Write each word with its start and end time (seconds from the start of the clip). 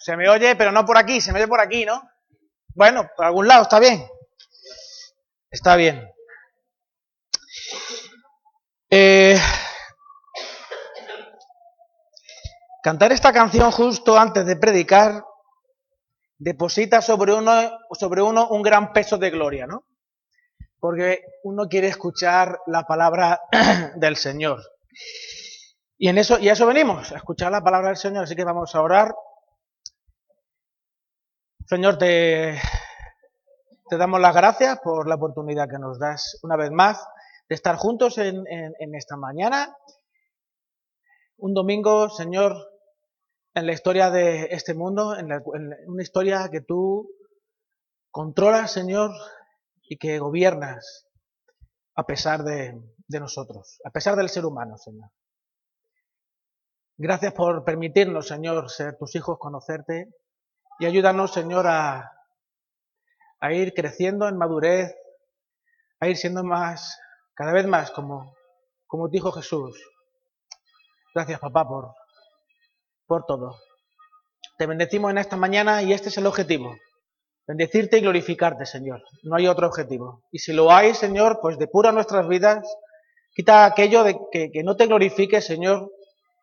Se 0.00 0.16
me 0.16 0.30
oye, 0.30 0.56
pero 0.56 0.72
no 0.72 0.86
por 0.86 0.96
aquí, 0.96 1.20
se 1.20 1.30
me 1.30 1.40
oye 1.40 1.48
por 1.48 1.60
aquí, 1.60 1.84
¿no? 1.84 2.02
Bueno, 2.74 3.10
por 3.14 3.26
algún 3.26 3.46
lado, 3.46 3.62
está 3.62 3.78
bien. 3.78 4.08
Está 5.50 5.76
bien. 5.76 6.10
Eh, 8.88 9.38
cantar 12.82 13.12
esta 13.12 13.30
canción 13.32 13.70
justo 13.70 14.18
antes 14.18 14.46
de 14.46 14.56
predicar 14.56 15.22
deposita 16.38 17.02
sobre 17.02 17.34
uno, 17.34 17.52
sobre 17.92 18.22
uno 18.22 18.48
un 18.48 18.62
gran 18.62 18.94
peso 18.94 19.18
de 19.18 19.28
gloria, 19.28 19.66
¿no? 19.66 19.84
Porque 20.78 21.24
uno 21.44 21.68
quiere 21.68 21.88
escuchar 21.88 22.58
la 22.66 22.84
palabra 22.84 23.42
del 23.96 24.16
Señor. 24.16 24.62
Y 25.98 26.08
en 26.08 26.16
eso, 26.16 26.38
y 26.38 26.48
a 26.48 26.54
eso 26.54 26.66
venimos, 26.66 27.12
a 27.12 27.16
escuchar 27.16 27.52
la 27.52 27.62
palabra 27.62 27.88
del 27.88 27.98
Señor, 27.98 28.24
así 28.24 28.34
que 28.34 28.44
vamos 28.44 28.74
a 28.74 28.80
orar. 28.80 29.14
Señor, 31.70 31.98
te, 31.98 32.60
damos 33.92 34.20
las 34.20 34.34
gracias 34.34 34.80
por 34.80 35.08
la 35.08 35.14
oportunidad 35.14 35.68
que 35.68 35.78
nos 35.78 36.00
das 36.00 36.36
una 36.42 36.56
vez 36.56 36.72
más 36.72 37.06
de 37.48 37.54
estar 37.54 37.76
juntos 37.76 38.18
en, 38.18 38.44
esta 38.96 39.16
mañana. 39.16 39.76
Un 41.36 41.54
domingo, 41.54 42.10
Señor, 42.10 42.56
en 43.54 43.66
la 43.66 43.72
historia 43.72 44.10
de 44.10 44.48
este 44.50 44.74
mundo, 44.74 45.16
en, 45.16 45.30
una 45.86 46.02
historia 46.02 46.48
que 46.50 46.60
tú 46.60 47.08
controlas, 48.10 48.72
Señor, 48.72 49.12
y 49.80 49.96
que 49.96 50.18
gobiernas 50.18 51.06
a 51.94 52.04
pesar 52.04 52.42
de, 52.42 52.82
de 53.06 53.20
nosotros, 53.20 53.80
a 53.84 53.90
pesar 53.90 54.16
del 54.16 54.28
ser 54.28 54.44
humano, 54.44 54.76
Señor. 54.76 55.10
Gracias 56.96 57.32
por 57.32 57.62
permitirnos, 57.62 58.26
Señor, 58.26 58.68
ser 58.70 58.96
tus 58.98 59.14
hijos, 59.14 59.38
conocerte 59.38 60.08
y 60.80 60.86
ayúdanos, 60.86 61.32
Señor, 61.32 61.66
a, 61.66 62.10
a 63.38 63.52
ir 63.52 63.74
creciendo 63.74 64.26
en 64.26 64.38
madurez, 64.38 64.96
a 66.00 66.08
ir 66.08 66.16
siendo 66.16 66.42
más, 66.42 66.98
cada 67.34 67.52
vez 67.52 67.66
más 67.66 67.90
como, 67.90 68.34
como 68.86 69.08
dijo 69.08 69.30
Jesús. 69.30 69.78
Gracias, 71.14 71.38
papá, 71.38 71.68
por, 71.68 71.92
por 73.06 73.26
todo. 73.26 73.58
Te 74.56 74.66
bendecimos 74.66 75.10
en 75.10 75.18
esta 75.18 75.36
mañana 75.36 75.82
y 75.82 75.92
este 75.92 76.08
es 76.08 76.16
el 76.16 76.26
objetivo. 76.26 76.74
Bendecirte 77.46 77.98
y 77.98 78.00
glorificarte, 78.00 78.64
Señor. 78.64 79.02
No 79.22 79.36
hay 79.36 79.48
otro 79.48 79.66
objetivo. 79.66 80.22
Y 80.32 80.38
si 80.38 80.54
lo 80.54 80.72
hay, 80.72 80.94
Señor, 80.94 81.40
pues 81.42 81.58
depura 81.58 81.92
nuestras 81.92 82.26
vidas. 82.26 82.66
Quita 83.34 83.66
aquello 83.66 84.02
de 84.02 84.16
que, 84.32 84.50
que 84.50 84.62
no 84.62 84.76
te 84.76 84.86
glorifique, 84.86 85.42
Señor, 85.42 85.90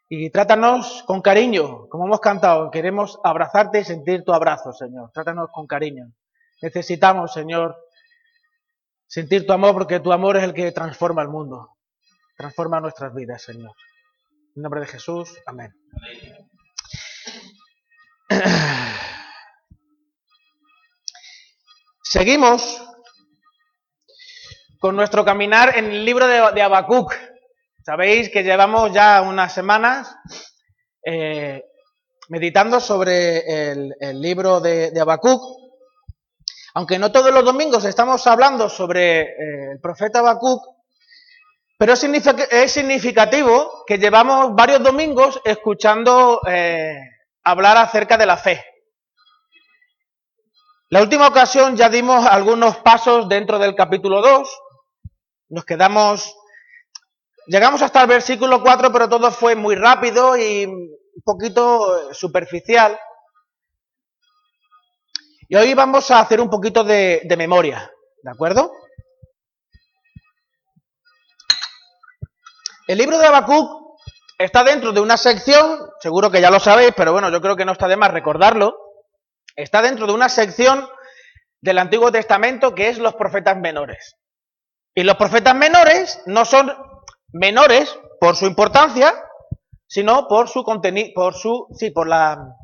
y 0.10 0.30
trátanos 0.30 1.04
con 1.06 1.22
cariño, 1.22 1.88
como 1.90 2.06
hemos 2.06 2.22
cantado. 2.22 2.72
Queremos 2.72 3.20
abrazarte 3.24 3.82
y 3.82 3.84
sentir 3.84 4.24
tu 4.24 4.34
abrazo, 4.34 4.72
Señor. 4.72 5.12
Trátanos 5.14 5.50
con 5.52 5.68
cariño. 5.68 6.14
Necesitamos, 6.62 7.34
Señor, 7.34 7.76
sentir 9.06 9.46
tu 9.46 9.52
amor 9.54 9.74
porque 9.74 10.00
tu 10.00 10.14
amor 10.14 10.38
es 10.38 10.44
el 10.44 10.54
que 10.54 10.72
transforma 10.72 11.22
el 11.22 11.28
mundo. 11.28 11.76
Transforma 12.38 12.80
nuestras 12.80 13.14
vidas, 13.14 13.42
Señor. 13.42 13.74
En 14.56 14.64
nombre 14.64 14.80
de 14.82 14.88
Jesús. 14.88 15.38
Amén. 15.46 15.74
Seguimos 22.02 22.82
con 24.80 24.96
nuestro 24.96 25.26
caminar 25.26 25.78
en 25.78 25.86
el 25.86 26.06
libro 26.06 26.28
de, 26.28 26.54
de 26.54 26.62
Habacuc. 26.62 27.14
Sabéis 27.88 28.30
que 28.30 28.44
llevamos 28.44 28.92
ya 28.92 29.22
unas 29.22 29.54
semanas 29.54 30.14
eh, 31.06 31.64
meditando 32.28 32.82
sobre 32.82 33.72
el, 33.72 34.22
libro 34.22 34.60
de, 34.60 34.92
de 34.92 35.00
Habacuc. 35.00 35.42
Aunque 36.74 37.00
no 37.00 37.14
todos 37.14 37.34
los 37.34 37.46
domingos 37.46 37.86
estamos 37.86 38.28
hablando 38.28 38.68
sobre 38.68 39.22
eh, 39.22 39.72
el 39.72 39.80
profeta 39.80 40.20
Habacuc, 40.20 40.62
pero 41.78 41.94
es, 41.94 42.72
significativo 42.74 43.86
que 43.88 43.98
llevamos 43.98 44.54
varios 44.54 44.84
domingos 44.84 45.40
escuchando 45.46 46.42
eh, 46.46 46.92
hablar 47.46 47.78
acerca 47.78 48.18
de 48.18 48.26
la 48.26 48.36
fe. 48.36 48.66
La 50.90 51.02
última 51.02 51.30
ocasión 51.30 51.78
ya 51.78 51.88
dimos 51.88 52.26
algunos 52.26 52.80
pasos 52.80 53.30
dentro 53.30 53.58
del 53.58 53.76
capítulo 53.76 54.22
2. 54.22 54.62
Nos 55.52 55.64
quedamos 55.64 56.37
Llegamos 57.48 57.82
hasta 57.82 58.02
el 58.02 58.08
versículo 58.08 58.62
4, 58.62 58.92
pero 58.92 59.08
todo 59.08 59.32
fue 59.32 59.56
muy 59.56 59.76
rápido 59.76 60.36
y 60.36 60.66
un 60.66 61.22
poquito 61.24 62.14
superficial. 62.14 63.00
Y 65.48 65.56
hoy 65.56 65.74
vamos 65.74 66.12
a 66.12 66.20
hacer 66.20 66.42
un 66.42 66.50
poquito 66.50 66.84
de, 66.84 67.26
memoria, 67.38 67.90
¿de 68.22 68.32
acuerdo? 68.32 68.74
El 72.86 72.98
libro 72.98 73.18
de 73.18 73.28
Habacuc 73.28 73.98
está 74.38 74.66
dentro 74.66 74.92
de 74.92 75.00
una 75.00 75.16
sección, 75.16 75.90
seguro 76.02 76.30
que 76.30 76.42
ya 76.42 76.52
lo 76.52 76.60
sabéis, 76.60 76.92
pero 76.98 77.14
bueno, 77.14 77.30
yo 77.30 77.40
creo 77.40 77.56
que 77.56 77.64
no 77.64 77.72
está 77.72 77.88
de 77.88 77.96
más 77.96 78.12
recordarlo. 78.12 78.76
Está 79.56 79.82
dentro 79.82 80.06
de 80.06 80.12
una 80.12 80.28
sección 80.28 80.86
del 81.62 81.78
Antiguo 81.78 82.12
Testamento 82.12 82.76
que 82.76 82.90
es 82.90 82.98
los 82.98 83.16
profetas 83.16 83.56
menores. 83.56 84.18
Y 84.94 85.04
los 85.04 85.16
profetas 85.16 85.56
menores 85.56 86.22
no 86.26 86.44
son 86.44 86.76
menores 87.32 87.98
por 88.20 88.36
su 88.36 88.46
importancia, 88.46 89.14
sino 89.88 90.28
por 90.28 90.50
su 90.50 90.64
contenido, 90.64 91.12
por 91.16 91.34
su, 91.34 91.68
sí, 91.78 91.92
por 91.92 92.08
la 92.08 92.56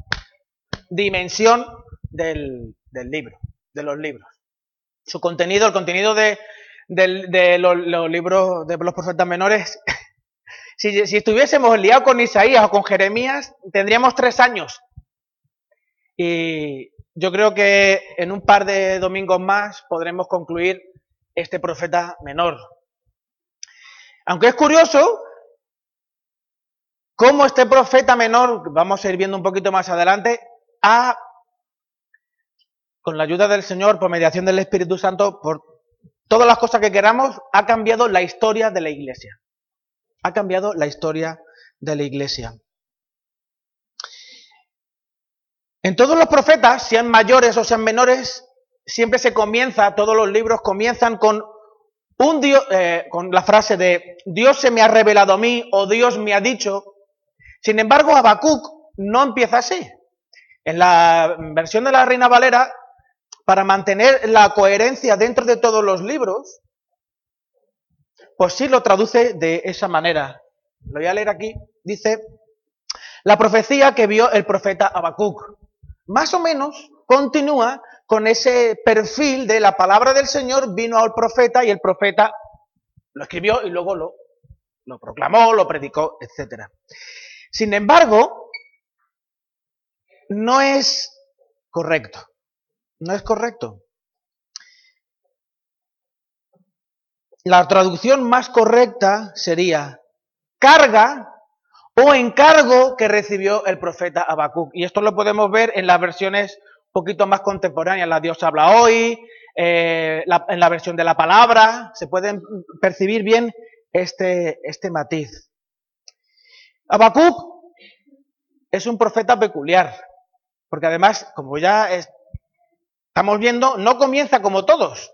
dimensión 0.89 1.65
del, 2.09 2.75
libro, 2.91 3.37
de 3.73 3.83
los 3.83 3.97
libros. 3.97 4.27
Su 5.05 5.19
contenido, 5.19 5.67
el 5.67 5.73
contenido 5.73 6.13
de, 6.13 6.37
los, 7.59 8.09
libros 8.09 8.67
de 8.67 8.77
los 8.77 8.93
profetas 8.93 9.27
menores, 9.27 9.79
si, 10.77 11.05
si 11.07 11.17
estuviésemos 11.17 11.79
liados 11.79 12.03
con 12.03 12.19
Isaías 12.19 12.65
o 12.65 12.69
con 12.69 12.83
Jeremías, 12.83 13.53
tendríamos 13.71 14.15
tres 14.15 14.39
años. 14.39 14.79
Y 16.15 16.89
yo 17.15 17.31
creo 17.31 17.53
que 17.53 18.01
en 18.17 18.31
un 18.31 18.41
par 18.41 18.65
de 18.65 18.99
domingos 18.99 19.39
más 19.39 19.83
podremos 19.89 20.27
concluir 20.27 20.81
este 21.35 21.59
profeta 21.59 22.15
menor, 22.23 22.57
aunque 24.25 24.47
es 24.47 24.55
curioso 24.55 25.21
cómo 27.15 27.45
este 27.45 27.65
profeta 27.65 28.15
menor, 28.15 28.71
vamos 28.71 29.03
a 29.03 29.09
ir 29.09 29.17
viendo 29.17 29.37
un 29.37 29.43
poquito 29.43 29.71
más 29.71 29.89
adelante, 29.89 30.39
ha, 30.81 31.17
con 33.01 33.17
la 33.17 33.23
ayuda 33.23 33.47
del 33.47 33.63
Señor, 33.63 33.99
por 33.99 34.09
mediación 34.09 34.45
del 34.45 34.59
Espíritu 34.59 34.97
Santo, 34.97 35.39
por 35.41 35.63
todas 36.27 36.47
las 36.47 36.57
cosas 36.57 36.81
que 36.81 36.91
queramos, 36.91 37.39
ha 37.51 37.65
cambiado 37.65 38.07
la 38.07 38.21
historia 38.21 38.71
de 38.71 38.81
la 38.81 38.89
iglesia. 38.89 39.39
Ha 40.23 40.33
cambiado 40.33 40.73
la 40.73 40.87
historia 40.87 41.39
de 41.79 41.95
la 41.95 42.03
iglesia. 42.03 42.55
En 45.81 45.97
todos 45.97 46.17
los 46.17 46.27
profetas, 46.27 46.87
sean 46.87 47.09
mayores 47.09 47.57
o 47.57 47.65
sean 47.65 47.83
menores, 47.83 48.45
siempre 48.85 49.19
se 49.19 49.33
comienza, 49.33 49.95
todos 49.95 50.15
los 50.15 50.29
libros 50.29 50.61
comienzan 50.61 51.17
con 51.17 51.43
un 52.17 52.41
Dios, 52.41 52.65
eh, 52.71 53.05
con 53.09 53.31
la 53.31 53.43
frase 53.43 53.77
de 53.77 54.17
Dios 54.25 54.59
se 54.59 54.71
me 54.71 54.81
ha 54.81 54.87
revelado 54.87 55.33
a 55.33 55.37
mí 55.37 55.67
o 55.71 55.87
Dios 55.87 56.17
me 56.17 56.33
ha 56.33 56.41
dicho. 56.41 56.83
Sin 57.61 57.79
embargo, 57.79 58.15
Habacuc 58.15 58.65
no 58.97 59.23
empieza 59.23 59.59
así. 59.59 59.89
En 60.63 60.79
la 60.79 61.35
versión 61.53 61.83
de 61.83 61.91
la 61.91 62.05
Reina 62.05 62.27
Valera, 62.27 62.71
para 63.45 63.63
mantener 63.63 64.29
la 64.29 64.49
coherencia 64.49 65.17
dentro 65.17 65.45
de 65.45 65.57
todos 65.57 65.83
los 65.83 66.01
libros, 66.01 66.61
pues 68.37 68.53
sí 68.53 68.67
lo 68.67 68.81
traduce 68.81 69.33
de 69.33 69.61
esa 69.65 69.87
manera. 69.87 70.41
Lo 70.85 70.99
voy 70.99 71.07
a 71.07 71.13
leer 71.13 71.29
aquí. 71.29 71.53
Dice, 71.83 72.21
la 73.23 73.37
profecía 73.37 73.95
que 73.95 74.07
vio 74.07 74.31
el 74.31 74.45
profeta 74.45 74.87
Habacuc. 74.87 75.41
Más 76.07 76.33
o 76.33 76.39
menos 76.39 76.89
continúa 77.05 77.81
con 78.05 78.27
ese 78.27 78.79
perfil 78.83 79.47
de 79.47 79.59
la 79.59 79.73
palabra 79.73 80.13
del 80.13 80.27
Señor, 80.27 80.73
vino 80.75 80.97
al 80.97 81.13
profeta 81.13 81.63
y 81.63 81.69
el 81.69 81.79
profeta 81.79 82.33
lo 83.13 83.23
escribió 83.23 83.61
y 83.63 83.69
luego 83.69 83.95
lo, 83.95 84.99
proclamó, 84.99 85.53
lo 85.53 85.67
predicó, 85.67 86.17
etc. 86.19 86.63
Sin 87.51 87.73
embargo, 87.73 88.49
no 90.29 90.61
es 90.61 91.11
correcto. 91.69 92.19
No 92.99 93.13
es 93.13 93.21
correcto. 93.21 93.81
La 97.43 97.67
traducción 97.67 98.23
más 98.23 98.49
correcta 98.49 99.31
sería 99.35 99.99
carga 100.59 101.29
o 101.95 102.13
encargo 102.13 102.95
que 102.95 103.07
recibió 103.07 103.65
el 103.65 103.79
profeta 103.79 104.21
Habacuc. 104.21 104.71
Y 104.73 104.85
esto 104.85 105.01
lo 105.01 105.13
podemos 105.13 105.51
ver 105.51 105.71
en 105.75 105.85
las 105.85 105.99
versiones 105.99 106.57
poquito 106.93 107.27
más 107.27 107.41
contemporánea, 107.41 108.05
la 108.05 108.21
Dios 108.21 108.41
habla 108.43 108.79
hoy, 108.79 109.19
eh, 109.55 110.23
en 110.47 110.59
la 110.59 110.69
versión 110.69 110.95
de 110.95 111.03
la 111.03 111.17
palabra, 111.17 111.91
se 111.95 112.07
pueden 112.07 112.41
percibir 112.79 113.23
bien 113.23 113.51
este, 113.91 114.59
este 114.63 114.89
matiz. 114.89 115.49
Habacuc 116.87 117.35
es 118.71 118.85
un 118.87 118.97
profeta 118.97 119.37
peculiar, 119.39 119.93
porque 120.69 120.87
además, 120.87 121.31
como 121.35 121.57
ya 121.57 121.89
estamos 121.91 123.39
viendo, 123.39 123.77
no 123.77 123.97
comienza 123.97 124.41
como 124.41 124.65
todos, 124.65 125.11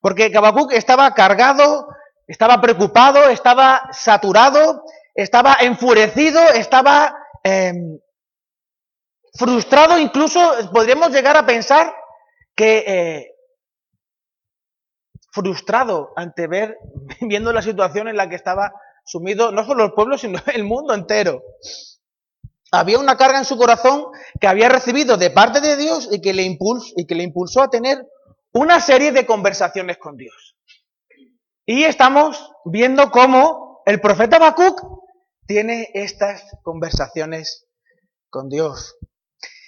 porque 0.00 0.30
Habacuc 0.34 0.72
estaba 0.72 1.12
cargado, 1.14 1.88
estaba 2.26 2.60
preocupado, 2.60 3.28
estaba 3.28 3.88
saturado, 3.92 4.84
estaba 5.14 5.56
enfurecido, 5.60 6.42
estaba 6.54 7.16
em, 7.42 7.98
frustrado, 9.34 9.98
incluso 9.98 10.40
podríamos 10.72 11.10
llegar 11.10 11.36
a 11.36 11.46
pensar 11.46 11.94
que 12.54 12.84
eh, 12.86 13.34
frustrado 15.32 16.12
ante 16.16 16.46
ver, 16.46 16.78
viendo 17.20 17.52
la 17.52 17.62
situación 17.62 18.08
en 18.08 18.16
la 18.16 18.28
que 18.28 18.36
estaba 18.36 18.72
sumido 19.04 19.52
no 19.52 19.64
solo 19.64 19.84
el 19.84 19.92
pueblo, 19.92 20.16
sino 20.16 20.38
el 20.54 20.64
mundo 20.64 20.94
entero. 20.94 21.42
Había 22.70 22.98
una 22.98 23.16
carga 23.16 23.38
en 23.38 23.44
su 23.44 23.56
corazón 23.56 24.06
que 24.40 24.48
había 24.48 24.68
recibido 24.68 25.16
de 25.16 25.30
parte 25.30 25.60
de 25.60 25.76
Dios 25.76 26.08
y 26.10 26.20
que 26.20 26.32
le, 26.32 26.42
impulsó, 26.42 26.92
y 26.96 27.06
que 27.06 27.14
le 27.14 27.22
impulsó 27.22 27.62
a 27.62 27.70
tener 27.70 28.04
una 28.52 28.80
serie 28.80 29.12
de 29.12 29.26
conversaciones 29.26 29.98
con 29.98 30.16
Dios. 30.16 30.56
Y 31.66 31.84
estamos 31.84 32.52
viendo 32.64 33.10
cómo 33.10 33.82
el 33.86 34.00
profeta 34.00 34.36
Habacuc 34.36 34.80
tiene 35.46 35.88
estas 35.94 36.42
conversaciones 36.62 37.66
con 38.28 38.48
Dios. 38.48 38.96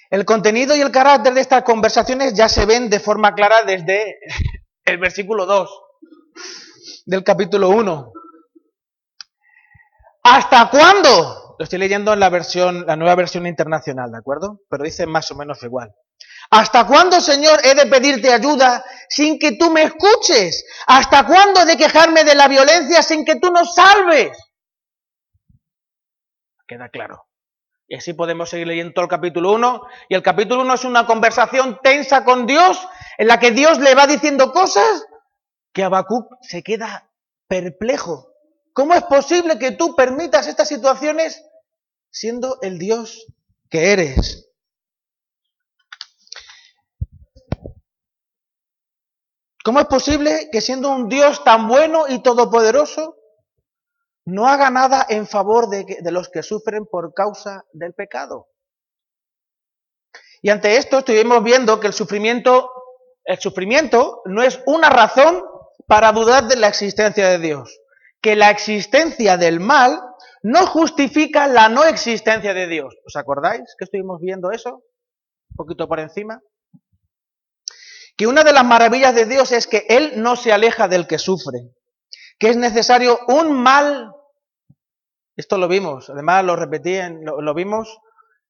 El 0.09 0.25
contenido 0.25 0.75
y 0.75 0.81
el 0.81 0.91
carácter 0.91 1.33
de 1.33 1.41
estas 1.41 1.63
conversaciones 1.63 2.33
ya 2.33 2.47
se 2.47 2.65
ven 2.65 2.89
de 2.89 2.99
forma 2.99 3.33
clara 3.33 3.63
desde 3.63 4.19
el 4.85 4.97
versículo 4.97 5.45
2 5.45 5.69
del 7.05 7.23
capítulo 7.23 7.69
1. 7.69 8.11
¿Hasta 10.23 10.69
cuándo? 10.69 11.55
Lo 11.57 11.63
estoy 11.63 11.79
leyendo 11.79 12.13
en 12.13 12.19
la 12.19 12.29
versión, 12.29 12.85
la 12.85 12.95
nueva 12.95 13.15
versión 13.15 13.47
internacional, 13.47 14.11
¿de 14.11 14.17
acuerdo? 14.17 14.61
Pero 14.69 14.83
dice 14.83 15.07
más 15.07 15.31
o 15.31 15.35
menos 15.35 15.63
igual. 15.63 15.93
¿Hasta 16.49 16.85
cuándo, 16.85 17.19
Señor, 17.19 17.59
he 17.63 17.75
de 17.75 17.87
pedirte 17.87 18.31
ayuda 18.31 18.83
sin 19.09 19.39
que 19.39 19.53
tú 19.53 19.71
me 19.71 19.83
escuches? 19.83 20.65
¿Hasta 20.85 21.25
cuándo 21.25 21.61
he 21.61 21.65
de 21.65 21.77
quejarme 21.77 22.23
de 22.23 22.35
la 22.35 22.47
violencia 22.47 23.01
sin 23.03 23.25
que 23.25 23.37
tú 23.37 23.51
nos 23.51 23.73
salves? 23.73 24.37
Queda 26.67 26.89
claro. 26.89 27.26
Y 27.87 27.95
así 27.95 28.13
podemos 28.13 28.49
seguir 28.49 28.67
leyendo 28.67 28.93
todo 28.93 29.05
el 29.05 29.09
capítulo 29.09 29.53
1. 29.53 29.81
Y 30.09 30.15
el 30.15 30.21
capítulo 30.21 30.61
1 30.61 30.73
es 30.73 30.83
una 30.83 31.05
conversación 31.05 31.79
tensa 31.81 32.25
con 32.25 32.45
Dios, 32.45 32.85
en 33.17 33.27
la 33.27 33.39
que 33.39 33.51
Dios 33.51 33.79
le 33.79 33.95
va 33.95 34.07
diciendo 34.07 34.51
cosas 34.51 35.05
que 35.71 35.83
Habacuc 35.83 36.33
se 36.41 36.63
queda 36.63 37.09
perplejo. 37.47 38.33
¿Cómo 38.73 38.93
es 38.93 39.03
posible 39.03 39.57
que 39.57 39.71
tú 39.71 39.95
permitas 39.95 40.47
estas 40.47 40.67
situaciones 40.67 41.43
siendo 42.11 42.59
el 42.61 42.77
Dios 42.77 43.25
que 43.69 43.93
eres? 43.93 44.51
¿Cómo 49.63 49.79
es 49.79 49.87
posible 49.87 50.49
que 50.51 50.61
siendo 50.61 50.89
un 50.91 51.09
Dios 51.09 51.43
tan 51.43 51.67
bueno 51.67 52.07
y 52.07 52.19
todopoderoso, 52.19 53.17
no 54.27 54.47
haga 54.47 54.69
nada 54.69 55.05
en 55.09 55.27
favor 55.27 55.69
de, 55.69 55.99
los 56.11 56.29
que 56.29 56.43
sufren 56.43 56.85
por 56.85 57.13
causa 57.13 57.65
del 57.73 57.93
pecado? 57.93 58.47
Y 60.41 60.49
ante 60.49 60.77
esto 60.77 60.99
estuvimos 60.99 61.43
viendo 61.43 61.79
que 61.79 61.87
el 61.87 61.93
sufrimiento, 61.93 62.69
el 63.25 63.39
sufrimiento 63.39 64.21
no 64.25 64.43
es 64.43 64.61
una 64.65 64.89
razón 64.89 65.43
para 65.87 66.11
dudar 66.11 66.47
de 66.47 66.57
la 66.57 66.67
existencia 66.67 67.27
de 67.29 67.39
Dios 67.39 67.79
que 68.21 68.35
la 68.35 68.49
existencia 68.49 69.37
del 69.37 69.59
mal 69.59 70.01
no 70.43 70.65
justifica 70.67 71.47
la 71.47 71.69
no 71.69 71.85
existencia 71.85 72.53
de 72.53 72.67
Dios. 72.67 72.95
¿Os 73.05 73.15
acordáis 73.15 73.63
que 73.77 73.85
estuvimos 73.85 74.19
viendo 74.21 74.51
eso? 74.51 74.83
Un 75.51 75.55
poquito 75.55 75.87
por 75.87 75.99
encima. 75.99 76.41
Que 78.15 78.27
una 78.27 78.43
de 78.43 78.53
las 78.53 78.65
maravillas 78.65 79.13
de 79.13 79.25
Dios 79.25 79.51
es 79.51 79.67
que 79.67 79.85
Él 79.89 80.21
no 80.21 80.35
se 80.35 80.51
aleja 80.51 80.87
del 80.87 81.07
que 81.07 81.19
sufre. 81.19 81.69
Que 82.39 82.49
es 82.49 82.57
necesario 82.57 83.19
un 83.27 83.51
mal. 83.51 84.11
Esto 85.37 85.57
lo 85.59 85.67
vimos, 85.67 86.09
además 86.09 86.43
lo 86.43 86.55
repetí, 86.55 86.95
en, 86.95 87.23
lo, 87.23 87.53
vimos 87.53 87.99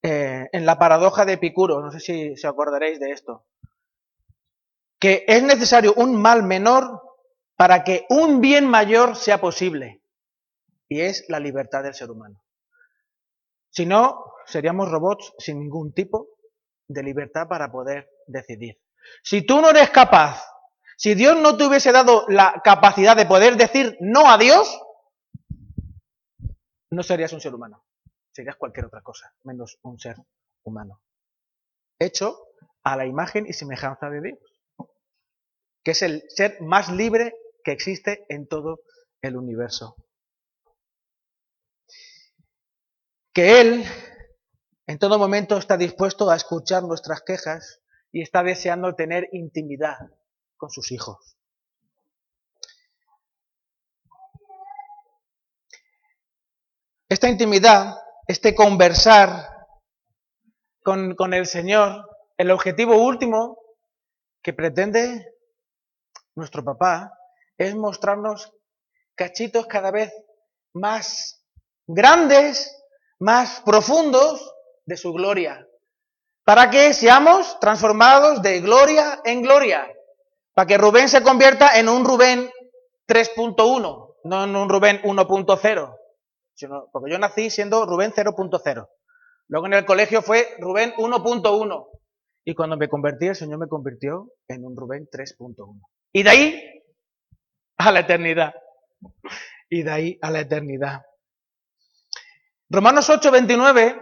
eh, 0.01 0.47
en 0.53 0.65
la 0.65 0.79
paradoja 0.79 1.25
de 1.25 1.33
Epicuro. 1.33 1.81
No 1.81 1.91
sé 1.91 1.99
si, 1.99 2.37
si 2.37 2.47
acordaréis 2.47 2.99
de 2.99 3.11
esto. 3.11 3.45
Que 4.97 5.25
es 5.27 5.43
necesario 5.43 5.93
un 5.95 6.19
mal 6.19 6.43
menor 6.43 7.01
para 7.57 7.83
que 7.83 8.05
un 8.09 8.39
bien 8.39 8.65
mayor 8.67 9.15
sea 9.17 9.41
posible, 9.41 10.01
y 10.87 11.01
es 11.01 11.25
la 11.27 11.39
libertad 11.39 11.83
del 11.83 11.93
ser 11.93 12.09
humano. 12.09 12.41
Si 13.69 13.85
no, 13.85 14.33
seríamos 14.45 14.89
robots 14.89 15.33
sin 15.37 15.59
ningún 15.59 15.93
tipo 15.93 16.29
de 16.87 17.03
libertad 17.03 17.47
para 17.49 17.69
poder 17.69 18.09
decidir. 18.27 18.79
Si 19.23 19.45
tú 19.45 19.59
no 19.59 19.71
eres 19.71 19.89
capaz, 19.89 20.41
si 20.95 21.15
Dios 21.15 21.37
no 21.37 21.57
te 21.57 21.65
hubiese 21.65 21.91
dado 21.91 22.25
la 22.29 22.61
capacidad 22.63 23.15
de 23.15 23.25
poder 23.25 23.57
decir 23.57 23.97
no 23.99 24.31
a 24.31 24.37
Dios, 24.37 24.81
no 26.91 27.03
serías 27.03 27.33
un 27.33 27.41
ser 27.41 27.53
humano, 27.53 27.85
serías 28.31 28.55
cualquier 28.55 28.85
otra 28.85 29.01
cosa, 29.01 29.33
menos 29.43 29.77
un 29.81 29.99
ser 29.99 30.17
humano. 30.63 31.01
Hecho 31.99 32.37
a 32.83 32.95
la 32.95 33.05
imagen 33.05 33.45
y 33.47 33.53
semejanza 33.53 34.09
de 34.09 34.21
Dios, 34.21 34.39
que 35.83 35.91
es 35.91 36.01
el 36.01 36.23
ser 36.29 36.61
más 36.61 36.91
libre 36.91 37.35
que 37.63 37.71
existe 37.71 38.25
en 38.29 38.47
todo 38.47 38.81
el 39.21 39.35
universo. 39.37 39.95
Que 43.33 43.61
Él 43.61 43.85
en 44.87 44.99
todo 44.99 45.19
momento 45.19 45.57
está 45.57 45.75
dispuesto 45.75 46.29
a 46.29 46.35
escuchar 46.35 46.83
nuestras 46.83 47.21
quejas 47.21 47.81
y 48.11 48.21
está 48.21 48.41
deseando 48.41 48.95
tener 48.95 49.27
intimidad 49.33 49.97
con 50.55 50.69
sus 50.69 50.91
hijos. 50.91 51.36
Esta 57.09 57.29
intimidad, 57.29 57.95
este 58.27 58.53
conversar 58.53 59.65
con, 60.83 61.33
el 61.33 61.45
Señor, 61.45 62.05
el 62.35 62.51
objetivo 62.51 62.97
último 62.97 63.57
que 64.41 64.51
pretende 64.51 65.25
nuestro 66.35 66.65
papá 66.65 67.13
es 67.57 67.75
mostrarnos 67.75 68.51
cachitos 69.15 69.67
cada 69.67 69.89
vez 69.89 70.13
más 70.73 71.41
grandes, 71.85 72.77
más 73.19 73.61
profundos 73.61 74.53
de 74.85 74.97
su 74.97 75.13
gloria, 75.13 75.65
para 76.43 76.69
que 76.69 76.93
seamos 76.93 77.57
transformados 77.61 78.41
de 78.41 78.59
gloria 78.59 79.21
en 79.23 79.43
gloria, 79.43 79.89
para 80.53 80.67
que 80.67 80.77
Rubén 80.77 81.07
se 81.07 81.23
convierta 81.23 81.79
en 81.79 81.87
un 81.87 82.03
Rubén 82.03 82.51
3.1, 83.07 84.15
no 84.25 84.43
en 84.43 84.55
un 84.57 84.69
Rubén 84.69 85.01
1.0, 85.03 85.97
porque 86.91 87.11
yo 87.11 87.19
nací 87.19 87.49
siendo 87.49 87.85
Rubén 87.85 88.11
0.0. 88.11 88.87
Luego 89.49 89.65
en 89.67 89.73
el 89.73 89.85
colegio 89.85 90.21
fue 90.21 90.55
Rubén 90.59 90.93
1.1. 90.97 91.87
Y 92.45 92.55
cuando 92.55 92.77
me 92.77 92.87
convertí, 92.87 93.27
el 93.27 93.35
Señor 93.35 93.59
me 93.59 93.67
convirtió 93.67 94.31
en 94.47 94.65
un 94.65 94.75
Rubén 94.75 95.07
3.1. 95.11 95.81
Y 96.13 96.23
de 96.23 96.29
ahí 96.29 96.83
a 97.77 97.91
la 97.91 97.99
eternidad. 98.01 98.53
Y 99.69 99.83
de 99.83 99.91
ahí 99.91 100.19
a 100.21 100.31
la 100.31 100.39
eternidad. 100.39 101.01
Romanos 102.69 103.09
8, 103.09 103.31
29, 103.31 104.01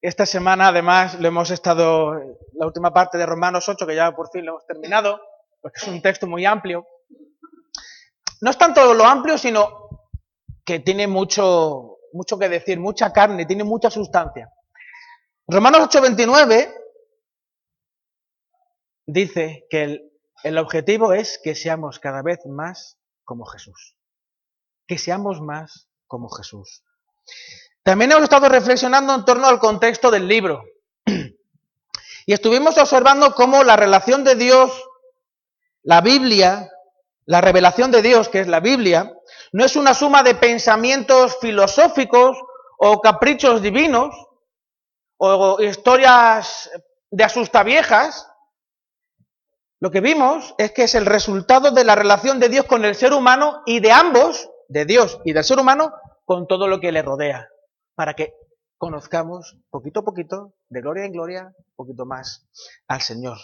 esta 0.00 0.24
semana 0.24 0.68
además 0.68 1.18
lo 1.20 1.28
hemos 1.28 1.50
estado, 1.50 2.14
la 2.54 2.66
última 2.66 2.92
parte 2.92 3.18
de 3.18 3.26
Romanos 3.26 3.68
8, 3.68 3.86
que 3.86 3.94
ya 3.94 4.12
por 4.12 4.30
fin 4.30 4.46
lo 4.46 4.52
hemos 4.52 4.66
terminado, 4.66 5.20
porque 5.60 5.80
es 5.82 5.88
un 5.88 6.00
texto 6.00 6.26
muy 6.26 6.46
amplio. 6.46 6.86
No 8.40 8.50
es 8.50 8.56
tanto 8.58 8.94
lo 8.94 9.04
amplio, 9.04 9.36
sino 9.36 9.86
que 10.64 10.80
tiene 10.80 11.06
mucho, 11.06 11.95
mucho 12.16 12.38
que 12.38 12.48
decir, 12.48 12.80
mucha 12.80 13.12
carne, 13.12 13.46
tiene 13.46 13.64
mucha 13.64 13.90
sustancia. 13.90 14.50
Romanos 15.46 15.82
8, 15.84 16.00
29 16.00 16.74
dice 19.06 19.66
que 19.70 19.82
el, 19.84 20.12
el 20.42 20.58
objetivo 20.58 21.12
es 21.12 21.38
que 21.42 21.54
seamos 21.54 22.00
cada 22.00 22.22
vez 22.22 22.40
más 22.46 22.98
como 23.24 23.44
Jesús. 23.46 23.96
Que 24.86 24.98
seamos 24.98 25.40
más 25.40 25.88
como 26.06 26.28
Jesús. 26.30 26.82
También 27.82 28.10
hemos 28.10 28.24
estado 28.24 28.48
reflexionando 28.48 29.14
en 29.14 29.24
torno 29.24 29.46
al 29.46 29.60
contexto 29.60 30.10
del 30.10 30.26
libro. 30.26 30.62
Y 32.28 32.32
estuvimos 32.32 32.76
observando 32.76 33.36
cómo 33.36 33.62
la 33.62 33.76
relación 33.76 34.24
de 34.24 34.34
Dios, 34.34 34.72
la 35.84 36.00
Biblia, 36.00 36.68
la 37.26 37.40
revelación 37.40 37.90
de 37.90 38.02
Dios, 38.02 38.28
que 38.28 38.40
es 38.40 38.46
la 38.46 38.60
Biblia, 38.60 39.12
no 39.52 39.64
es 39.64 39.76
una 39.76 39.94
suma 39.94 40.22
de 40.22 40.34
pensamientos 40.34 41.36
filosóficos 41.40 42.38
o 42.78 43.00
caprichos 43.00 43.60
divinos 43.60 44.14
o 45.18 45.60
historias 45.60 46.70
de 47.10 47.24
asustaviejas, 47.24 48.28
lo 49.80 49.90
que 49.90 50.00
vimos 50.00 50.54
es 50.56 50.72
que 50.72 50.84
es 50.84 50.94
el 50.94 51.04
resultado 51.04 51.70
de 51.70 51.84
la 51.84 51.94
relación 51.94 52.40
de 52.40 52.48
Dios 52.48 52.64
con 52.64 52.84
el 52.84 52.94
ser 52.94 53.12
humano 53.12 53.62
y 53.66 53.80
de 53.80 53.92
ambos, 53.92 54.48
de 54.68 54.84
Dios 54.84 55.20
y 55.24 55.32
del 55.32 55.44
ser 55.44 55.58
humano, 55.58 55.92
con 56.24 56.46
todo 56.46 56.66
lo 56.66 56.80
que 56.80 56.92
le 56.92 57.02
rodea, 57.02 57.48
para 57.94 58.14
que 58.14 58.34
conozcamos 58.78 59.56
poquito 59.70 60.00
a 60.00 60.04
poquito 60.04 60.54
de 60.68 60.80
gloria 60.80 61.04
en 61.04 61.12
gloria, 61.12 61.54
poquito 61.76 62.06
más 62.06 62.46
al 62.88 63.00
Señor. 63.00 63.36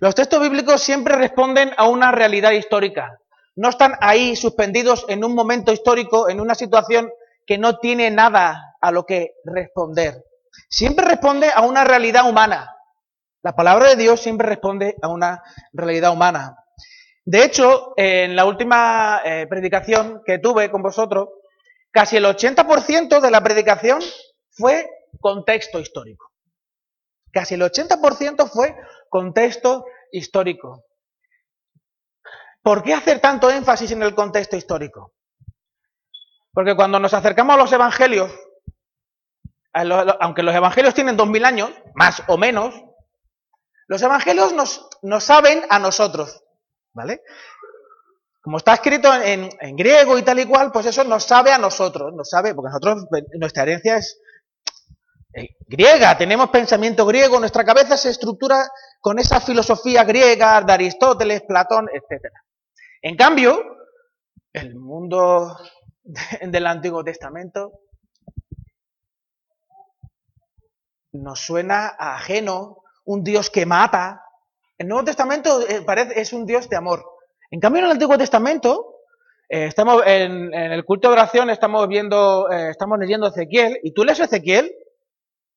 Los 0.00 0.14
textos 0.14 0.40
bíblicos 0.40 0.82
siempre 0.82 1.16
responden 1.16 1.72
a 1.76 1.88
una 1.88 2.12
realidad 2.12 2.52
histórica. 2.52 3.18
No 3.56 3.68
están 3.68 3.94
ahí 4.00 4.36
suspendidos 4.36 5.04
en 5.08 5.24
un 5.24 5.34
momento 5.34 5.72
histórico, 5.72 6.28
en 6.28 6.40
una 6.40 6.54
situación 6.54 7.10
que 7.44 7.58
no 7.58 7.78
tiene 7.78 8.10
nada 8.10 8.76
a 8.80 8.92
lo 8.92 9.04
que 9.04 9.32
responder. 9.44 10.24
Siempre 10.68 11.04
responde 11.04 11.50
a 11.54 11.62
una 11.62 11.84
realidad 11.84 12.28
humana. 12.28 12.74
La 13.42 13.54
palabra 13.54 13.88
de 13.88 13.96
Dios 13.96 14.20
siempre 14.20 14.48
responde 14.48 14.96
a 15.02 15.08
una 15.08 15.42
realidad 15.72 16.12
humana. 16.12 16.56
De 17.24 17.44
hecho, 17.44 17.92
en 17.96 18.36
la 18.36 18.44
última 18.44 19.20
eh, 19.24 19.46
predicación 19.48 20.22
que 20.24 20.38
tuve 20.38 20.70
con 20.70 20.82
vosotros, 20.82 21.28
casi 21.90 22.16
el 22.16 22.24
80% 22.24 23.20
de 23.20 23.30
la 23.30 23.42
predicación 23.42 24.00
fue 24.50 24.88
contexto 25.20 25.78
histórico. 25.78 26.32
Casi 27.32 27.54
el 27.54 27.62
80% 27.62 28.48
fue 28.50 28.74
contexto 29.08 29.84
histórico. 30.12 30.84
¿Por 32.62 32.82
qué 32.82 32.94
hacer 32.94 33.20
tanto 33.20 33.50
énfasis 33.50 33.90
en 33.92 34.02
el 34.02 34.14
contexto 34.14 34.56
histórico? 34.56 35.14
Porque 36.52 36.74
cuando 36.74 36.98
nos 36.98 37.14
acercamos 37.14 37.54
a 37.54 37.58
los 37.58 37.72
evangelios, 37.72 38.32
aunque 39.72 40.42
los 40.42 40.54
evangelios 40.54 40.94
tienen 40.94 41.16
2000 41.16 41.44
años, 41.44 41.70
más 41.94 42.22
o 42.26 42.36
menos, 42.36 42.74
los 43.86 44.02
evangelios 44.02 44.52
nos, 44.52 45.24
saben 45.24 45.62
a 45.70 45.78
nosotros, 45.78 46.42
¿vale? 46.92 47.22
Como 48.42 48.58
está 48.58 48.74
escrito 48.74 49.10
en, 49.14 49.48
griego 49.76 50.18
y 50.18 50.22
tal 50.22 50.38
y 50.40 50.46
cual, 50.46 50.72
pues 50.72 50.86
eso 50.86 51.04
nos 51.04 51.24
sabe 51.24 51.52
a 51.52 51.58
nosotros, 51.58 52.12
nos 52.14 52.28
sabe, 52.28 52.54
porque 52.54 52.70
nosotros, 52.70 53.06
nuestra 53.38 53.62
herencia 53.62 53.96
es 53.96 54.20
eh, 55.34 55.56
griega, 55.66 56.16
tenemos 56.18 56.50
pensamiento 56.50 57.06
griego, 57.06 57.38
nuestra 57.38 57.64
cabeza 57.64 57.96
se 57.96 58.10
estructura 58.10 58.68
con 59.00 59.18
esa 59.18 59.40
filosofía 59.40 60.04
griega 60.04 60.60
de 60.62 60.72
Aristóteles, 60.72 61.42
Platón, 61.42 61.88
etc. 61.92 62.24
En 63.02 63.16
cambio, 63.16 63.62
el 64.52 64.74
mundo 64.74 65.56
del 66.40 66.66
Antiguo 66.66 67.04
Testamento 67.04 67.80
nos 71.12 71.40
suena 71.40 71.88
ajeno, 71.98 72.82
un 73.04 73.24
Dios 73.24 73.50
que 73.50 73.66
mata. 73.66 74.22
El 74.76 74.88
Nuevo 74.88 75.04
Testamento 75.04 75.66
eh, 75.66 75.82
parece, 75.82 76.20
es 76.20 76.32
un 76.32 76.46
Dios 76.46 76.68
de 76.68 76.76
amor. 76.76 77.04
En 77.50 77.60
cambio, 77.60 77.80
en 77.80 77.86
el 77.86 77.92
Antiguo 77.92 78.18
Testamento, 78.18 78.96
eh, 79.48 79.64
estamos 79.64 80.02
en, 80.06 80.52
el 80.52 80.84
culto 80.84 81.08
de 81.08 81.14
oración, 81.14 81.50
estamos 81.50 81.88
viendo, 81.88 82.50
eh, 82.50 82.70
estamos 82.70 82.98
leyendo 82.98 83.28
Ezequiel, 83.28 83.78
y 83.82 83.92
tú 83.92 84.04
lees 84.04 84.20
Ezequiel, 84.20 84.72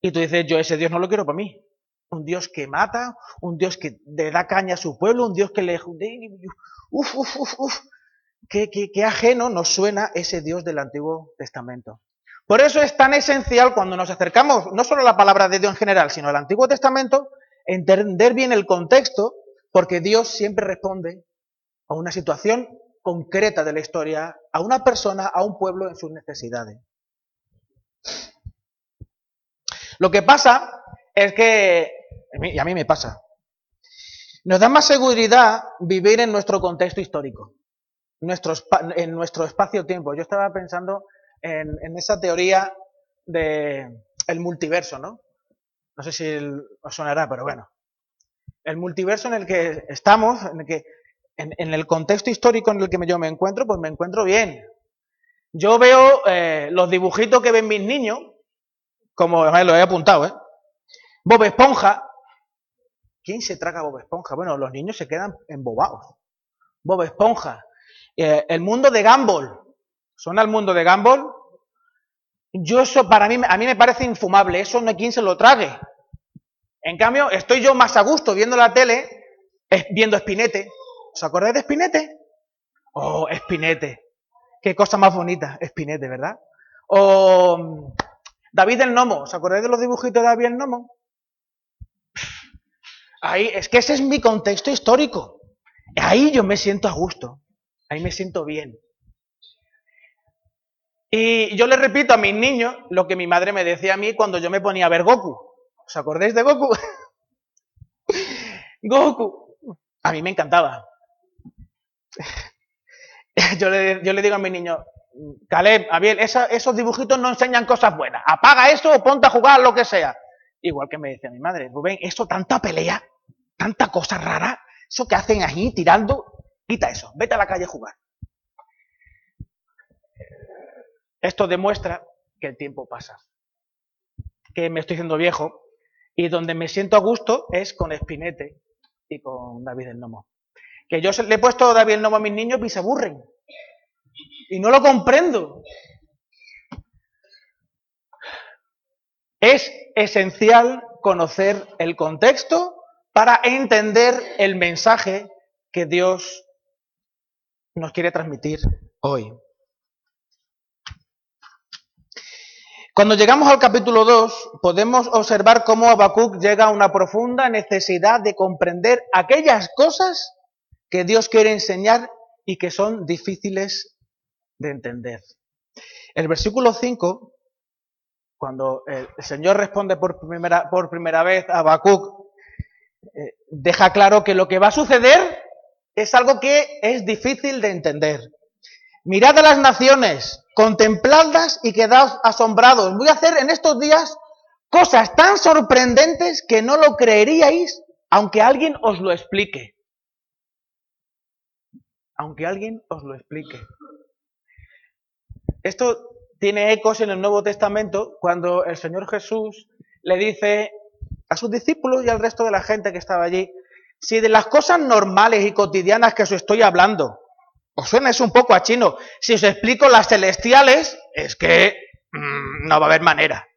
y 0.02 0.12
tú 0.12 0.20
dices, 0.20 0.46
yo 0.48 0.58
ese 0.58 0.78
Dios 0.78 0.90
no 0.90 1.00
lo 1.00 1.08
quiero 1.08 1.26
para 1.26 1.36
mí. 1.36 1.62
Un 2.12 2.26
Dios 2.26 2.50
que 2.50 2.68
mata, 2.68 3.16
un 3.42 3.58
Dios 3.58 3.78
que 3.78 4.00
le 4.06 4.32
da 4.32 4.46
caña 4.46 4.76
a 4.76 4.78
su 4.78 4.98
pueblo, 4.98 5.26
un 5.26 5.34
Dios 5.34 5.52
que 5.52 5.62
le... 5.62 5.80
Uf, 6.92 7.16
uf, 7.16 7.36
uf, 7.38 7.54
uf. 7.58 7.80
Qué, 8.50 8.70
qué 8.70 9.04
ajeno 9.06 9.50
nos 9.50 9.70
suena 9.70 10.12
ese 10.14 10.42
Dios 10.42 10.64
del 10.64 10.80
Antiguo 10.80 11.32
Testamento. 11.38 12.02
Por 12.46 12.60
eso 12.60 12.82
es 12.82 12.98
tan 12.98 13.14
esencial 13.14 13.74
cuando 13.74 13.96
nos 13.96 14.10
acercamos 14.10 14.66
no 14.74 14.84
solo 14.84 15.02
a 15.02 15.06
la 15.06 15.16
palabra 15.16 15.48
de 15.48 15.60
Dios 15.60 15.72
en 15.72 15.78
general, 15.78 16.12
sino 16.12 16.28
al 16.28 16.36
Antiguo 16.36 16.68
Testamento, 16.68 17.30
entender 17.66 18.34
bien 18.34 18.52
el 18.52 18.66
contexto, 18.66 19.36
porque 19.72 20.02
Dios 20.02 20.28
siempre 20.28 20.66
responde 20.66 21.24
a 21.88 21.96
una 21.96 22.12
situación 22.12 22.68
concreta 23.02 23.64
de 23.64 23.74
la 23.74 23.80
historia, 23.80 24.36
a 24.52 24.62
una 24.62 24.84
persona, 24.84 25.28
a 25.28 25.46
un 25.46 25.58
pueblo 25.58 25.88
en 25.88 25.96
sus 25.96 26.12
necesidades. 26.12 26.78
Lo 30.00 30.12
que 30.12 30.24
pasa 30.24 30.84
es 31.14 31.34
que, 31.34 31.92
y 32.34 32.60
a 32.60 32.66
mí 32.66 32.74
me 32.74 32.86
pasa, 32.86 33.22
nos 34.44 34.60
da 34.60 34.70
más 34.70 34.86
seguridad 34.86 35.62
vivir 35.80 36.20
en 36.20 36.32
nuestro 36.32 36.60
contexto 36.60 37.02
histórico, 37.02 37.54
en 38.20 39.12
nuestro 39.12 39.46
espacio-tiempo. 39.46 40.16
Yo 40.16 40.22
estaba 40.22 40.52
pensando 40.52 41.06
en, 41.42 41.98
esa 41.98 42.20
teoría 42.20 42.74
del 43.26 44.04
el 44.28 44.40
multiverso, 44.40 44.98
¿no? 44.98 45.22
No 45.96 46.04
sé 46.04 46.12
si 46.12 46.38
os 46.82 46.96
sonará, 46.96 47.30
pero 47.30 47.44
bueno. 47.44 47.70
El 48.64 48.78
multiverso 48.78 49.28
en 49.28 49.36
el 49.36 49.46
que 49.46 49.86
estamos, 49.90 50.44
en 50.44 50.62
el 50.62 50.66
que 50.66 50.84
en, 51.38 51.74
el 51.74 51.86
contexto 51.88 52.30
histórico 52.30 52.72
en 52.72 52.82
el 52.82 52.90
que 52.90 52.98
yo 53.08 53.20
me 53.20 53.28
encuentro, 53.28 53.66
pues 53.66 53.80
me 53.80 53.90
encuentro 53.90 54.24
bien. 54.24 54.64
Yo 55.54 55.78
veo 55.78 56.22
eh, 56.26 56.70
los 56.72 56.90
dibujitos 56.90 57.42
que 57.42 57.52
ven 57.52 57.68
mis 57.68 57.82
niños 57.82 58.20
como 59.14 59.46
lo 59.46 59.76
he 59.76 59.82
apuntado, 59.82 60.26
¿eh? 60.26 60.34
Bob 61.24 61.44
Esponja. 61.44 62.08
¿Quién 63.24 63.42
se 63.42 63.58
traga 63.58 63.84
Bob 63.84 64.00
Esponja? 64.00 64.36
Bueno, 64.36 64.58
los 64.58 64.72
niños 64.72 64.98
se 64.98 65.08
quedan 65.08 65.36
embobados. 65.48 66.16
Bob 66.84 67.04
Esponja. 67.04 67.64
Eh, 68.16 68.46
el 68.50 68.62
mundo 68.62 68.90
de 68.90 69.04
Gumball. 69.04 69.60
¿Suena 70.16 70.42
el 70.42 70.48
mundo 70.48 70.74
de 70.74 70.84
Gumball? 70.84 71.32
Yo 72.54 72.82
eso 72.82 73.08
para 73.08 73.28
mí, 73.28 73.40
a 73.48 73.58
mí 73.58 73.66
me 73.66 73.76
parece 73.76 74.04
infumable. 74.04 74.60
Eso 74.60 74.82
no 74.82 74.90
hay 74.90 74.96
quien 74.96 75.12
se 75.12 75.22
lo 75.22 75.38
trague. 75.38 75.70
En 76.82 76.98
cambio, 76.98 77.30
estoy 77.30 77.62
yo 77.62 77.76
más 77.76 77.96
a 77.96 78.02
gusto 78.02 78.34
viendo 78.34 78.58
la 78.58 78.74
tele, 78.74 79.08
viendo 79.92 80.18
Espinete. 80.18 80.70
¿Os 81.14 81.24
acordáis 81.24 81.54
de 81.54 81.60
Espinete? 81.62 82.18
Oh, 82.94 83.28
Espinete. 83.30 84.06
Qué 84.62 84.76
cosa 84.76 84.98
más 84.98 85.16
bonita, 85.16 85.58
Espinete, 85.60 86.08
¿verdad? 86.08 86.40
O 86.88 87.94
David 88.52 88.82
el 88.82 88.94
Nomo, 88.94 89.22
¿os 89.22 89.34
acordáis 89.34 89.64
de 89.64 89.70
los 89.70 89.80
dibujitos 89.80 90.22
de 90.22 90.28
David 90.28 90.46
el 90.46 90.58
Nomo? 90.58 90.92
Ahí, 93.22 93.50
es 93.54 93.70
que 93.70 93.78
ese 93.78 93.94
es 93.94 94.02
mi 94.02 94.20
contexto 94.20 94.72
histórico. 94.72 95.40
Ahí 95.96 96.32
yo 96.32 96.44
me 96.44 96.58
siento 96.58 96.88
a 96.88 96.92
gusto. 96.92 97.40
Ahí 97.90 98.02
me 98.02 98.12
siento 98.12 98.46
bien. 98.46 98.78
Y 101.10 101.56
yo 101.58 101.68
le 101.68 101.76
repito 101.76 102.14
a 102.14 102.18
mis 102.18 102.34
niños 102.34 102.76
lo 102.90 103.08
que 103.08 103.18
mi 103.18 103.28
madre 103.28 103.52
me 103.52 103.64
decía 103.64 103.94
a 103.94 103.98
mí 103.98 104.16
cuando 104.16 104.38
yo 104.38 104.50
me 104.50 104.62
ponía 104.62 104.86
a 104.86 104.90
ver 104.90 105.04
Goku. 105.04 105.38
¿Os 105.86 105.96
acordáis 105.96 106.34
de 106.34 106.42
Goku? 106.42 106.70
Goku. 108.82 109.58
A 110.04 110.12
mí 110.14 110.22
me 110.22 110.32
encantaba. 110.32 110.88
Yo 113.58 113.70
le, 113.70 114.22
digo 114.22 114.36
a 114.36 114.40
mis 114.40 114.52
niños, 114.52 114.80
Caleb, 115.48 115.88
Abiel, 115.90 116.20
esos 116.20 116.76
dibujitos 116.76 117.18
no 117.20 117.30
enseñan 117.30 117.66
cosas 117.66 117.96
buenas. 117.96 118.22
Apaga 118.26 118.72
eso 118.72 118.94
o 118.94 119.04
ponte 119.04 119.28
a 119.28 119.30
jugar 119.30 119.62
lo 119.62 119.74
que 119.74 119.86
sea. 119.86 120.18
Igual 120.62 120.88
que 120.90 120.98
me 120.98 121.12
decía 121.12 121.32
mi 121.32 121.40
madre, 121.40 121.70
Rubén, 121.74 121.98
eso 122.02 122.28
tanta 122.28 122.60
pelea, 122.60 123.04
tanta 123.62 123.90
cosa 123.90 124.18
rara, 124.18 124.60
eso 124.90 125.08
que 125.08 125.14
hacen 125.14 125.44
ahí 125.44 125.72
tirando, 125.72 126.26
quita 126.68 126.90
eso, 126.90 127.12
vete 127.16 127.36
a 127.36 127.38
la 127.38 127.46
calle 127.46 127.66
a 127.66 127.68
jugar. 127.68 127.94
Esto 131.22 131.48
demuestra 131.48 132.04
que 132.40 132.48
el 132.48 132.58
tiempo 132.58 132.88
pasa, 132.88 133.20
que 134.56 134.72
me 134.72 134.80
estoy 134.80 134.96
haciendo 134.96 135.16
viejo 135.16 135.62
y 136.16 136.28
donde 136.30 136.56
me 136.56 136.68
siento 136.68 136.98
a 136.98 137.02
gusto 137.02 137.46
es 137.52 137.76
con 137.76 137.92
Espinete 137.92 138.60
y 139.08 139.22
con 139.22 139.64
David 139.64 139.90
el 139.90 140.00
Nomo. 140.00 140.28
Que 140.90 141.00
yo 141.00 141.12
le 141.12 141.36
he 141.36 141.40
puesto 141.40 141.72
David 141.76 141.94
el 141.94 142.02
Nomo 142.02 142.16
a 142.16 142.20
mis 142.20 142.34
niños 142.34 142.60
y 142.64 142.70
se 142.70 142.80
aburren. 142.80 143.24
Y 144.50 144.60
no 144.60 144.72
lo 144.72 144.82
comprendo. 144.82 145.62
Es 149.40 149.72
esencial 149.96 150.84
conocer 151.02 151.68
el 151.78 151.96
contexto 151.96 152.81
para 153.14 153.40
entender 153.44 154.16
el 154.38 154.56
mensaje 154.56 155.30
que 155.72 155.86
Dios 155.86 156.44
nos 157.76 157.92
quiere 157.92 158.12
transmitir 158.12 158.60
hoy. 159.02 159.34
Cuando 162.94 163.16
llegamos 163.16 163.48
al 163.48 163.60
capítulo 163.60 164.04
2, 164.04 164.60
podemos 164.62 165.08
observar 165.08 165.64
cómo 165.64 165.90
Habacuc 165.90 166.42
llega 166.42 166.66
a 166.66 166.72
una 166.72 166.92
profunda 166.92 167.50
necesidad 167.50 168.20
de 168.20 168.36
comprender 168.36 169.02
aquellas 169.14 169.70
cosas 169.76 170.34
que 170.90 171.06
Dios 171.06 171.30
quiere 171.30 171.54
enseñar 171.54 172.12
y 172.46 172.58
que 172.58 172.70
son 172.70 173.06
difíciles 173.06 173.96
de 174.60 174.72
entender. 174.72 175.22
El 176.14 176.28
versículo 176.28 176.74
5, 176.74 177.34
cuando 178.38 178.84
el 178.88 179.08
Señor 179.20 179.56
responde 179.56 179.96
por 179.96 180.20
primera, 180.20 180.70
por 180.70 180.90
primera 180.90 181.24
vez 181.24 181.50
a 181.50 181.60
Habacuc, 181.60 182.31
deja 183.50 183.94
claro 183.94 184.24
que 184.24 184.36
lo 184.36 184.48
que 184.48 184.60
va 184.60 184.68
a 184.68 184.72
suceder 184.72 185.42
es 185.96 186.14
algo 186.16 186.40
que 186.40 186.80
es 186.82 187.06
difícil 187.06 187.62
de 187.62 187.70
entender. 187.70 188.22
Mirad 189.04 189.38
a 189.40 189.42
las 189.42 189.58
naciones, 189.58 190.44
contempladlas 190.54 191.60
y 191.64 191.74
quedaos 191.74 192.20
asombrados. 192.24 192.98
Voy 192.98 193.08
a 193.08 193.14
hacer 193.14 193.38
en 193.38 193.50
estos 193.50 193.80
días 193.80 194.16
cosas 194.70 195.16
tan 195.16 195.38
sorprendentes 195.38 196.44
que 196.48 196.62
no 196.62 196.78
lo 196.78 196.96
creeríais 196.96 197.82
aunque 198.10 198.42
alguien 198.42 198.76
os 198.82 199.00
lo 199.00 199.12
explique. 199.12 199.76
Aunque 202.16 202.46
alguien 202.46 202.84
os 202.90 203.04
lo 203.04 203.16
explique. 203.16 203.60
Esto 205.64 206.10
tiene 206.40 206.74
ecos 206.74 207.02
en 207.02 207.10
el 207.10 207.22
Nuevo 207.22 207.42
Testamento 207.42 208.18
cuando 208.20 208.66
el 208.66 208.76
Señor 208.76 209.10
Jesús 209.10 209.68
le 210.04 210.18
dice 210.18 210.72
a 211.32 211.38
sus 211.38 211.50
discípulos 211.50 212.04
y 212.04 212.10
al 212.10 212.20
resto 212.20 212.44
de 212.44 212.52
la 212.52 212.62
gente 212.62 212.92
que 212.92 212.98
estaba 212.98 213.24
allí, 213.24 213.50
si 214.02 214.20
de 214.20 214.28
las 214.28 214.48
cosas 214.48 214.82
normales 214.82 215.46
y 215.46 215.54
cotidianas 215.54 216.14
que 216.14 216.24
os 216.24 216.32
estoy 216.34 216.62
hablando, 216.62 217.22
os 217.74 217.88
suena 217.88 218.10
eso 218.10 218.26
un 218.26 218.34
poco 218.34 218.54
a 218.54 218.62
chino, 218.62 218.98
si 219.22 219.36
os 219.36 219.44
explico 219.44 219.88
las 219.88 220.10
celestiales, 220.10 221.00
es 221.14 221.38
que 221.38 221.78
mm, 222.12 222.68
no 222.68 222.80
va 222.82 222.88
a 222.88 222.90
haber 222.90 223.02
manera. 223.02 223.48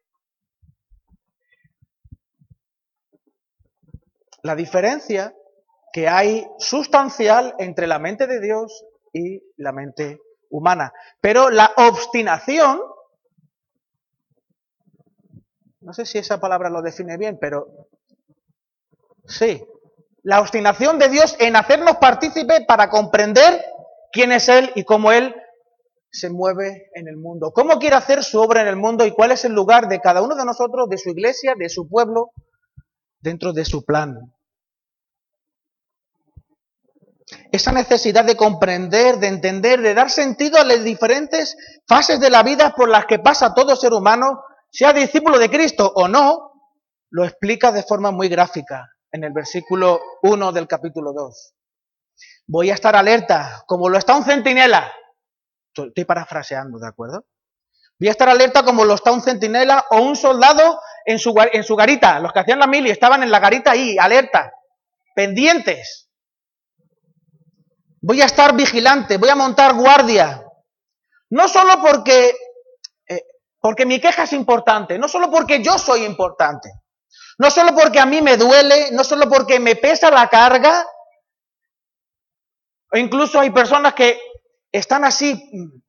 La 4.41 4.55
diferencia 4.55 5.33
que 5.91 6.07
hay 6.07 6.47
sustancial 6.57 7.55
entre 7.59 7.87
la 7.87 7.99
mente 7.99 8.25
de 8.25 8.39
Dios 8.39 8.85
y 9.11 9.41
la 9.57 9.73
mente 9.73 10.21
humana. 10.49 10.93
Pero 11.19 11.49
la 11.49 11.73
obstinación, 11.75 12.79
no 15.85 15.93
sé 15.93 16.05
si 16.05 16.17
esa 16.17 16.39
palabra 16.39 16.69
lo 16.69 16.81
define 16.81 17.15
bien, 17.15 17.37
pero 17.39 17.67
sí, 19.27 19.63
la 20.23 20.41
obstinación 20.41 20.97
de 20.97 21.09
Dios 21.09 21.35
en 21.39 21.55
hacernos 21.55 21.97
partícipes 21.97 22.65
para 22.67 22.89
comprender 22.89 23.63
quién 24.11 24.31
es 24.31 24.49
Él 24.49 24.71
y 24.73 24.83
cómo 24.83 25.11
Él 25.11 25.35
se 26.09 26.31
mueve 26.31 26.89
en 26.95 27.07
el 27.07 27.17
mundo, 27.17 27.51
cómo 27.51 27.77
quiere 27.77 27.97
hacer 27.97 28.23
su 28.23 28.41
obra 28.41 28.63
en 28.63 28.67
el 28.67 28.77
mundo 28.77 29.05
y 29.05 29.11
cuál 29.11 29.31
es 29.31 29.45
el 29.45 29.53
lugar 29.53 29.87
de 29.87 30.01
cada 30.01 30.23
uno 30.23 30.35
de 30.35 30.43
nosotros, 30.43 30.89
de 30.89 30.97
su 30.97 31.09
iglesia, 31.09 31.53
de 31.55 31.69
su 31.69 31.87
pueblo, 31.87 32.31
dentro 33.19 33.53
de 33.53 33.63
su 33.63 33.85
plan. 33.85 34.33
Esa 37.51 37.71
necesidad 37.71 38.25
de 38.25 38.35
comprender, 38.35 39.17
de 39.17 39.27
entender, 39.27 39.81
de 39.81 39.93
dar 39.93 40.09
sentido 40.09 40.57
a 40.57 40.63
las 40.63 40.83
diferentes 40.83 41.55
fases 41.87 42.19
de 42.19 42.31
la 42.31 42.41
vida 42.41 42.73
por 42.75 42.89
las 42.89 43.05
que 43.05 43.19
pasa 43.19 43.53
todo 43.53 43.75
ser 43.75 43.93
humano, 43.93 44.41
sea 44.75 44.91
discípulo 44.91 45.39
de 45.39 45.49
Cristo 45.49 45.89
o 45.95 46.09
no, 46.09 46.51
lo 47.09 47.23
explica 47.23 47.71
de 47.71 47.83
forma 47.83 48.11
muy 48.11 48.27
gráfica 48.27 48.89
en 49.09 49.23
el 49.23 49.31
versículo 49.31 50.01
1 50.23 50.51
del 50.51 50.67
capítulo 50.67 51.13
2. 51.13 51.53
Voy 52.47 52.69
a 52.71 52.73
estar 52.73 52.93
alerta, 52.93 53.63
como 53.67 53.87
lo 53.87 53.97
está 53.97 54.17
un 54.17 54.25
centinela. 54.25 54.91
Estoy 55.73 56.03
parafraseando, 56.03 56.77
¿de 56.77 56.87
acuerdo? 56.89 57.25
Voy 57.97 58.09
a 58.09 58.11
estar 58.11 58.27
alerta 58.27 58.63
como 58.63 58.83
lo 58.83 58.95
está 58.95 59.13
un 59.13 59.21
centinela 59.21 59.85
o 59.91 60.01
un 60.01 60.17
soldado 60.17 60.81
en 61.05 61.19
su, 61.19 61.33
en 61.53 61.63
su 61.63 61.77
garita. 61.77 62.19
Los 62.19 62.33
que 62.33 62.39
hacían 62.39 62.59
la 62.59 62.67
mili 62.67 62.89
estaban 62.89 63.23
en 63.23 63.31
la 63.31 63.39
garita 63.39 63.71
ahí, 63.71 63.97
alerta, 63.97 64.51
pendientes. 65.15 66.09
Voy 68.01 68.21
a 68.21 68.25
estar 68.25 68.53
vigilante, 68.53 69.15
voy 69.15 69.29
a 69.29 69.37
montar 69.37 69.73
guardia. 69.73 70.43
No 71.29 71.47
solo 71.47 71.81
porque, 71.81 72.35
porque 73.65 73.87
mi 73.87 73.99
queja 73.99 74.25
es 74.25 74.33
importante, 74.33 74.99
no 74.99 75.07
solo 75.07 75.31
porque 75.31 75.63
yo 75.63 75.79
soy 75.79 76.03
importante, 76.03 76.69
no 77.39 77.49
solo 77.49 77.73
porque 77.73 77.99
a 77.99 78.05
mí 78.05 78.21
me 78.21 78.37
duele, 78.37 78.91
no 78.91 79.03
solo 79.03 79.27
porque 79.27 79.59
me 79.59 79.75
pesa 79.75 80.11
la 80.11 80.27
carga, 80.27 80.85
o 82.93 82.95
incluso 82.95 83.39
hay 83.39 83.49
personas 83.49 83.95
que 83.95 84.21
están 84.71 85.03
así 85.03 85.33
mm, 85.33 85.81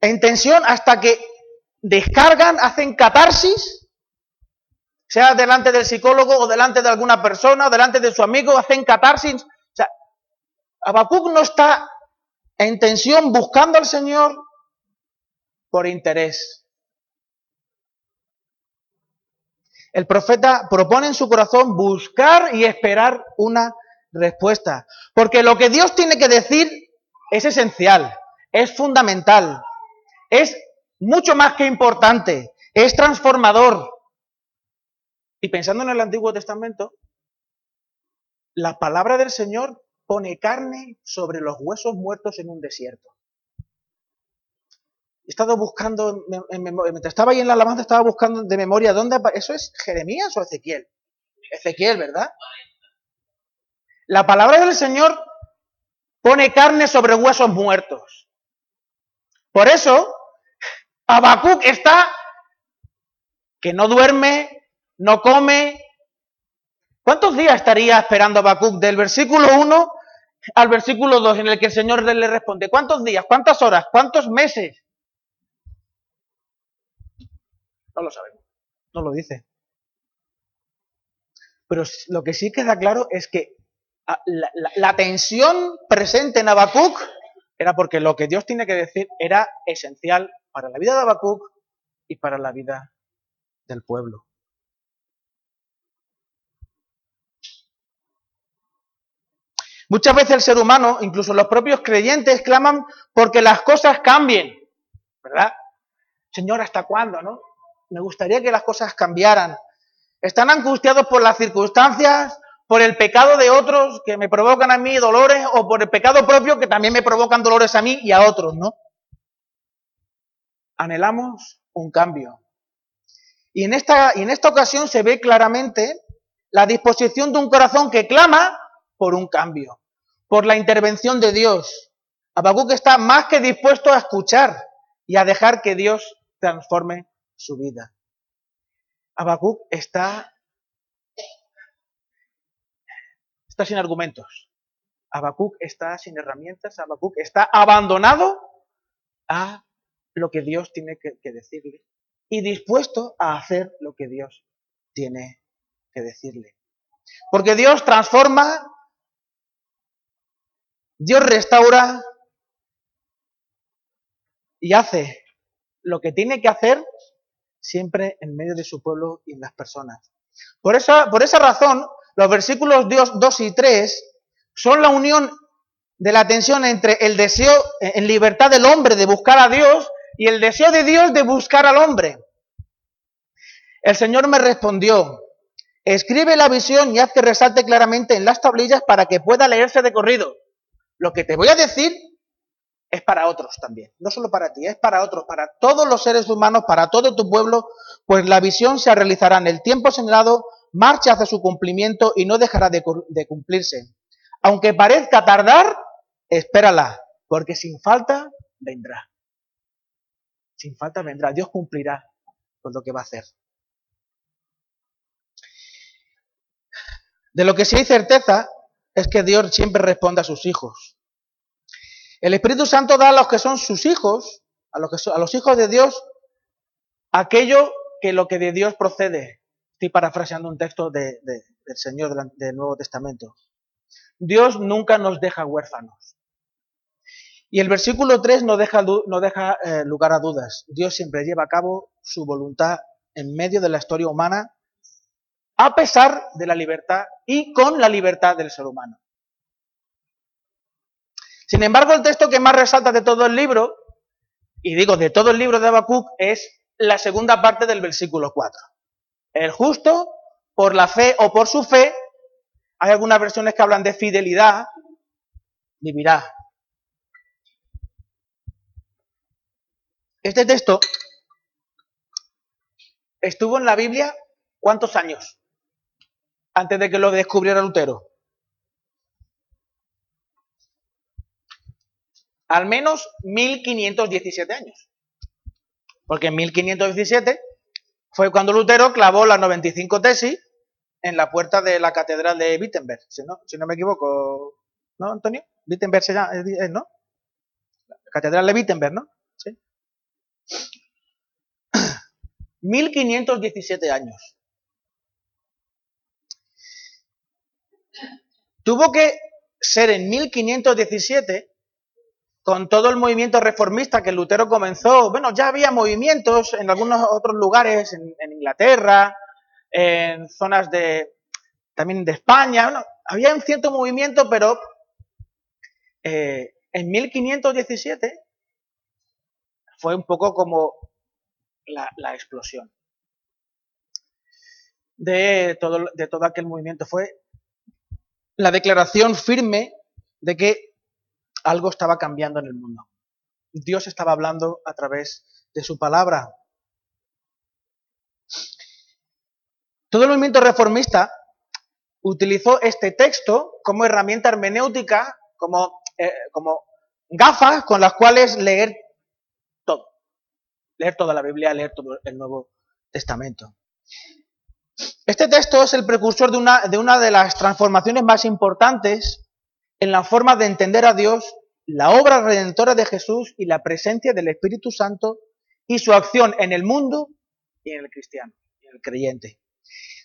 en 0.00 0.18
tensión 0.18 0.64
hasta 0.66 0.98
que 0.98 1.24
descargan, 1.80 2.58
hacen 2.58 2.96
catarsis, 2.96 3.86
sea 5.08 5.36
delante 5.36 5.70
del 5.70 5.86
psicólogo 5.86 6.38
o 6.38 6.48
delante 6.48 6.82
de 6.82 6.88
alguna 6.88 7.22
persona 7.22 7.68
o 7.68 7.70
delante 7.70 8.00
de 8.00 8.12
su 8.12 8.24
amigo, 8.24 8.58
hacen 8.58 8.82
catarsis. 8.82 9.44
O 9.44 9.74
sea, 9.74 9.86
Habacuc 10.80 11.30
no 11.30 11.42
está 11.42 11.88
en 12.58 12.80
tensión 12.80 13.30
buscando 13.30 13.78
al 13.78 13.86
Señor 13.86 14.34
por 15.70 15.86
interés. 15.86 16.59
El 19.92 20.06
profeta 20.06 20.68
propone 20.70 21.08
en 21.08 21.14
su 21.14 21.28
corazón 21.28 21.76
buscar 21.76 22.54
y 22.54 22.64
esperar 22.64 23.24
una 23.36 23.74
respuesta. 24.12 24.86
Porque 25.14 25.42
lo 25.42 25.56
que 25.56 25.68
Dios 25.68 25.94
tiene 25.94 26.18
que 26.18 26.28
decir 26.28 26.70
es 27.30 27.44
esencial, 27.44 28.14
es 28.52 28.76
fundamental, 28.76 29.62
es 30.30 30.56
mucho 30.98 31.34
más 31.34 31.54
que 31.54 31.66
importante, 31.66 32.52
es 32.74 32.94
transformador. 32.94 33.90
Y 35.40 35.48
pensando 35.48 35.84
en 35.84 35.90
el 35.90 36.00
Antiguo 36.00 36.32
Testamento, 36.32 36.92
la 38.54 38.78
palabra 38.78 39.16
del 39.16 39.30
Señor 39.30 39.82
pone 40.06 40.38
carne 40.38 40.98
sobre 41.02 41.40
los 41.40 41.56
huesos 41.60 41.94
muertos 41.94 42.38
en 42.38 42.50
un 42.50 42.60
desierto. 42.60 43.08
He 45.30 45.32
estado 45.32 45.56
buscando, 45.56 46.24
mientras 46.58 47.12
estaba 47.12 47.30
ahí 47.30 47.38
en 47.38 47.46
la 47.46 47.52
alabanza, 47.52 47.82
estaba 47.82 48.02
buscando 48.02 48.42
de 48.42 48.56
memoria 48.56 48.92
dónde 48.92 49.16
¿Eso 49.32 49.54
es 49.54 49.72
Jeremías 49.84 50.36
o 50.36 50.42
Ezequiel? 50.42 50.88
Ezequiel, 51.52 51.98
¿verdad? 51.98 52.32
La 54.08 54.26
palabra 54.26 54.58
del 54.58 54.74
Señor 54.74 55.24
pone 56.20 56.52
carne 56.52 56.88
sobre 56.88 57.14
huesos 57.14 57.48
muertos. 57.48 58.28
Por 59.52 59.68
eso, 59.68 60.12
Habacuc 61.06 61.64
está 61.64 62.12
que 63.60 63.72
no 63.72 63.86
duerme, 63.86 64.68
no 64.98 65.20
come. 65.20 65.80
¿Cuántos 67.04 67.36
días 67.36 67.54
estaría 67.54 68.00
esperando 68.00 68.40
Habacuc 68.40 68.80
del 68.80 68.96
versículo 68.96 69.60
1 69.60 69.92
al 70.56 70.68
versículo 70.68 71.20
2 71.20 71.38
en 71.38 71.46
el 71.46 71.60
que 71.60 71.66
el 71.66 71.72
Señor 71.72 72.02
le 72.02 72.26
responde? 72.26 72.68
¿Cuántos 72.68 73.04
días? 73.04 73.24
¿Cuántas 73.28 73.62
horas? 73.62 73.84
¿Cuántos 73.92 74.28
meses? 74.28 74.82
No 78.00 78.04
lo 78.04 78.10
sabemos. 78.10 78.42
No 78.94 79.02
lo 79.02 79.12
dice. 79.12 79.44
Pero 81.68 81.82
lo 82.08 82.24
que 82.24 82.32
sí 82.32 82.50
queda 82.50 82.78
claro 82.78 83.06
es 83.10 83.28
que 83.28 83.56
ah, 84.06 84.22
la, 84.76 84.96
tensión 84.96 85.76
presente 85.86 86.40
en 86.40 86.48
Habacuc 86.48 86.98
era 87.58 87.74
porque 87.74 88.00
lo 88.00 88.16
que 88.16 88.26
Dios 88.26 88.46
tiene 88.46 88.66
que 88.66 88.72
decir 88.72 89.06
era 89.18 89.50
esencial 89.66 90.30
para 90.50 90.70
la 90.70 90.78
vida 90.78 90.94
de 90.94 91.02
Habacuc 91.02 91.42
y 92.08 92.16
para 92.16 92.38
la 92.38 92.52
vida 92.52 92.90
del 93.68 93.82
pueblo. 93.82 94.24
Muchas 99.90 100.14
veces 100.14 100.30
el 100.30 100.40
ser 100.40 100.56
humano, 100.56 100.98
incluso 101.02 101.34
los 101.34 101.48
propios 101.48 101.82
creyentes, 101.82 102.40
claman 102.40 102.86
porque 103.12 103.42
las 103.42 103.60
cosas 103.60 104.00
cambien, 104.00 104.58
¿verdad? 105.22 105.52
Señor, 106.32 106.62
¿hasta 106.62 106.84
cuándo, 106.84 107.20
no? 107.20 107.40
Me 107.90 108.00
gustaría 108.00 108.40
que 108.40 108.52
las 108.52 108.62
cosas 108.62 108.94
cambiaran. 108.94 109.56
Están 110.22 110.50
angustiados 110.50 111.06
por 111.06 111.22
las 111.22 111.36
circunstancias, 111.36 112.38
por 112.66 112.80
el 112.82 112.96
pecado 112.96 113.36
de 113.36 113.50
otros 113.50 114.00
que 114.04 114.16
me 114.16 114.28
provocan 114.28 114.70
a 114.70 114.78
mí 114.78 114.96
dolores 114.96 115.44
o 115.54 115.66
por 115.66 115.82
el 115.82 115.90
pecado 115.90 116.26
propio 116.26 116.58
que 116.58 116.68
también 116.68 116.92
me 116.92 117.02
provocan 117.02 117.42
dolores 117.42 117.74
a 117.74 117.82
mí 117.82 117.98
y 118.02 118.12
a 118.12 118.28
otros, 118.28 118.54
¿no? 118.54 118.74
Anhelamos 120.76 121.60
un 121.72 121.90
cambio. 121.90 122.40
Y 123.52 123.64
en 123.64 123.74
esta, 123.74 124.12
y 124.14 124.22
en 124.22 124.30
esta 124.30 124.48
ocasión 124.48 124.86
se 124.86 125.02
ve 125.02 125.20
claramente 125.20 126.00
la 126.52 126.66
disposición 126.66 127.32
de 127.32 127.40
un 127.40 127.50
corazón 127.50 127.90
que 127.90 128.06
clama 128.06 128.56
por 128.96 129.14
un 129.14 129.26
cambio, 129.26 129.80
por 130.28 130.46
la 130.46 130.56
intervención 130.56 131.20
de 131.20 131.32
Dios. 131.32 131.90
Habacuc 132.36 132.70
está 132.70 132.98
más 132.98 133.26
que 133.26 133.40
dispuesto 133.40 133.92
a 133.92 133.98
escuchar 133.98 134.56
y 135.06 135.16
a 135.16 135.24
dejar 135.24 135.60
que 135.60 135.74
Dios 135.74 136.16
transforme 136.38 137.09
su 137.40 137.56
vida. 137.56 137.94
Habacuc 139.16 139.66
está, 139.70 140.30
está 143.48 143.64
sin 143.64 143.78
argumentos. 143.78 144.50
Habacuc 145.10 145.56
está 145.58 145.96
sin 145.96 146.18
herramientas. 146.18 146.78
Habacuc 146.78 147.16
está 147.16 147.48
abandonado 147.50 148.38
a 149.28 149.64
lo 150.14 150.30
que 150.30 150.42
Dios 150.42 150.70
tiene 150.72 150.98
que, 151.00 151.18
que 151.22 151.32
decirle 151.32 151.82
y 152.28 152.42
dispuesto 152.42 153.16
a 153.18 153.38
hacer 153.38 153.72
lo 153.80 153.94
que 153.94 154.06
Dios 154.06 154.44
tiene 154.92 155.42
que 155.92 156.02
decirle. 156.02 156.56
Porque 157.32 157.54
Dios 157.54 157.84
transforma, 157.84 158.70
Dios 160.98 161.20
restaura 161.24 162.02
y 164.60 164.74
hace 164.74 165.24
lo 165.82 166.00
que 166.00 166.12
tiene 166.12 166.42
que 166.42 166.48
hacer 166.48 166.84
siempre 167.60 168.16
en 168.20 168.36
medio 168.36 168.54
de 168.54 168.64
su 168.64 168.82
pueblo 168.82 169.22
y 169.26 169.34
en 169.34 169.40
las 169.40 169.52
personas. 169.52 170.10
Por 170.60 170.76
esa, 170.76 171.10
por 171.10 171.22
esa 171.22 171.38
razón, 171.38 171.86
los 172.16 172.28
versículos 172.28 172.86
2 172.88 173.40
y 173.40 173.54
3 173.54 174.04
son 174.54 174.82
la 174.82 174.88
unión 174.88 175.30
de 175.98 176.12
la 176.12 176.26
tensión 176.26 176.64
entre 176.64 176.94
el 177.00 177.16
deseo 177.16 177.52
en 177.80 178.06
libertad 178.06 178.50
del 178.50 178.64
hombre 178.64 178.96
de 178.96 179.06
buscar 179.06 179.38
a 179.38 179.48
Dios 179.48 179.88
y 180.16 180.28
el 180.28 180.40
deseo 180.40 180.72
de 180.72 180.82
Dios 180.84 181.12
de 181.12 181.22
buscar 181.22 181.66
al 181.66 181.76
hombre. 181.76 182.18
El 183.82 183.96
Señor 183.96 184.28
me 184.28 184.38
respondió, 184.38 185.22
escribe 185.84 186.36
la 186.36 186.48
visión 186.48 186.94
y 186.94 186.98
haz 186.98 187.12
que 187.12 187.22
resalte 187.22 187.64
claramente 187.64 188.14
en 188.14 188.24
las 188.24 188.40
tablillas 188.40 188.82
para 188.86 189.06
que 189.06 189.20
pueda 189.20 189.48
leerse 189.48 189.82
de 189.82 189.92
corrido. 189.92 190.36
Lo 190.98 191.12
que 191.12 191.24
te 191.24 191.36
voy 191.36 191.48
a 191.48 191.54
decir 191.54 191.92
es 192.90 193.02
para 193.02 193.28
otros 193.28 193.56
también, 193.60 193.92
no 193.98 194.10
solo 194.10 194.30
para 194.30 194.52
ti, 194.52 194.66
es 194.66 194.76
para 194.76 195.02
otros, 195.02 195.24
para 195.26 195.48
todos 195.60 195.88
los 195.88 196.02
seres 196.02 196.28
humanos, 196.28 196.64
para 196.66 196.88
todo 196.88 197.14
tu 197.14 197.30
pueblo, 197.30 197.68
pues 198.04 198.28
la 198.28 198.40
visión 198.40 198.78
se 198.78 198.92
realizará 198.94 199.38
en 199.38 199.46
el 199.46 199.62
tiempo 199.62 199.92
señalado, 199.92 200.44
marcha 200.72 201.12
hacia 201.12 201.26
su 201.26 201.40
cumplimiento 201.40 202.12
y 202.16 202.26
no 202.26 202.38
dejará 202.38 202.68
de, 202.68 202.82
de 203.08 203.26
cumplirse. 203.26 203.94
Aunque 204.42 204.74
parezca 204.74 205.24
tardar, 205.24 205.76
espérala, 206.28 207.00
porque 207.28 207.54
sin 207.54 207.80
falta 207.80 208.28
vendrá. 208.58 209.08
Sin 210.56 210.76
falta 210.76 211.02
vendrá, 211.02 211.32
Dios 211.32 211.48
cumplirá 211.48 212.04
con 212.60 212.72
lo 212.72 212.82
que 212.82 212.92
va 212.92 213.00
a 213.00 213.04
hacer. 213.04 213.24
De 217.32 217.44
lo 217.44 217.54
que 217.54 217.64
sí 217.64 217.76
hay 217.76 217.84
certeza 217.84 218.48
es 218.94 219.06
que 219.06 219.22
Dios 219.22 219.54
siempre 219.54 219.80
responde 219.80 220.22
a 220.22 220.24
sus 220.24 220.44
hijos. 220.46 220.99
El 222.20 222.34
Espíritu 222.34 222.66
Santo 222.66 222.98
da 222.98 223.08
a 223.08 223.12
los 223.12 223.28
que 223.28 223.38
son 223.38 223.56
sus 223.56 223.86
hijos, 223.86 224.42
a 224.72 224.78
los, 224.78 225.34
hijos 225.34 225.56
de 225.56 225.68
Dios, 225.68 226.02
aquello 227.12 227.72
que 228.02 228.12
lo 228.12 228.28
que 228.28 228.38
de 228.38 228.52
Dios 228.52 228.74
procede. 228.74 229.40
Estoy 229.72 229.88
parafraseando 229.88 230.48
un 230.48 230.58
texto 230.58 230.90
del 230.90 231.16
Señor 231.74 232.14
del, 232.36 232.56
Nuevo 232.56 232.76
Testamento. 232.76 233.34
Dios 234.18 234.60
nunca 234.60 234.98
nos 234.98 235.18
deja 235.20 235.46
huérfanos. 235.46 236.16
Y 237.48 237.60
el 237.60 237.68
versículo 237.68 238.20
3 238.20 238.44
no 238.44 238.58
deja, 238.58 238.82
no 238.82 239.20
deja 239.20 239.56
eh, 239.64 239.82
lugar 239.86 240.12
a 240.12 240.20
dudas. 240.20 240.66
Dios 240.68 240.94
siempre 240.94 241.24
lleva 241.24 241.44
a 241.44 241.48
cabo 241.48 241.90
su 242.02 242.26
voluntad 242.26 242.78
en 243.14 243.34
medio 243.34 243.60
de 243.62 243.70
la 243.70 243.78
historia 243.78 244.08
humana, 244.08 244.54
a 245.56 245.74
pesar 245.74 246.22
de 246.34 246.46
la 246.46 246.54
libertad 246.54 247.04
y 247.26 247.52
con 247.54 247.80
la 247.80 247.88
libertad 247.88 248.36
del 248.36 248.50
ser 248.50 248.66
humano. 248.66 248.98
Sin 251.50 251.64
embargo, 251.64 251.92
el 251.92 252.02
texto 252.02 252.30
que 252.30 252.38
más 252.38 252.54
resalta 252.54 252.92
de 252.92 253.02
todo 253.02 253.26
el 253.26 253.34
libro, 253.34 253.74
y 254.62 254.76
digo 254.76 254.96
de 254.96 255.10
todo 255.10 255.32
el 255.32 255.38
libro 255.38 255.58
de 255.58 255.66
Habacuc, 255.66 256.08
es 256.16 256.48
la 256.78 256.96
segunda 256.96 257.42
parte 257.42 257.66
del 257.66 257.80
versículo 257.80 258.30
4. 258.32 258.60
El 259.32 259.50
justo, 259.50 260.14
por 260.54 260.76
la 260.76 260.86
fe 260.86 261.16
o 261.18 261.32
por 261.32 261.48
su 261.48 261.64
fe, 261.64 261.92
hay 262.78 262.92
algunas 262.92 263.18
versiones 263.18 263.54
que 263.54 263.62
hablan 263.62 263.82
de 263.82 263.94
fidelidad, 263.94 264.66
vivirá. 265.80 266.32
Este 270.22 270.46
texto 270.46 270.78
estuvo 273.20 273.58
en 273.58 273.64
la 273.64 273.74
Biblia 273.74 274.14
¿cuántos 274.60 274.94
años? 274.94 275.40
Antes 276.54 276.78
de 276.78 276.90
que 276.90 277.00
lo 277.00 277.10
descubriera 277.10 277.60
Lutero. 277.60 278.09
Al 282.50 282.66
menos 282.66 283.08
1517 283.22 284.52
años. 284.52 284.90
Porque 286.04 286.26
en 286.26 286.34
1517 286.34 287.40
fue 288.10 288.32
cuando 288.32 288.52
Lutero 288.52 288.92
clavó 288.92 289.24
las 289.24 289.38
95 289.38 290.00
tesis 290.00 290.36
en 291.00 291.16
la 291.16 291.30
puerta 291.30 291.62
de 291.62 291.78
la 291.78 291.92
catedral 291.92 292.38
de 292.38 292.58
Wittenberg, 292.58 293.00
si 293.08 293.22
no, 293.22 293.38
si 293.46 293.56
no 293.56 293.66
me 293.66 293.74
equivoco, 293.74 294.58
¿no, 294.98 295.12
Antonio? 295.12 295.44
Wittenberg 295.64 296.02
se 296.02 296.12
llama, 296.12 296.32
¿no? 296.70 296.88
La 297.86 297.96
catedral 298.10 298.44
de 298.48 298.52
Wittenberg, 298.52 298.94
¿no? 298.94 299.08
Sí. 299.36 299.56
1517 302.62 303.90
años. 303.92 304.36
Tuvo 308.64 308.90
que 308.90 309.16
ser 309.60 309.90
en 309.90 310.10
1517 310.10 311.49
con 312.42 312.68
todo 312.68 312.88
el 312.88 312.96
movimiento 312.96 313.40
reformista 313.40 314.02
que 314.02 314.12
Lutero 314.12 314.48
comenzó, 314.48 315.10
bueno, 315.10 315.32
ya 315.34 315.48
había 315.48 315.70
movimientos 315.70 316.54
en 316.54 316.70
algunos 316.70 317.06
otros 317.10 317.36
lugares, 317.36 317.92
en, 317.92 318.32
Inglaterra, 318.32 319.16
en 319.70 320.28
zonas 320.28 320.70
de 320.70 321.12
también 321.74 322.04
de 322.04 322.12
España, 322.12 322.84
había 323.04 323.34
un 323.34 323.40
cierto 323.40 323.70
movimiento, 323.70 324.28
pero 324.28 324.58
eh, 326.02 326.54
en 326.72 326.90
1517 326.90 328.20
fue 329.78 329.94
un 329.94 330.04
poco 330.04 330.34
como 330.34 330.74
la, 331.66 332.14
explosión 332.14 332.70
de 334.96 335.56
todo, 335.60 335.86
de 335.94 336.06
todo 336.06 336.24
aquel 336.24 336.46
movimiento. 336.46 336.84
Fue 336.84 337.20
la 338.36 338.50
declaración 338.50 339.14
firme 339.14 339.72
de 340.20 340.36
que 340.36 340.69
algo 341.44 341.70
estaba 341.70 341.98
cambiando 341.98 342.40
en 342.40 342.46
el 342.46 342.54
mundo. 342.54 342.88
Dios 343.52 343.86
estaba 343.86 344.12
hablando 344.12 344.60
a 344.64 344.74
través 344.74 345.48
de 345.54 345.62
su 345.62 345.78
palabra. 345.78 346.34
Todo 349.88 350.04
el 350.04 350.08
movimiento 350.08 350.40
reformista 350.40 351.10
utilizó 352.02 352.60
este 352.60 352.92
texto 352.92 353.54
como 353.64 353.84
herramienta 353.84 354.28
hermenéutica, 354.28 355.16
como, 355.36 355.82
eh, 355.98 356.12
como 356.30 356.62
gafas 357.08 357.64
con 357.64 357.80
las 357.80 357.94
cuales 357.94 358.36
leer 358.36 358.74
todo. 359.64 359.86
Leer 360.78 360.94
toda 360.96 361.12
la 361.12 361.22
Biblia, 361.22 361.52
leer 361.52 361.72
todo 361.74 361.98
el 362.04 362.16
Nuevo 362.16 362.50
Testamento. 362.92 363.56
Este 365.04 365.28
texto 365.28 365.62
es 365.62 365.74
el 365.74 365.84
precursor 365.84 366.30
de 366.30 366.38
una, 366.38 366.60
de 366.68 366.78
una 366.78 366.98
de 366.98 367.10
las 367.10 367.34
transformaciones 367.34 368.04
más 368.04 368.24
importantes 368.24 369.29
en 369.80 369.90
la 369.90 370.04
forma 370.04 370.36
de 370.36 370.46
entender 370.46 370.84
a 370.84 370.94
Dios, 370.94 371.34
la 371.66 371.90
obra 371.90 372.20
redentora 372.20 372.74
de 372.74 372.84
Jesús 372.84 373.34
y 373.36 373.46
la 373.46 373.62
presencia 373.62 374.12
del 374.12 374.28
Espíritu 374.28 374.70
Santo 374.70 375.18
y 375.66 375.78
su 375.78 375.92
acción 375.92 376.34
en 376.38 376.52
el 376.52 376.64
mundo 376.64 377.08
y 377.64 377.72
en 377.72 377.84
el 377.84 377.90
cristiano, 377.90 378.32
y 378.60 378.66
en 378.66 378.74
el 378.74 378.80
creyente. 378.82 379.38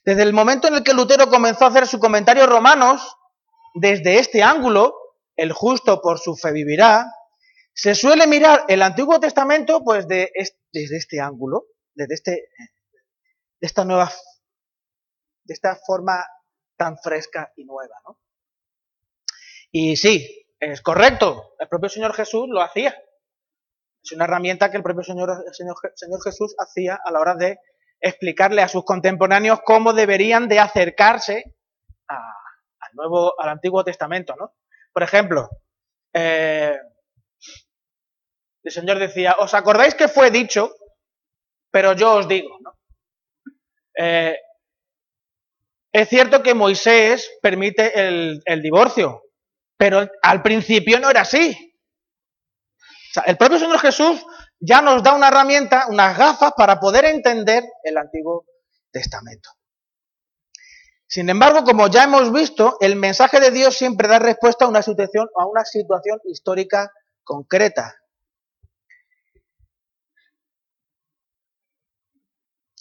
Desde 0.05 0.23
el 0.23 0.33
momento 0.33 0.67
en 0.67 0.75
el 0.75 0.83
que 0.83 0.93
Lutero 0.93 1.29
comenzó 1.29 1.65
a 1.65 1.69
hacer 1.69 1.87
su 1.87 1.99
comentario 1.99 2.45
romanos, 2.45 3.17
desde 3.73 4.19
este 4.19 4.43
ángulo, 4.43 4.95
el 5.35 5.51
justo 5.51 6.01
por 6.01 6.19
su 6.19 6.35
fe 6.35 6.51
vivirá, 6.53 7.11
se 7.73 7.93
suele 7.93 8.27
mirar 8.27 8.63
el 8.69 8.81
Antiguo 8.81 9.19
Testamento 9.19 9.83
pues 9.83 10.07
de 10.07 10.31
desde 10.71 10.97
este 10.97 11.19
ángulo, 11.19 11.65
desde 11.93 12.13
este, 12.13 12.31
de 13.59 13.67
esta 13.67 13.83
nueva, 13.83 14.11
de 15.43 15.53
esta 15.53 15.75
forma 15.75 16.25
tan 16.77 16.97
fresca 16.97 17.51
y 17.57 17.65
nueva, 17.65 17.95
¿no? 18.07 18.19
Y 19.77 19.97
sí, 19.97 20.47
es 20.57 20.81
correcto, 20.81 21.53
el 21.59 21.67
propio 21.67 21.89
Señor 21.89 22.13
Jesús 22.13 22.47
lo 22.47 22.61
hacía. 22.61 22.95
Es 24.01 24.13
una 24.13 24.23
herramienta 24.23 24.71
que 24.71 24.77
el 24.77 24.83
propio 24.83 25.03
Señor, 25.03 25.43
Señor, 25.51 26.23
Jesús 26.23 26.55
hacía 26.57 26.97
a 27.03 27.11
la 27.11 27.19
hora 27.19 27.35
de 27.35 27.57
explicarle 27.99 28.61
a 28.61 28.69
sus 28.69 28.85
contemporáneos 28.85 29.59
cómo 29.65 29.91
deberían 29.91 30.47
de 30.47 30.59
acercarse 30.59 31.57
al 32.07 32.93
nuevo, 32.93 33.33
al 33.37 33.49
Antiguo 33.49 33.83
Testamento, 33.83 34.33
¿no? 34.39 34.53
Por 34.93 35.03
ejemplo, 35.03 35.49
eh, 36.13 36.79
el 38.63 38.71
Señor 38.71 38.97
decía, 38.97 39.35
¿os 39.39 39.53
acordáis 39.53 39.93
que 39.93 40.07
fue 40.07 40.31
dicho? 40.31 40.73
Pero 41.69 41.91
yo 41.91 42.13
os 42.13 42.29
digo, 42.29 42.57
¿no? 42.61 42.79
Eh, 43.97 44.37
es 45.91 46.07
cierto 46.07 46.41
que 46.41 46.53
Moisés 46.53 47.29
permite 47.41 48.07
el, 48.07 48.41
el 48.45 48.61
divorcio, 48.61 49.24
pero 49.77 50.09
al 50.21 50.41
principio 50.41 50.99
no 50.99 51.09
era 51.09 51.21
así. 51.21 51.73
el 53.25 53.37
propio 53.37 53.59
Señor 53.59 53.79
Jesús 53.79 54.25
ya 54.59 54.81
nos 54.81 55.03
da 55.03 55.13
una 55.13 55.27
herramienta, 55.27 55.87
unas 55.89 56.17
gafas 56.17 56.53
para 56.55 56.79
poder 56.79 57.05
entender 57.05 57.63
el 57.83 57.97
Antiguo 57.97 58.45
Testamento. 58.91 59.49
Sin 61.07 61.29
embargo, 61.29 61.63
como 61.63 61.87
ya 61.87 62.03
hemos 62.03 62.33
visto, 62.33 62.77
el 62.81 62.95
mensaje 62.95 63.39
de 63.39 63.51
Dios 63.51 63.77
siempre 63.77 64.07
da 64.07 64.19
respuesta 64.19 64.65
a 64.65 64.67
una 64.67 64.81
situación, 64.81 65.27
a 65.37 65.45
una 65.45 65.63
situación 65.63 66.19
histórica 66.25 66.91
concreta. 67.23 67.95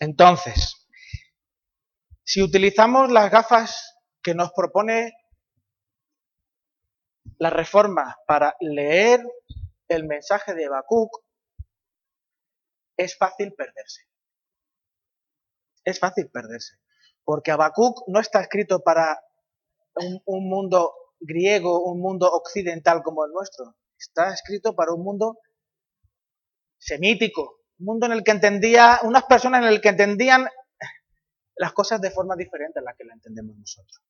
Entonces, 0.01 0.89
si 2.25 2.43
utilizamos 2.43 3.13
las 3.13 3.31
gafas 3.31 3.95
que 4.23 4.35
nos 4.35 4.53
propone 4.53 5.13
la 7.39 7.51
reforma 7.51 8.17
para 8.27 8.57
leer 8.61 9.23
el 9.89 10.05
mensaje 10.05 10.55
de 10.55 10.67
Habacuc, 10.67 11.11
es 12.97 13.17
fácil 13.17 13.53
perderse. 13.55 14.03
Es 15.85 15.99
fácil 15.99 16.31
perderse. 16.31 16.77
Porque 17.25 17.51
Habacuc 17.51 18.05
no 18.09 18.21
está 18.21 18.41
escrito 18.41 18.81
para 18.81 19.21
un, 19.97 20.23
un, 20.25 20.49
mundo 20.49 20.95
griego, 21.21 21.85
un 21.85 22.01
mundo 22.01 22.31
occidental 22.31 23.03
como 23.03 23.25
el 23.25 23.33
nuestro. 23.33 23.77
Está 23.99 24.33
escrito 24.33 24.75
para 24.75 24.93
un 24.93 25.03
mundo 25.03 25.39
semítico, 26.79 27.63
un 27.79 27.87
mundo 27.87 28.07
en 28.07 28.13
el 28.13 28.23
que 28.25 28.33
entendía, 28.33 29.01
unas 29.03 29.25
personas 29.25 29.63
en 29.63 29.69
el 29.69 29.81
que 29.81 29.89
entendían 29.89 30.47
las 31.57 31.73
cosas 31.73 32.01
de 32.01 32.11
forma 32.11 32.37
diferente 32.37 32.81
a 32.81 32.83
la 32.83 32.95
que 32.95 33.05
la 33.05 33.15
entendemos 33.15 33.57
nosotros. 33.57 34.03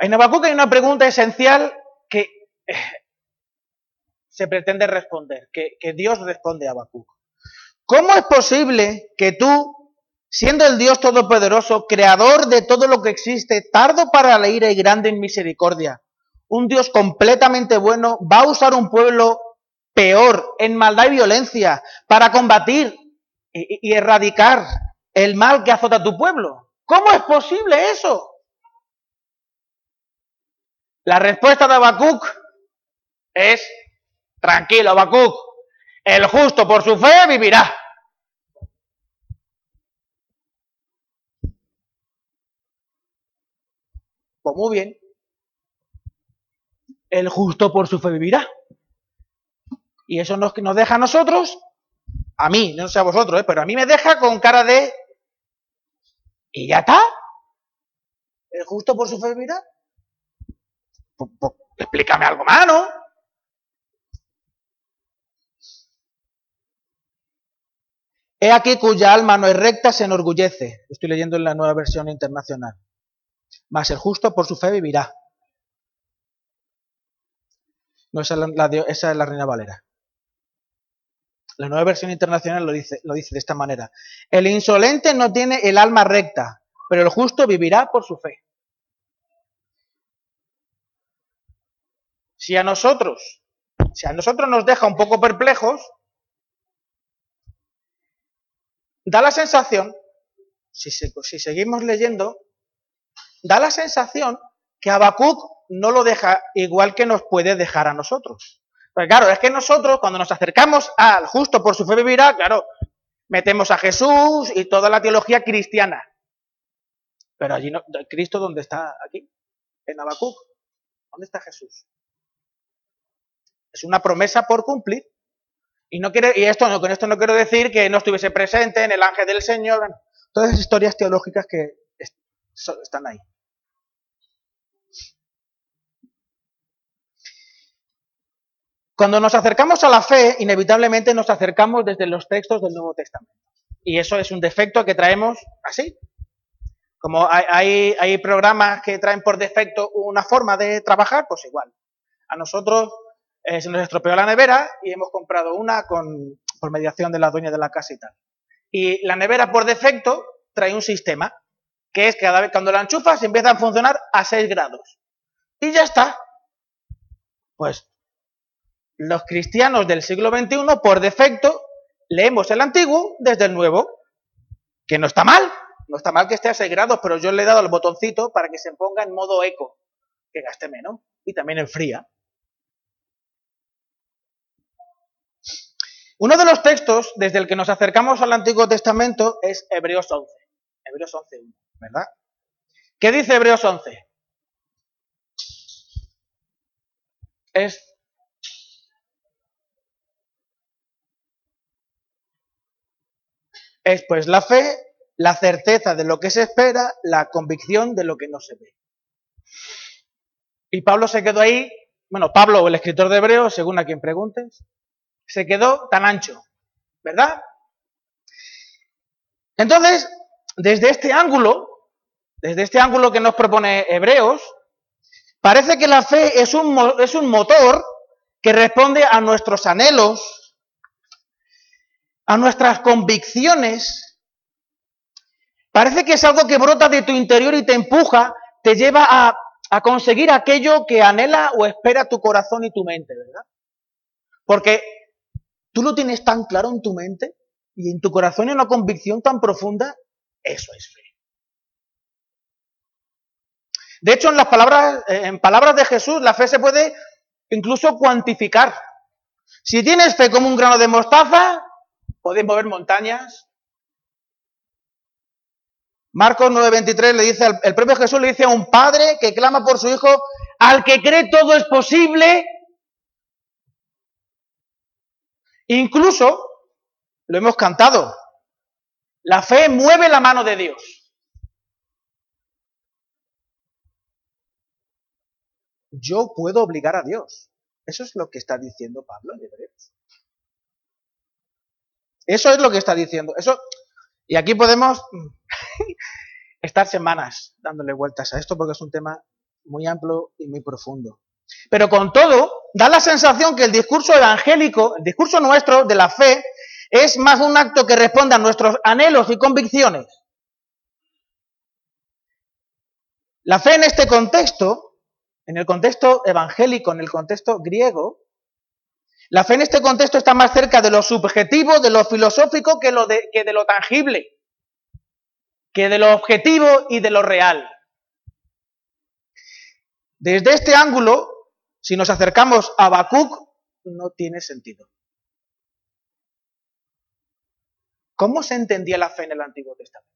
En 0.00 0.14
Habacuc 0.14 0.46
hay 0.46 0.52
una 0.52 0.70
pregunta 0.70 1.06
esencial 1.06 1.74
que 2.08 2.26
se 4.28 4.48
pretende 4.48 4.86
responder, 4.86 5.48
que, 5.52 5.76
Dios 5.94 6.18
responde 6.20 6.66
a 6.66 6.70
Habacuc. 6.70 7.06
¿Cómo 7.84 8.14
es 8.14 8.22
posible 8.22 9.10
que 9.18 9.32
tú, 9.32 9.92
siendo 10.30 10.64
el 10.64 10.78
Dios 10.78 11.00
Todopoderoso, 11.00 11.86
creador 11.86 12.46
de 12.46 12.62
todo 12.62 12.86
lo 12.86 13.02
que 13.02 13.10
existe, 13.10 13.68
tardo 13.70 14.10
para 14.10 14.38
la 14.38 14.48
ira 14.48 14.70
y 14.70 14.74
grande 14.74 15.10
en 15.10 15.20
misericordia, 15.20 16.00
un 16.48 16.66
Dios 16.66 16.88
completamente 16.88 17.76
bueno, 17.76 18.18
va 18.20 18.40
a 18.40 18.48
usar 18.48 18.72
un 18.72 18.88
pueblo 18.88 19.38
peor, 19.92 20.54
en 20.58 20.76
maldad 20.76 21.08
y 21.08 21.10
violencia, 21.10 21.82
para 22.06 22.32
combatir 22.32 22.96
y, 23.52 23.92
erradicar 23.92 24.64
el 25.12 25.34
mal 25.34 25.62
que 25.62 25.72
azota 25.72 25.96
a 25.96 26.02
tu 26.02 26.16
pueblo. 26.16 26.70
¿Cómo 26.86 27.10
es 27.12 27.22
posible 27.24 27.90
eso? 27.90 28.29
La 31.10 31.18
respuesta 31.18 31.66
de 31.66 31.74
Habacuc 31.74 32.24
es, 33.34 33.68
tranquilo 34.40 34.90
Habacuc, 34.90 35.34
el 36.04 36.24
justo 36.26 36.68
por 36.68 36.84
su 36.84 36.96
fe 36.96 37.26
vivirá. 37.26 37.74
Pues 44.40 44.54
muy 44.54 44.72
bien. 44.72 44.96
El 47.08 47.28
justo 47.28 47.72
por 47.72 47.88
su 47.88 47.98
fe 47.98 48.10
vivirá. 48.10 48.48
Y 50.06 50.20
eso 50.20 50.36
nos, 50.36 50.56
nos 50.58 50.76
deja 50.76 50.94
a 50.94 50.98
nosotros, 50.98 51.58
a 52.36 52.48
mí, 52.50 52.72
no 52.76 52.86
sé 52.86 53.00
a 53.00 53.02
vosotros, 53.02 53.40
¿eh? 53.40 53.44
pero 53.44 53.62
a 53.62 53.66
mí 53.66 53.74
me 53.74 53.86
deja 53.86 54.20
con 54.20 54.38
cara 54.38 54.62
de... 54.62 54.92
¿Y 56.52 56.68
ya 56.68 56.78
está? 56.78 57.00
¿El 58.52 58.64
justo 58.64 58.94
por 58.94 59.08
su 59.08 59.20
fe 59.20 59.30
vivirá? 59.30 59.60
Explícame 61.76 62.26
algo 62.26 62.44
más. 62.44 62.66
He 68.42 68.50
aquí 68.50 68.78
cuya 68.78 69.12
alma 69.12 69.36
no 69.36 69.46
es 69.46 69.56
recta, 69.56 69.92
se 69.92 70.04
enorgullece. 70.04 70.86
Estoy 70.88 71.10
leyendo 71.10 71.36
en 71.36 71.44
la 71.44 71.54
nueva 71.54 71.74
versión 71.74 72.08
internacional. 72.08 72.74
Mas 73.68 73.90
el 73.90 73.98
justo 73.98 74.34
por 74.34 74.46
su 74.46 74.56
fe 74.56 74.70
vivirá. 74.70 75.14
No, 78.12 78.22
esa 78.22 78.36
esa 78.88 79.10
es 79.10 79.16
la 79.16 79.26
Reina 79.26 79.44
Valera. 79.44 79.84
La 81.58 81.68
nueva 81.68 81.84
versión 81.84 82.10
internacional 82.10 82.64
lo 82.64 82.72
dice, 82.72 83.00
lo 83.04 83.12
dice 83.12 83.34
de 83.34 83.38
esta 83.38 83.54
manera. 83.54 83.90
El 84.30 84.46
insolente 84.46 85.12
no 85.12 85.30
tiene 85.30 85.60
el 85.62 85.76
alma 85.76 86.04
recta, 86.04 86.62
pero 86.88 87.02
el 87.02 87.10
justo 87.10 87.46
vivirá 87.46 87.90
por 87.92 88.04
su 88.04 88.16
fe. 88.16 88.38
Si 92.40 92.56
a 92.56 92.62
nosotros, 92.62 93.42
si 93.92 94.06
a 94.06 94.14
nosotros 94.14 94.48
nos 94.48 94.64
deja 94.64 94.86
un 94.86 94.96
poco 94.96 95.20
perplejos, 95.20 95.78
da 99.04 99.20
la 99.20 99.30
sensación, 99.30 99.94
si, 100.70 100.90
seguimos 100.90 101.82
leyendo, 101.82 102.38
da 103.42 103.60
la 103.60 103.70
sensación 103.70 104.38
que 104.80 104.88
Habacuc 104.88 105.38
no 105.68 105.90
lo 105.90 106.02
deja 106.02 106.42
igual 106.54 106.94
que 106.94 107.04
nos 107.04 107.22
puede 107.28 107.56
dejar 107.56 107.88
a 107.88 107.94
nosotros. 107.94 108.62
Pues 108.94 109.06
claro, 109.06 109.28
es 109.28 109.38
que 109.38 109.50
nosotros 109.50 110.00
cuando 110.00 110.18
nos 110.18 110.32
acercamos 110.32 110.90
al 110.96 111.26
justo 111.26 111.62
por 111.62 111.76
su 111.76 111.84
fe 111.84 111.94
vivirá, 111.94 112.34
claro, 112.36 112.64
metemos 113.28 113.70
a 113.70 113.76
Jesús 113.76 114.50
y 114.54 114.64
toda 114.64 114.88
la 114.88 115.02
teología 115.02 115.42
cristiana. 115.42 116.02
Pero 117.36 117.54
allí 117.54 117.70
no, 117.70 117.82
Cristo 118.08 118.38
dónde 118.38 118.62
está 118.62 118.96
aquí, 119.06 119.30
en 119.84 120.00
Habacuc. 120.00 120.36
¿Dónde 121.12 121.26
está 121.26 121.40
Jesús? 121.40 121.86
Es 123.72 123.84
una 123.84 124.00
promesa 124.00 124.42
por 124.42 124.64
cumplir. 124.64 125.04
Y 125.88 125.98
no 125.98 126.12
quiere, 126.12 126.32
y 126.36 126.44
esto 126.44 126.68
no, 126.68 126.80
con 126.80 126.92
esto 126.92 127.06
no 127.06 127.18
quiero 127.18 127.34
decir 127.34 127.72
que 127.72 127.90
no 127.90 127.98
estuviese 127.98 128.30
presente 128.30 128.84
en 128.84 128.92
el 128.92 129.02
ángel 129.02 129.26
del 129.26 129.42
Señor, 129.42 129.92
todas 130.32 130.50
esas 130.50 130.60
historias 130.60 130.96
teológicas 130.96 131.46
que 131.48 131.74
están 132.54 133.06
ahí. 133.06 133.18
Cuando 139.00 139.18
nos 139.18 139.34
acercamos 139.34 139.82
a 139.82 139.88
la 139.88 140.02
fe, 140.02 140.36
inevitablemente 140.40 141.14
nos 141.14 141.30
acercamos 141.30 141.86
desde 141.86 142.06
los 142.06 142.28
textos 142.28 142.60
del 142.60 142.74
Nuevo 142.74 142.92
Testamento. 142.92 143.32
Y 143.82 143.98
eso 143.98 144.18
es 144.18 144.30
un 144.30 144.40
defecto 144.40 144.84
que 144.84 144.94
traemos 144.94 145.38
así. 145.64 145.98
Como 146.98 147.26
hay, 147.30 147.96
hay, 147.98 148.18
programas 148.18 148.82
que 148.82 148.98
traen 148.98 149.22
por 149.22 149.38
defecto 149.38 149.88
una 149.94 150.22
forma 150.22 150.58
de 150.58 150.82
trabajar, 150.82 151.24
pues 151.26 151.46
igual. 151.46 151.72
A 152.28 152.36
nosotros 152.36 152.90
eh, 153.44 153.60
se 153.60 153.70
nos 153.70 153.82
estropeó 153.82 154.14
la 154.14 154.26
nevera 154.26 154.68
y 154.82 154.92
hemos 154.92 155.10
comprado 155.10 155.54
una 155.54 155.84
con, 155.84 156.38
por 156.60 156.70
mediación 156.70 157.10
de 157.12 157.18
la 157.18 157.30
dueña 157.30 157.50
de 157.50 157.58
la 157.58 157.70
casa 157.70 157.94
y 157.94 157.98
tal. 157.98 158.10
Y 158.70 159.06
la 159.06 159.16
nevera 159.16 159.50
por 159.50 159.64
defecto 159.64 160.24
trae 160.52 160.74
un 160.74 160.82
sistema, 160.82 161.34
que 161.92 162.08
es 162.08 162.14
que 162.14 162.22
cada 162.22 162.40
vez 162.40 162.50
cuando 162.52 162.70
la 162.70 162.82
enchufas 162.82 163.22
empieza 163.22 163.52
a 163.52 163.56
funcionar 163.56 163.98
a 164.12 164.24
6 164.24 164.48
grados. 164.48 164.98
Y 165.58 165.72
ya 165.72 165.82
está. 165.82 166.18
Pues 167.56 167.90
los 168.96 169.24
cristianos 169.24 169.86
del 169.86 170.02
siglo 170.02 170.30
XXI, 170.30 170.58
por 170.82 171.00
defecto, 171.00 171.62
leemos 172.08 172.50
el 172.50 172.60
antiguo 172.60 173.16
desde 173.18 173.46
el 173.46 173.54
nuevo, 173.54 173.88
que 174.86 174.98
no 174.98 175.06
está 175.06 175.24
mal, 175.24 175.50
no 175.88 175.96
está 175.96 176.12
mal 176.12 176.28
que 176.28 176.34
esté 176.34 176.50
a 176.50 176.54
6 176.54 176.70
grados, 176.70 177.00
pero 177.02 177.16
yo 177.16 177.32
le 177.32 177.42
he 177.42 177.46
dado 177.46 177.60
el 177.60 177.68
botoncito 177.68 178.30
para 178.30 178.48
que 178.48 178.58
se 178.58 178.72
ponga 178.74 179.02
en 179.02 179.14
modo 179.14 179.42
eco, 179.42 179.78
que 180.32 180.42
gaste 180.42 180.68
menos 180.68 181.00
y 181.24 181.32
también 181.32 181.58
enfría. 181.58 182.06
Uno 186.20 186.36
de 186.36 186.44
los 186.44 186.62
textos 186.62 187.14
desde 187.16 187.38
el 187.38 187.46
que 187.46 187.56
nos 187.56 187.70
acercamos 187.70 188.20
al 188.20 188.34
Antiguo 188.34 188.68
Testamento 188.68 189.38
es 189.40 189.66
Hebreos 189.70 190.06
11. 190.10 190.30
Hebreos 190.84 191.14
11.1, 191.14 191.54
¿verdad? 191.80 192.04
¿Qué 192.98 193.10
dice 193.10 193.36
Hebreos 193.36 193.64
11? 193.64 194.06
Es 197.54 197.86
Es 203.82 204.04
pues 204.06 204.28
la 204.28 204.42
fe, 204.42 204.76
la 205.16 205.34
certeza 205.34 205.94
de 205.94 206.04
lo 206.04 206.20
que 206.20 206.28
se 206.28 206.42
espera, 206.42 206.92
la 207.02 207.30
convicción 207.30 207.94
de 207.94 208.04
lo 208.04 208.18
que 208.18 208.28
no 208.28 208.40
se 208.40 208.56
ve. 208.56 208.74
Y 210.70 210.82
Pablo 210.82 211.08
se 211.08 211.24
quedó 211.24 211.40
ahí, 211.40 211.72
bueno, 212.10 212.30
Pablo, 212.34 212.68
el 212.68 212.74
escritor 212.74 213.08
de 213.08 213.16
Hebreos, 213.16 213.54
según 213.54 213.78
a 213.78 213.86
quien 213.86 214.02
preguntes, 214.02 214.62
se 215.30 215.46
quedó 215.46 215.88
tan 215.90 216.04
ancho, 216.04 216.42
¿verdad? 217.04 217.40
Entonces, 219.56 220.08
desde 220.56 220.90
este 220.90 221.12
ángulo, 221.12 221.68
desde 222.38 222.62
este 222.62 222.80
ángulo 222.80 223.12
que 223.12 223.20
nos 223.20 223.34
propone 223.34 223.86
Hebreos, 223.88 224.42
parece 225.40 225.78
que 225.78 225.86
la 225.86 226.02
fe 226.02 226.40
es 226.40 226.52
un, 226.54 226.94
es 226.98 227.14
un 227.14 227.28
motor 227.28 227.84
que 228.42 228.52
responde 228.52 229.04
a 229.04 229.20
nuestros 229.20 229.66
anhelos, 229.66 230.56
a 232.26 232.36
nuestras 232.36 232.80
convicciones, 232.80 234.18
parece 235.70 236.04
que 236.04 236.14
es 236.14 236.24
algo 236.24 236.48
que 236.48 236.58
brota 236.58 236.88
de 236.88 237.02
tu 237.02 237.12
interior 237.12 237.54
y 237.54 237.64
te 237.64 237.74
empuja, 237.74 238.34
te 238.62 238.74
lleva 238.74 239.06
a, 239.08 239.36
conseguir 239.82 240.32
aquello 240.32 240.84
que 240.84 241.00
anhela 241.00 241.52
o 241.56 241.64
espera 241.64 242.08
tu 242.08 242.20
corazón 242.20 242.64
y 242.64 242.72
tu 242.72 242.82
mente, 242.82 243.14
¿verdad? 243.16 243.42
Porque 244.44 244.82
tú 245.72 245.82
lo 245.82 245.94
tienes 245.94 246.24
tan 246.24 246.44
claro 246.44 246.70
en 246.70 246.82
tu 246.82 246.94
mente 246.94 247.34
y 247.74 247.90
en 247.90 248.00
tu 248.00 248.10
corazón 248.10 248.48
y 248.48 248.52
una 248.52 248.66
convicción 248.66 249.22
tan 249.22 249.40
profunda, 249.40 249.94
eso 250.42 250.72
es 250.76 250.92
fe. 250.94 251.00
De 254.02 254.14
hecho, 254.14 254.30
en 254.30 254.36
las 254.36 254.48
palabras, 254.48 255.04
en 255.08 255.38
palabras 255.38 255.76
de 255.76 255.84
Jesús, 255.84 256.22
la 256.22 256.34
fe 256.34 256.48
se 256.48 256.58
puede 256.58 256.94
incluso 257.50 257.96
cuantificar. 257.96 258.74
Si 259.62 259.82
tienes 259.82 260.16
fe 260.16 260.30
como 260.30 260.48
un 260.48 260.56
grano 260.56 260.78
de 260.78 260.88
mostaza, 260.88 261.62
podéis 262.22 262.46
mover 262.46 262.66
montañas. 262.66 263.46
Marcos 266.12 266.50
9:23 266.50 267.12
le 267.14 267.22
dice, 267.24 267.46
el 267.62 267.74
propio 267.74 267.94
Jesús 267.96 268.20
le 268.20 268.28
dice 268.28 268.44
a 268.44 268.48
un 268.48 268.66
padre 268.70 269.16
que 269.20 269.34
clama 269.34 269.64
por 269.64 269.78
su 269.78 269.88
hijo, 269.88 270.08
al 270.58 270.82
que 270.82 271.00
cree 271.00 271.28
todo 271.30 271.54
es 271.54 271.64
posible. 271.64 272.44
Incluso, 275.72 276.48
lo 277.28 277.38
hemos 277.38 277.54
cantado, 277.54 278.12
la 279.22 279.40
fe 279.40 279.68
mueve 279.68 280.08
la 280.08 280.18
mano 280.18 280.42
de 280.42 280.56
Dios. 280.56 281.14
Yo 285.92 286.32
puedo 286.34 286.64
obligar 286.64 286.96
a 286.96 287.04
Dios. 287.04 287.52
Eso 287.86 288.02
es 288.02 288.16
lo 288.16 288.30
que 288.30 288.38
está 288.38 288.58
diciendo 288.58 289.04
Pablo 289.04 289.34
en 289.34 289.44
Hebreos. 289.44 289.92
Eso 292.26 292.50
es 292.50 292.58
lo 292.58 292.72
que 292.72 292.78
está 292.78 292.96
diciendo. 292.96 293.34
Eso, 293.36 293.60
y 294.26 294.34
aquí 294.34 294.56
podemos 294.56 295.00
estar 296.62 296.88
semanas 296.88 297.54
dándole 297.58 297.92
vueltas 297.92 298.34
a 298.34 298.40
esto 298.40 298.56
porque 298.56 298.72
es 298.72 298.80
un 298.80 298.90
tema 298.90 299.22
muy 299.66 299.86
amplio 299.86 300.32
y 300.36 300.48
muy 300.48 300.62
profundo. 300.62 301.20
Pero 301.70 301.88
con 301.88 302.12
todo, 302.12 302.52
da 302.74 302.88
la 302.88 303.00
sensación 303.00 303.56
que 303.56 303.64
el 303.64 303.72
discurso 303.72 304.14
evangélico, 304.14 304.96
el 304.96 305.04
discurso 305.04 305.40
nuestro 305.40 305.84
de 305.84 305.94
la 305.94 306.08
fe, 306.08 306.44
es 306.90 307.16
más 307.16 307.40
un 307.40 307.56
acto 307.56 307.86
que 307.86 307.96
responde 307.96 308.34
a 308.34 308.38
nuestros 308.38 308.76
anhelos 308.82 309.30
y 309.30 309.38
convicciones. 309.38 310.06
La 313.44 313.58
fe 313.58 313.74
en 313.74 313.84
este 313.84 314.06
contexto, 314.06 314.98
en 315.46 315.56
el 315.56 315.66
contexto 315.66 316.22
evangélico, 316.24 316.92
en 316.92 317.00
el 317.00 317.10
contexto 317.10 317.58
griego, 317.60 318.18
la 319.30 319.44
fe 319.44 319.54
en 319.54 319.62
este 319.62 319.80
contexto 319.80 320.18
está 320.18 320.34
más 320.34 320.52
cerca 320.52 320.82
de 320.82 320.90
lo 320.90 321.02
subjetivo, 321.02 321.78
de 321.78 321.90
lo 321.90 322.04
filosófico, 322.04 322.80
que, 322.80 322.90
lo 322.90 323.06
de, 323.06 323.28
que 323.32 323.44
de 323.44 323.52
lo 323.52 323.64
tangible, 323.64 324.26
que 325.72 325.88
de 325.88 325.98
lo 325.98 326.12
objetivo 326.12 326.86
y 326.88 326.98
de 326.98 327.10
lo 327.10 327.22
real. 327.22 327.70
Desde 330.18 330.52
este 330.52 330.74
ángulo, 330.74 331.39
si 331.80 331.96
nos 331.96 332.10
acercamos 332.10 332.72
a 332.78 332.86
Habacuc, 332.86 333.48
no 333.84 334.10
tiene 334.10 334.40
sentido. 334.40 334.88
¿Cómo 338.14 338.42
se 338.42 338.54
entendía 338.54 338.98
la 338.98 339.08
fe 339.08 339.24
en 339.24 339.32
el 339.32 339.40
Antiguo 339.40 339.74
Testamento? 339.76 340.10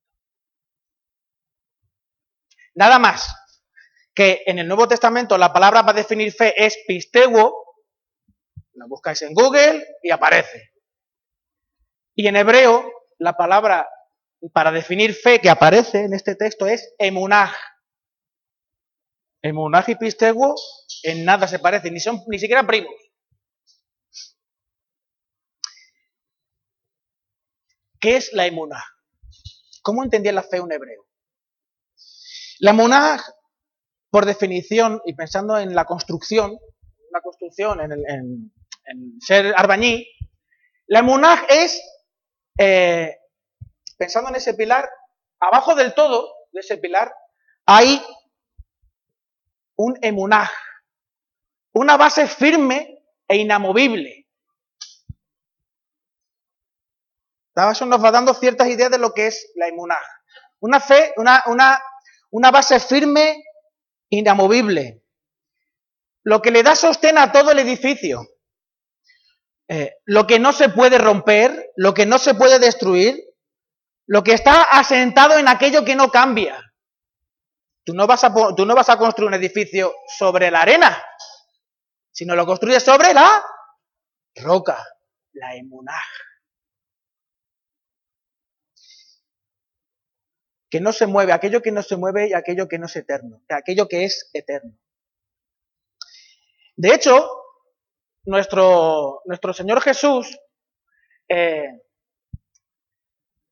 Nada 2.74 2.98
más 2.98 3.35
que 4.14 4.42
en 4.46 4.59
el 4.59 4.68
Nuevo 4.68 4.87
Testamento 4.87 5.38
la 5.38 5.53
palabra 5.53 5.85
para 5.85 5.96
definir 5.96 6.33
fe 6.33 6.55
es 6.57 6.79
pisteuo, 6.87 7.64
la 8.74 8.87
buscáis 8.87 9.22
en 9.22 9.33
Google 9.33 9.87
y 10.03 10.11
aparece. 10.11 10.72
Y 12.14 12.27
en 12.27 12.37
hebreo, 12.37 12.92
la 13.18 13.37
palabra 13.37 13.88
para 14.53 14.70
definir 14.70 15.14
fe 15.14 15.40
que 15.40 15.48
aparece 15.48 16.05
en 16.05 16.12
este 16.12 16.37
texto 16.37 16.66
es 16.66 16.94
emunaj. 16.98 17.55
Emunaj 19.42 19.88
y 19.88 19.94
pistego 19.96 20.55
en 21.04 21.24
nada 21.24 21.46
se 21.46 21.58
parecen, 21.58 21.92
ni 21.92 22.00
son 22.00 22.22
ni 22.26 22.38
siquiera 22.38 22.66
primos. 22.66 22.94
¿Qué 28.00 28.16
es 28.16 28.32
la 28.32 28.46
emunaj? 28.46 28.82
¿Cómo 29.82 30.02
entendía 30.02 30.32
la 30.32 30.42
fe 30.42 30.60
un 30.60 30.72
hebreo? 30.72 31.06
La 32.58 32.70
emunaj, 32.70 33.22
por 34.10 34.24
definición, 34.24 35.00
y 35.04 35.14
pensando 35.14 35.58
en 35.58 35.74
la 35.74 35.84
construcción, 35.84 36.58
la 37.10 37.20
construcción 37.20 37.80
en, 37.80 37.92
el, 37.92 39.20
ser 39.20 39.54
arbañí, 39.56 40.06
la 40.86 41.00
emunaj 41.00 41.44
es, 41.50 41.82
eh, 42.58 43.16
pensando 43.98 44.30
en 44.30 44.36
ese 44.36 44.54
pilar, 44.54 44.88
abajo 45.40 45.74
del 45.74 45.94
todo 45.94 46.32
de 46.52 46.60
ese 46.60 46.78
pilar 46.78 47.12
hay 47.66 48.00
un 49.76 49.98
emunaj, 50.02 50.50
una 51.74 51.96
base 51.96 52.26
firme 52.26 53.02
e 53.28 53.37
inamovible. 53.37 54.26
Eso 57.54 57.87
nos 57.87 58.02
va 58.02 58.10
dando 58.10 58.34
ciertas 58.34 58.68
ideas 58.68 58.90
de 58.90 58.98
lo 58.98 59.12
que 59.12 59.28
es 59.28 59.52
la 59.54 59.68
emunaj. 59.68 60.02
Una 60.60 60.80
fe, 60.80 61.12
una, 61.16 61.42
una, 61.46 61.80
una 62.30 62.50
base 62.50 62.80
firme, 62.80 63.44
inamovible. 64.08 65.02
Lo 66.24 66.40
que 66.42 66.50
le 66.50 66.62
da 66.62 66.74
sostén 66.74 67.18
a 67.18 67.30
todo 67.30 67.50
el 67.50 67.58
edificio. 67.58 68.26
Eh, 69.68 69.94
lo 70.04 70.26
que 70.26 70.38
no 70.38 70.52
se 70.52 70.68
puede 70.68 70.98
romper, 70.98 71.70
lo 71.76 71.94
que 71.94 72.06
no 72.06 72.18
se 72.18 72.34
puede 72.34 72.58
destruir, 72.58 73.18
lo 74.06 74.22
que 74.22 74.32
está 74.32 74.62
asentado 74.62 75.38
en 75.38 75.48
aquello 75.48 75.84
que 75.84 75.94
no 75.94 76.10
cambia. 76.10 76.60
Tú 77.84 77.94
no 77.94 78.06
vas 78.06 78.24
a, 78.24 78.32
tú 78.56 78.66
no 78.66 78.74
vas 78.74 78.88
a 78.88 78.98
construir 78.98 79.28
un 79.28 79.34
edificio 79.34 79.94
sobre 80.18 80.50
la 80.50 80.62
arena, 80.62 81.02
sino 82.14 82.37
lo 82.37 82.46
construyes 82.46 82.83
sobre 82.83 83.12
la 83.12 83.44
roca, 84.37 84.79
la 85.33 85.57
emunaj. 85.57 86.05
Que 90.70 90.81
no 90.81 90.92
se 90.92 91.07
mueve, 91.07 91.33
aquello 91.33 91.61
que 91.61 91.72
no 91.72 91.83
se 91.83 91.96
mueve 91.96 92.29
y 92.29 92.35
aquello 92.35 92.68
que 92.68 92.79
no 92.79 92.87
es 92.87 92.96
eterno, 92.96 93.42
aquello 93.48 93.88
que 93.88 94.05
es 94.05 94.31
eterno. 94.33 94.79
De 96.77 96.94
hecho, 96.94 97.29
nuestro, 98.24 99.22
nuestro 99.24 99.53
Señor 99.53 99.81
Jesús 99.81 100.38
eh, 101.29 101.83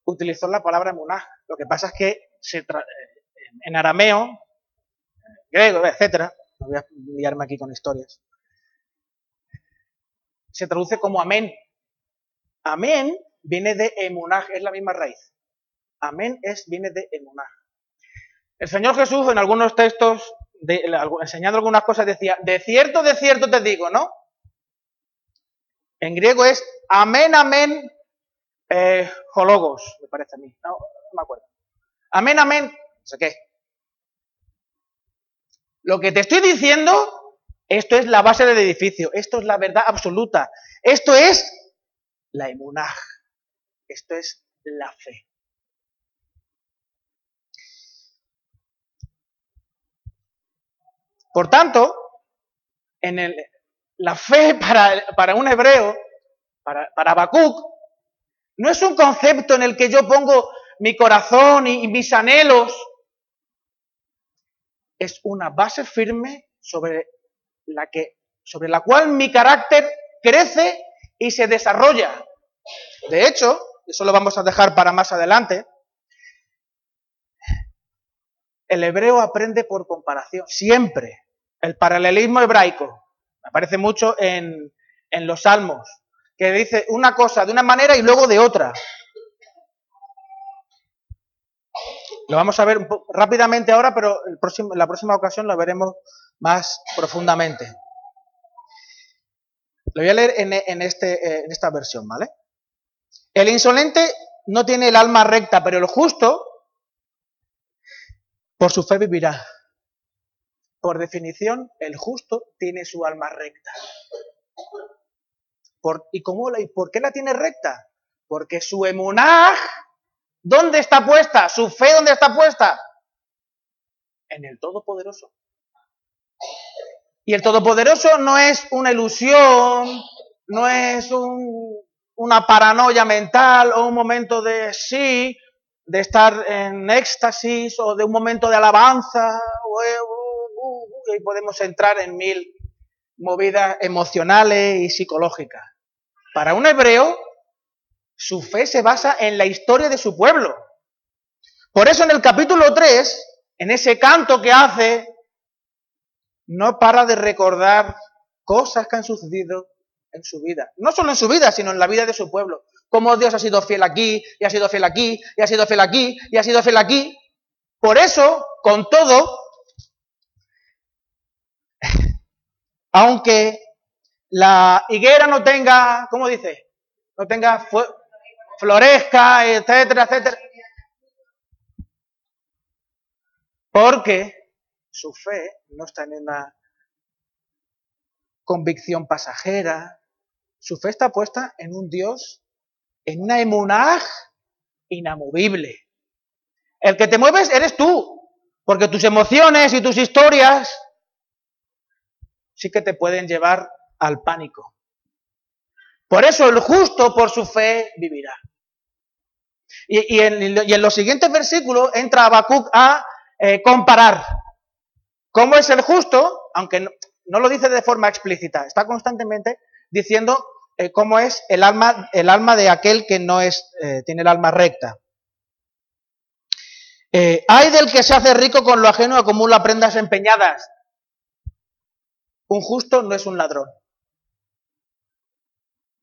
utilizó 0.04 0.46
la 0.48 0.62
palabra 0.62 0.92
munaj. 0.92 1.24
Lo 1.48 1.56
que 1.56 1.66
pasa 1.66 1.88
es 1.88 1.92
que 1.96 2.28
se 2.40 2.64
en 3.64 3.76
arameo, 3.76 4.38
griego, 5.50 5.84
etcétera, 5.84 6.32
no 6.58 6.68
voy 6.68 6.76
a 6.76 6.84
liarme 7.16 7.44
aquí 7.44 7.58
con 7.58 7.70
historias, 7.70 8.20
se 10.52 10.66
traduce 10.66 10.98
como 10.98 11.20
amén. 11.20 11.52
Amén 12.64 13.16
viene 13.42 13.74
de 13.74 13.92
emunaj, 13.96 14.50
es 14.50 14.62
la 14.62 14.70
misma 14.70 14.92
raíz. 14.92 15.32
Amén 16.00 16.38
es, 16.42 16.64
viene 16.66 16.90
de 16.90 17.08
emunaj. 17.12 17.48
El 18.58 18.68
Señor 18.68 18.94
Jesús 18.94 19.28
en 19.30 19.38
algunos 19.38 19.74
textos, 19.74 20.34
enseñando 21.20 21.58
algunas 21.58 21.82
cosas, 21.82 22.06
decía, 22.06 22.38
de 22.42 22.60
cierto, 22.60 23.02
de 23.02 23.14
cierto 23.14 23.50
te 23.50 23.60
digo, 23.60 23.90
¿no? 23.90 24.10
En 26.00 26.14
griego 26.14 26.44
es 26.44 26.64
amén, 26.88 27.34
amén, 27.34 27.90
eh, 28.68 29.10
hologos, 29.34 29.98
me 30.00 30.08
parece 30.08 30.36
a 30.36 30.38
mí. 30.38 30.54
No, 30.64 30.76
me 31.12 31.22
acuerdo. 31.22 31.44
Amén, 32.10 32.38
amén, 32.38 32.66
no 32.66 33.04
sé 33.04 33.18
qué. 33.18 33.36
Lo 35.82 35.98
que 35.98 36.12
te 36.12 36.20
estoy 36.20 36.40
diciendo, 36.40 36.92
esto 37.78 37.96
es 37.96 38.06
la 38.06 38.22
base 38.22 38.44
del 38.44 38.58
edificio, 38.58 39.10
esto 39.12 39.38
es 39.38 39.44
la 39.44 39.56
verdad 39.56 39.84
absoluta, 39.86 40.50
esto 40.82 41.14
es 41.14 41.50
la 42.32 42.48
emunaj, 42.48 42.94
esto 43.88 44.14
es 44.14 44.44
la 44.64 44.92
fe. 44.92 45.26
Por 51.32 51.48
tanto, 51.48 51.94
en 53.00 53.18
el, 53.18 53.34
la 53.96 54.16
fe 54.16 54.54
para, 54.54 55.34
un 55.34 55.48
hebreo, 55.48 55.96
para, 56.62 56.90
para 56.94 57.30
no 58.58 58.70
es 58.70 58.82
un 58.82 58.94
concepto 58.94 59.54
en 59.54 59.62
el 59.62 59.76
que 59.78 59.88
yo 59.88 60.06
pongo 60.06 60.50
mi 60.78 60.94
corazón 60.94 61.66
y, 61.66 61.88
mis 61.88 62.12
anhelos. 62.12 62.76
Es 64.98 65.20
una 65.24 65.48
base 65.48 65.84
firme 65.84 66.50
sobre 66.60 67.08
sobre 68.42 68.68
la 68.68 68.80
cual 68.80 69.08
mi 69.08 69.30
carácter 69.30 69.88
crece 70.22 70.84
y 71.18 71.30
se 71.30 71.46
desarrolla. 71.46 72.24
De 73.08 73.26
hecho, 73.26 73.58
eso 73.86 74.04
lo 74.04 74.12
vamos 74.12 74.38
a 74.38 74.42
dejar 74.42 74.74
para 74.74 74.92
más 74.92 75.12
adelante, 75.12 75.66
el 78.68 78.84
hebreo 78.84 79.20
aprende 79.20 79.64
por 79.64 79.86
comparación, 79.86 80.46
siempre. 80.48 81.26
El 81.60 81.76
paralelismo 81.76 82.40
hebraico 82.40 83.02
Aparece 83.44 83.76
mucho 83.76 84.14
en, 84.18 84.72
los 85.10 85.42
salmos, 85.42 85.86
que 86.36 86.52
dice 86.52 86.86
una 86.88 87.14
cosa 87.14 87.44
de 87.44 87.52
una 87.52 87.62
manera 87.62 87.96
y 87.96 88.02
luego 88.02 88.26
de 88.26 88.38
otra. 88.38 88.72
Lo 92.28 92.36
vamos 92.36 92.58
a 92.60 92.64
ver 92.64 92.86
rápidamente 93.08 93.72
ahora, 93.72 93.94
pero 93.94 94.24
el 94.26 94.38
próximo, 94.38 94.74
la 94.74 94.86
próxima 94.86 95.16
ocasión 95.16 95.46
lo 95.46 95.56
veremos 95.56 95.94
más 96.42 96.82
profundamente. 96.96 97.72
Lo 99.94 100.02
voy 100.02 100.10
a 100.10 100.14
leer 100.14 100.34
en, 100.38 100.52
en, 100.52 100.82
este, 100.82 101.44
en 101.44 101.52
esta 101.52 101.70
versión, 101.70 102.06
¿vale? 102.08 102.30
El 103.32 103.48
insolente 103.48 104.12
no 104.46 104.66
tiene 104.66 104.88
el 104.88 104.96
alma 104.96 105.22
recta, 105.22 105.62
pero 105.62 105.78
el 105.78 105.86
justo 105.86 106.44
por 108.58 108.72
su 108.72 108.82
fe 108.82 108.98
vivirá. 108.98 109.40
Por 110.80 110.98
definición, 110.98 111.70
el 111.78 111.96
justo 111.96 112.54
tiene 112.58 112.84
su 112.84 113.04
alma 113.04 113.30
recta. 113.30 113.70
¿y, 116.10 116.22
cómo 116.22 116.50
la, 116.50 116.60
¿Y 116.60 116.68
por 116.68 116.90
qué 116.90 116.98
la 116.98 117.12
tiene 117.12 117.32
recta? 117.32 117.88
Porque 118.26 118.60
su 118.60 118.84
emunaj, 118.84 119.56
¿dónde 120.42 120.80
está 120.80 121.06
puesta? 121.06 121.48
¿Su 121.48 121.70
fe 121.70 121.92
dónde 121.92 122.12
está 122.12 122.34
puesta? 122.34 122.80
En 124.28 124.44
el 124.44 124.58
Todopoderoso. 124.58 125.32
Y 127.24 127.34
el 127.34 127.42
Todopoderoso 127.42 128.18
no 128.18 128.36
es 128.36 128.66
una 128.70 128.90
ilusión, 128.90 130.02
no 130.48 130.68
es 130.68 131.10
una 132.14 132.46
paranoia 132.46 133.04
mental 133.04 133.72
o 133.74 133.86
un 133.86 133.94
momento 133.94 134.42
de 134.42 134.72
sí, 134.72 135.36
de 135.84 136.00
estar 136.00 136.44
en 136.48 136.90
éxtasis 136.90 137.78
o 137.78 137.94
de 137.94 138.04
un 138.04 138.12
momento 138.12 138.48
de 138.48 138.56
alabanza 138.56 139.40
y 141.16 141.22
podemos 141.22 141.60
entrar 141.60 141.98
en 142.00 142.16
mil 142.16 142.54
movidas 143.18 143.76
emocionales 143.80 144.80
y 144.80 144.90
psicológicas. 144.90 145.62
Para 146.34 146.54
un 146.54 146.66
hebreo, 146.66 147.18
su 148.16 148.42
fe 148.42 148.66
se 148.66 148.82
basa 148.82 149.16
en 149.18 149.36
la 149.36 149.46
historia 149.46 149.88
de 149.88 149.98
su 149.98 150.16
pueblo. 150.16 150.54
Por 151.72 151.88
eso 151.88 152.04
en 152.04 152.10
el 152.10 152.20
capítulo 152.20 152.72
3, 152.72 153.42
en 153.58 153.70
ese 153.70 153.98
canto 153.98 154.40
que 154.40 154.52
hace, 154.52 155.11
no 156.46 156.78
para 156.78 157.04
de 157.04 157.16
recordar 157.16 157.96
cosas 158.44 158.86
que 158.88 158.96
han 158.96 159.04
sucedido 159.04 159.68
en 160.12 160.22
su 160.22 160.40
vida. 160.42 160.70
No 160.76 160.92
solo 160.92 161.10
en 161.10 161.16
su 161.16 161.28
vida, 161.28 161.52
sino 161.52 161.70
en 161.70 161.78
la 161.78 161.86
vida 161.86 162.06
de 162.06 162.12
su 162.12 162.30
pueblo. 162.30 162.64
Cómo 162.88 163.16
Dios 163.16 163.32
ha 163.34 163.38
sido 163.38 163.62
fiel 163.62 163.82
aquí, 163.82 164.22
y 164.38 164.44
ha 164.44 164.50
sido 164.50 164.68
fiel 164.68 164.84
aquí, 164.84 165.20
y 165.36 165.42
ha 165.42 165.46
sido 165.46 165.66
fiel 165.66 165.80
aquí, 165.80 166.18
y 166.30 166.36
ha 166.36 166.42
sido 166.42 166.62
fiel 166.62 166.76
aquí. 166.76 167.16
Por 167.80 167.96
eso, 167.98 168.46
con 168.62 168.88
todo, 168.90 169.38
aunque 172.92 173.58
la 174.30 174.84
higuera 174.88 175.26
no 175.26 175.42
tenga, 175.42 176.06
¿cómo 176.10 176.28
dice? 176.28 176.70
No 177.16 177.26
tenga 177.26 177.66
florezca, 178.58 179.46
etcétera, 179.46 180.04
etcétera. 180.04 180.38
Porque 183.70 184.41
su 184.92 185.12
fe 185.12 185.50
no 185.70 185.86
está 185.86 186.04
en 186.04 186.12
una 186.22 186.54
convicción 188.44 189.06
pasajera, 189.06 189.98
su 190.58 190.76
fe 190.76 190.90
está 190.90 191.08
puesta 191.10 191.54
en 191.58 191.74
un 191.74 191.88
Dios, 191.88 192.42
en 193.04 193.22
una 193.22 193.40
emunaj 193.40 194.02
inamovible. 194.88 195.88
El 196.78 196.96
que 196.96 197.08
te 197.08 197.18
mueves 197.18 197.50
eres 197.50 197.76
tú, 197.76 198.20
porque 198.64 198.88
tus 198.88 199.02
emociones 199.04 199.72
y 199.72 199.80
tus 199.80 199.96
historias 199.96 200.70
sí 202.54 202.70
que 202.70 202.82
te 202.82 202.94
pueden 202.94 203.26
llevar 203.26 203.68
al 203.98 204.22
pánico. 204.22 204.76
Por 206.06 206.24
eso 206.24 206.48
el 206.48 206.60
justo 206.60 207.14
por 207.14 207.30
su 207.30 207.46
fe 207.46 207.90
vivirá. 207.96 208.34
Y, 209.88 210.20
en, 210.20 210.82
los 210.82 210.94
siguientes 210.94 211.32
versículos 211.32 211.90
entra 211.94 212.26
Habacuc 212.26 212.68
a 212.74 213.04
eh, 213.38 213.62
comparar 213.62 214.22
cómo 215.32 215.56
es 215.56 215.68
el 215.70 215.80
justo, 215.80 216.42
aunque 216.54 216.80
no, 216.80 217.40
lo 217.40 217.48
dice 217.48 217.68
de 217.68 217.82
forma 217.82 218.08
explícita, 218.08 218.66
está 218.66 218.86
constantemente 218.86 219.58
diciendo 219.90 220.44
eh, 220.76 220.92
cómo 220.92 221.18
es 221.18 221.42
el 221.48 221.62
alma, 221.62 222.08
el 222.12 222.28
alma 222.28 222.54
de 222.54 222.68
aquel 222.68 223.06
que 223.06 223.18
no 223.18 223.40
es, 223.40 223.70
eh, 223.82 224.02
tiene 224.04 224.22
el 224.22 224.28
alma 224.28 224.50
recta. 224.50 224.98
hay 227.12 227.70
del 227.70 227.90
que 227.90 228.02
se 228.02 228.14
hace 228.14 228.34
rico 228.34 228.62
con 228.62 228.80
lo 228.80 228.88
ajeno 228.88 229.16
y 229.16 229.18
acumula 229.18 229.62
prendas 229.62 229.96
empeñadas. 229.96 230.68
Un 232.48 232.60
justo 232.60 233.02
no 233.02 233.14
es 233.14 233.26
un 233.26 233.36
ladrón. 233.36 233.68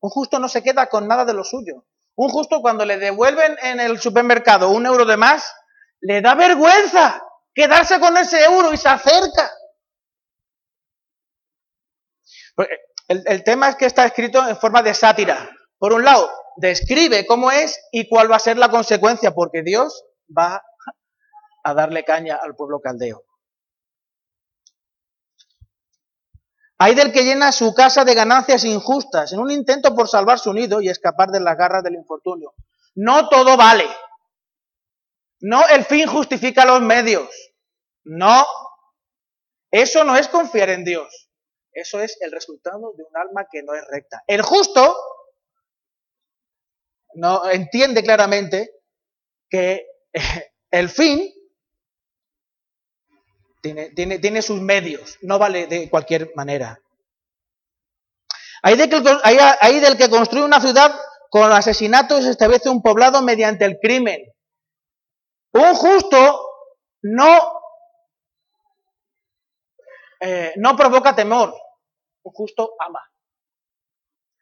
Un 0.02 0.10
justo 0.10 0.40
no 0.40 0.48
se 0.48 0.64
queda 0.64 0.88
con 0.88 1.08
nada 1.08 1.26
de 1.26 1.34
lo 1.34 1.44
suyo. 1.44 1.86
Un 2.16 2.30
justo 2.30 2.62
cuando 2.62 2.86
le 2.86 2.98
devuelven 2.98 3.58
en 3.62 3.80
el 3.80 4.00
supermercado 4.00 4.70
un 4.70 4.86
euro 4.86 5.06
de 5.06 5.18
más, 5.18 5.54
le 6.02 6.22
da 6.22 6.36
vergüenza 6.36 7.24
quedarse 7.54 8.00
con 8.00 8.18
ese 8.18 8.44
euro 8.44 8.74
y 8.74 8.78
se 8.78 8.90
acerca. 8.90 9.52
El, 13.08 13.44
tema 13.44 13.70
es 13.70 13.76
que 13.76 13.86
está 13.86 14.06
escrito 14.06 14.48
en 14.48 14.58
forma 14.58 14.84
de 14.84 14.94
sátira. 14.94 15.50
Por 15.78 15.94
un 15.94 16.04
lado, 16.04 16.30
describe 16.58 17.26
cómo 17.26 17.52
es 17.52 17.80
y 17.92 18.08
cuál 18.08 18.32
va 18.32 18.36
a 18.36 18.40
ser 18.40 18.58
la 18.58 18.70
consecuencia, 18.70 19.34
porque 19.34 19.64
Dios 19.64 20.06
va 20.38 20.62
a 21.64 21.74
darle 21.74 22.04
caña 22.04 22.40
al 22.42 22.56
pueblo 22.56 22.80
caldeo. 22.82 23.24
Hay 26.78 26.96
del 26.96 27.12
que 27.12 27.24
llena 27.24 27.52
su 27.52 27.74
casa 27.74 28.06
de 28.06 28.14
ganancias 28.14 28.64
injustas 28.64 29.34
en 29.34 29.40
un 29.40 29.52
intento 29.52 29.94
por 29.96 30.08
salvar 30.08 30.40
su 30.40 30.54
nido 30.54 30.82
y 30.82 30.88
escapar 30.88 31.30
de 31.30 31.42
las 31.42 31.58
garras 31.58 31.84
del 31.84 31.96
infortunio. 31.96 32.54
No 32.96 33.28
todo 33.28 33.58
vale. 33.58 33.86
No 35.42 35.68
el 35.68 35.86
fin 35.86 36.08
justifica 36.08 36.66
los 36.66 36.82
medios. 36.82 37.30
No. 38.04 38.46
Eso 39.72 40.04
no 40.04 40.16
es 40.18 40.28
confiar 40.28 40.70
en 40.70 40.84
Dios. 40.84 41.30
Eso 41.72 42.02
es 42.02 42.18
el 42.22 42.32
resultado 42.32 42.94
de 42.98 43.04
un 43.04 43.18
alma 43.18 43.48
que 43.52 43.64
no 43.64 43.74
es 43.74 43.84
recta. 43.90 44.24
El 44.28 44.42
justo 44.42 44.96
no 47.16 47.50
entiende 47.50 48.04
claramente 48.04 48.72
que 49.50 49.86
el 50.72 50.90
fin 50.90 51.32
tiene, 53.62 53.90
tiene, 53.92 54.20
tiene 54.20 54.42
sus 54.42 54.62
medios, 54.62 55.18
no 55.22 55.38
vale 55.38 55.68
de 55.68 55.90
cualquier 55.90 56.32
manera. 56.36 56.80
Hay, 58.62 58.76
de 58.76 58.90
que, 58.90 59.02
hay, 59.24 59.80
del 59.80 59.98
que 59.98 60.10
construye 60.10 60.44
una 60.44 60.60
ciudad 60.60 60.94
con 61.30 61.52
asesinatos 61.52 62.26
y 62.26 62.30
establece 62.30 62.70
un 62.70 62.82
poblado 62.82 63.22
mediante 63.22 63.66
el 63.66 63.78
crimen. 63.80 64.22
Un 65.52 65.76
justo 65.76 66.50
no, 67.04 67.62
eh, 70.22 70.54
no 70.58 70.76
provoca 70.76 71.16
temor, 71.16 71.54
un 72.24 72.34
justo 72.34 72.76
ama. 72.80 73.02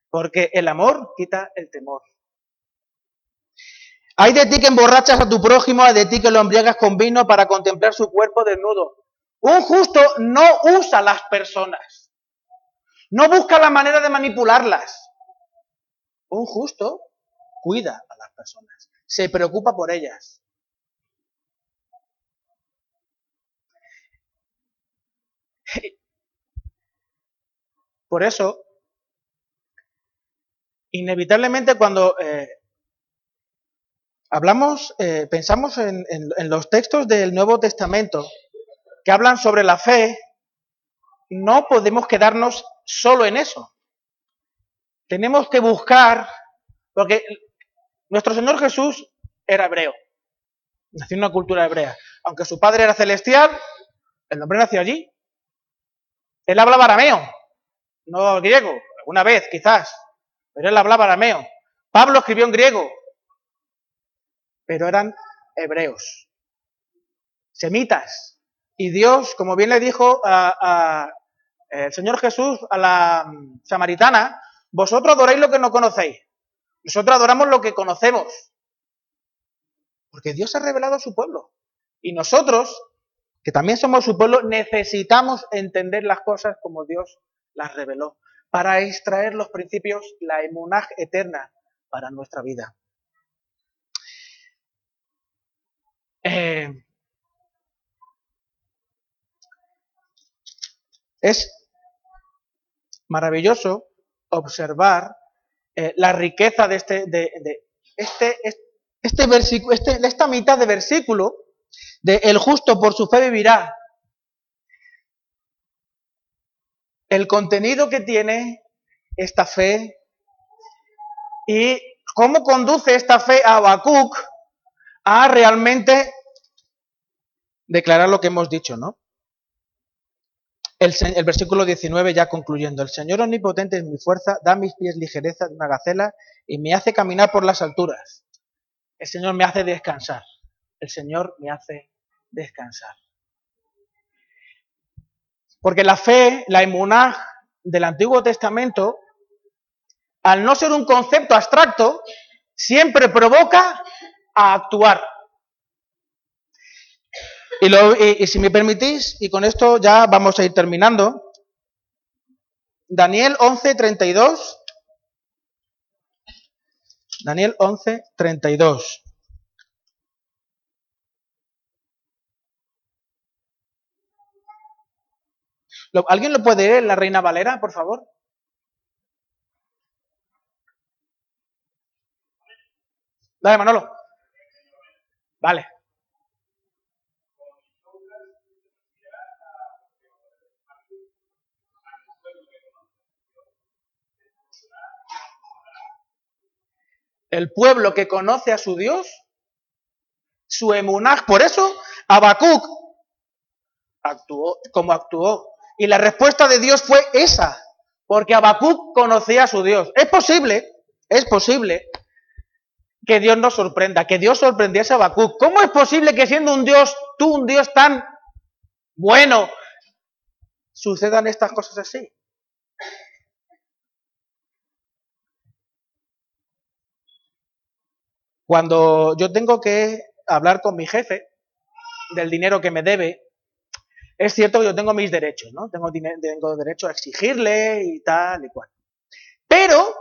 Porque 0.10 0.50
el 0.54 0.68
amor 0.68 1.14
quita 1.16 1.52
el 1.56 1.70
temor. 1.70 2.02
Hay 4.18 4.34
de 4.34 4.48
ti 4.48 4.60
que 4.60 4.68
emborrachas 4.68 5.22
a 5.22 5.30
tu 5.30 5.40
prójimo, 5.40 5.84
hay 5.84 5.94
de 5.94 6.08
ti 6.08 6.20
que 6.20 6.32
lo 6.32 6.40
embriagas 6.40 6.78
con 6.78 6.98
vino 6.98 7.28
para 7.28 7.46
contemplar 7.46 7.94
su 7.94 8.10
cuerpo 8.10 8.44
desnudo. 8.44 9.06
Un 9.42 9.62
justo 9.62 10.02
no 10.18 10.44
usa 10.64 11.02
las 11.02 11.22
personas. 11.30 12.12
No 13.12 13.30
busca 13.30 13.60
la 13.60 13.70
manera 13.70 14.00
de 14.02 14.10
manipularlas. 14.10 15.10
Un 16.30 16.46
justo 16.46 17.00
cuida 17.62 18.04
a 18.10 18.16
las 18.18 18.32
personas. 18.36 18.90
Se 19.06 19.30
preocupa 19.30 19.74
por 19.76 19.92
ellas. 19.92 20.42
Por 28.08 28.24
eso, 28.24 28.64
inevitablemente 30.92 31.76
cuando 31.76 32.18
eh, 32.20 32.48
hablamos, 34.30 34.94
eh, 35.00 35.28
pensamos 35.30 35.78
en 35.78 36.06
los 36.50 36.70
textos 36.70 37.08
del 37.08 37.34
Nuevo 37.34 37.60
Testamento, 37.60 38.26
que 39.04 39.12
hablan 39.12 39.38
sobre 39.38 39.64
la 39.64 39.78
fe, 39.78 40.18
no 41.30 41.68
podemos 41.68 42.08
quedarnos 42.08 42.66
solo 42.86 43.26
en 43.26 43.38
eso. 43.38 43.74
Tenemos 45.08 45.50
que 45.50 45.60
buscar, 45.60 46.28
porque 46.94 47.24
nuestro 48.10 48.34
Señor 48.34 48.60
Jesús 48.60 49.10
era 49.46 49.66
hebreo, 49.66 49.94
nació 50.92 51.16
en 51.16 51.24
una 51.24 51.32
cultura 51.32 51.66
hebrea. 51.66 51.96
Aunque 52.24 52.46
su 52.46 52.60
padre 52.60 52.84
era 52.84 52.94
celestial, 52.94 53.50
el 54.30 54.40
nombre 54.40 54.60
nació 54.60 54.82
allí. 54.82 55.10
Él 56.46 56.60
hablaba 56.60 56.86
arameo, 56.86 57.22
no 58.08 58.42
griego, 58.42 58.74
alguna 59.00 59.24
vez 59.24 59.48
quizás, 59.50 59.94
pero 60.54 60.70
él 60.70 60.78
hablaba 60.78 61.06
arameo. 61.06 61.46
Pablo 61.92 62.20
escribió 62.20 62.46
en 62.46 62.52
griego, 62.52 62.92
pero 64.66 64.88
eran 64.88 65.14
hebreos, 65.56 66.30
semitas, 67.52 68.38
y 68.78 68.92
Dios, 68.92 69.34
como 69.36 69.56
bien 69.56 69.72
le 69.72 69.80
dijo 69.80 70.22
a, 70.24 71.12
el 71.70 71.92
Señor 71.92 72.20
Jesús 72.20 72.60
a 72.70 72.78
la 72.78 73.26
mm, 73.28 73.62
samaritana, 73.64 74.40
vosotros 74.72 75.16
adoráis 75.16 75.40
lo 75.40 75.50
que 75.50 75.60
no 75.60 75.72
conocéis. 75.72 76.20
Nosotros 76.84 77.16
adoramos 77.18 77.48
lo 77.48 77.60
que 77.60 77.74
conocemos. 77.74 78.54
Porque 80.12 80.34
Dios 80.34 80.56
ha 80.56 80.60
revelado 80.60 80.96
a 80.96 81.00
su 81.00 81.16
pueblo. 81.16 81.52
Y 82.02 82.14
nosotros, 82.14 82.82
que 83.44 83.52
también 83.52 83.78
somos 83.78 84.06
su 84.06 84.18
pueblo, 84.18 84.44
necesitamos 84.44 85.46
entender 85.52 86.04
las 86.04 86.22
cosas 86.22 86.56
como 86.62 86.86
Dios 86.86 87.18
las 87.58 87.76
reveló. 87.76 88.18
Para 88.50 88.80
extraer 88.80 89.34
los 89.34 89.50
principios, 89.50 90.06
la 90.22 90.44
emunaj 90.44 90.88
eterna 90.98 91.52
para 91.90 92.10
nuestra 92.12 92.42
vida. 92.42 92.76
Eh, 96.24 96.70
Es 101.22 101.52
maravilloso 103.10 103.88
observar 104.30 105.16
eh, 105.76 105.94
la 105.98 106.14
riqueza 106.14 106.68
de 106.68 106.76
este, 106.76 107.06
de, 107.08 107.30
este, 107.96 108.38
este 109.02 109.24
este, 109.72 110.00
de 110.00 110.08
esta 110.08 110.28
mitad 110.28 110.58
de 110.58 110.66
versículo, 110.66 111.36
de 112.02 112.18
el 112.24 112.38
justo 112.38 112.80
por 112.80 112.94
su 112.94 113.08
fe 113.08 113.22
vivirá. 113.22 113.74
El 117.10 117.28
contenido 117.28 117.90
que 117.90 118.02
tiene 118.02 118.62
esta 119.16 119.46
fe 119.46 119.98
y 121.48 121.80
cómo 122.14 122.44
conduce 122.44 122.96
esta 122.96 123.20
fe 123.20 123.42
a 123.46 123.58
Habacuc 123.58 124.18
a 125.06 125.28
realmente 125.28 126.14
declarar 127.68 128.10
lo 128.10 128.20
que 128.20 128.28
hemos 128.28 128.50
dicho, 128.50 128.76
¿no? 128.76 128.98
El, 130.80 130.94
versículo 131.26 131.66
19 131.66 132.14
ya 132.14 132.30
concluyendo, 132.30 132.84
el 132.84 132.90
Señor 132.90 133.22
omnipotente 133.22 133.78
es 133.78 133.84
mi 133.84 133.98
fuerza, 133.98 134.38
da 134.44 134.56
mis 134.56 134.76
pies 134.76 134.96
ligereza 134.96 135.48
de 135.48 135.56
una 135.56 135.68
gacela 135.68 136.14
y 136.46 136.60
me 136.60 136.74
hace 136.74 136.94
caminar 136.94 137.32
por 137.32 137.44
las 137.44 137.64
alturas. 137.64 138.26
El 139.00 139.08
Señor 139.08 139.34
me 139.34 139.44
hace 139.44 139.64
descansar. 139.64 140.24
El 140.80 140.90
Señor 140.90 141.36
me 141.40 141.50
hace 141.50 141.92
descansar. 142.30 142.96
Porque 145.68 145.84
la 145.84 145.98
fe, 145.98 146.46
la 146.48 146.64
emunaj, 146.64 147.18
del 147.62 147.84
Antiguo 147.84 148.24
Testamento, 148.24 149.00
al 150.24 150.42
no 150.42 150.56
ser 150.56 150.72
un 150.72 150.86
concepto 150.86 151.36
abstracto, 151.36 152.02
siempre 152.56 153.10
provoca 153.10 153.84
a 154.34 154.54
actuar. 154.54 155.06
Y, 157.60 158.24
y, 158.24 158.28
si 158.28 158.40
me 158.40 158.50
permitís, 158.50 159.18
y 159.20 159.30
con 159.30 159.44
esto 159.44 159.78
ya 159.78 160.06
vamos 160.06 160.40
a 160.40 160.46
ir 160.46 160.54
terminando, 160.54 161.34
Daniel 162.88 163.36
11, 163.38 163.76
32. 163.76 164.64
Daniel 167.26 167.58
11, 167.60 168.04
¿Alguien 176.08 176.34
lo 176.34 176.44
puede 176.44 176.68
leer, 176.68 176.84
la 176.84 176.96
Reina 176.96 177.22
Valera, 177.22 177.60
por 177.60 177.72
favor? 177.72 178.08
Dale, 183.42 183.58
Manolo. 183.58 183.90
Vale. 185.40 185.68
El 197.30 197.52
pueblo 197.52 197.94
que 197.94 198.08
conoce 198.08 198.54
a 198.54 198.58
su 198.58 198.76
Dios, 198.76 199.08
su 200.48 200.74
emunaj, 200.74 201.26
por 201.26 201.42
eso 201.42 201.76
Habacuc 202.08 202.66
actuó 204.04 204.60
como 204.72 204.94
actuó. 204.94 205.57
Y 205.78 205.88
la 205.88 206.00
respuesta 206.00 206.48
de 206.48 206.60
Dios 206.60 206.82
fue 206.82 207.00
esa, 207.14 207.64
porque 208.08 208.34
Habacuc 208.34 208.96
conocía 208.96 209.44
a 209.44 209.48
su 209.48 209.62
Dios. 209.62 209.92
Es 209.96 210.08
posible, 210.08 210.68
es 211.08 211.26
posible 211.26 211.86
que 213.06 213.20
Dios 213.20 213.38
nos 213.38 213.54
sorprenda, 213.54 214.06
que 214.08 214.18
Dios 214.18 214.40
sorprendiese 214.40 214.94
a 214.94 214.96
Habacuc. 214.96 215.40
¿Cómo 215.40 215.62
es 215.62 215.70
posible 215.70 216.16
que 216.16 216.28
siendo 216.28 216.54
un 216.54 216.66
Dios, 216.66 216.96
tú 217.18 217.36
un 217.36 217.46
Dios 217.46 217.72
tan 217.74 218.04
bueno, 218.96 219.50
sucedan 220.74 221.28
estas 221.28 221.52
cosas 221.54 221.78
así? 221.78 222.12
Cuando 228.48 229.16
yo 229.18 229.32
tengo 229.32 229.62
que 229.62 230.02
hablar 230.26 230.62
con 230.62 230.76
mi 230.76 230.88
jefe 230.88 231.28
del 232.16 232.30
dinero 232.30 232.62
que 232.62 232.72
me 232.72 232.82
debe, 232.82 233.27
es 234.18 234.34
cierto 234.34 234.60
que 234.60 234.66
yo 234.66 234.76
tengo 234.76 234.94
mis 234.94 235.12
derechos, 235.12 235.54
¿no? 235.54 235.70
Tengo, 235.70 235.92
tengo 235.92 236.56
derecho 236.56 236.88
a 236.88 236.92
exigirle 236.92 237.84
y 237.84 238.02
tal 238.02 238.46
y 238.46 238.50
cual. 238.50 238.70
Pero, 239.48 239.96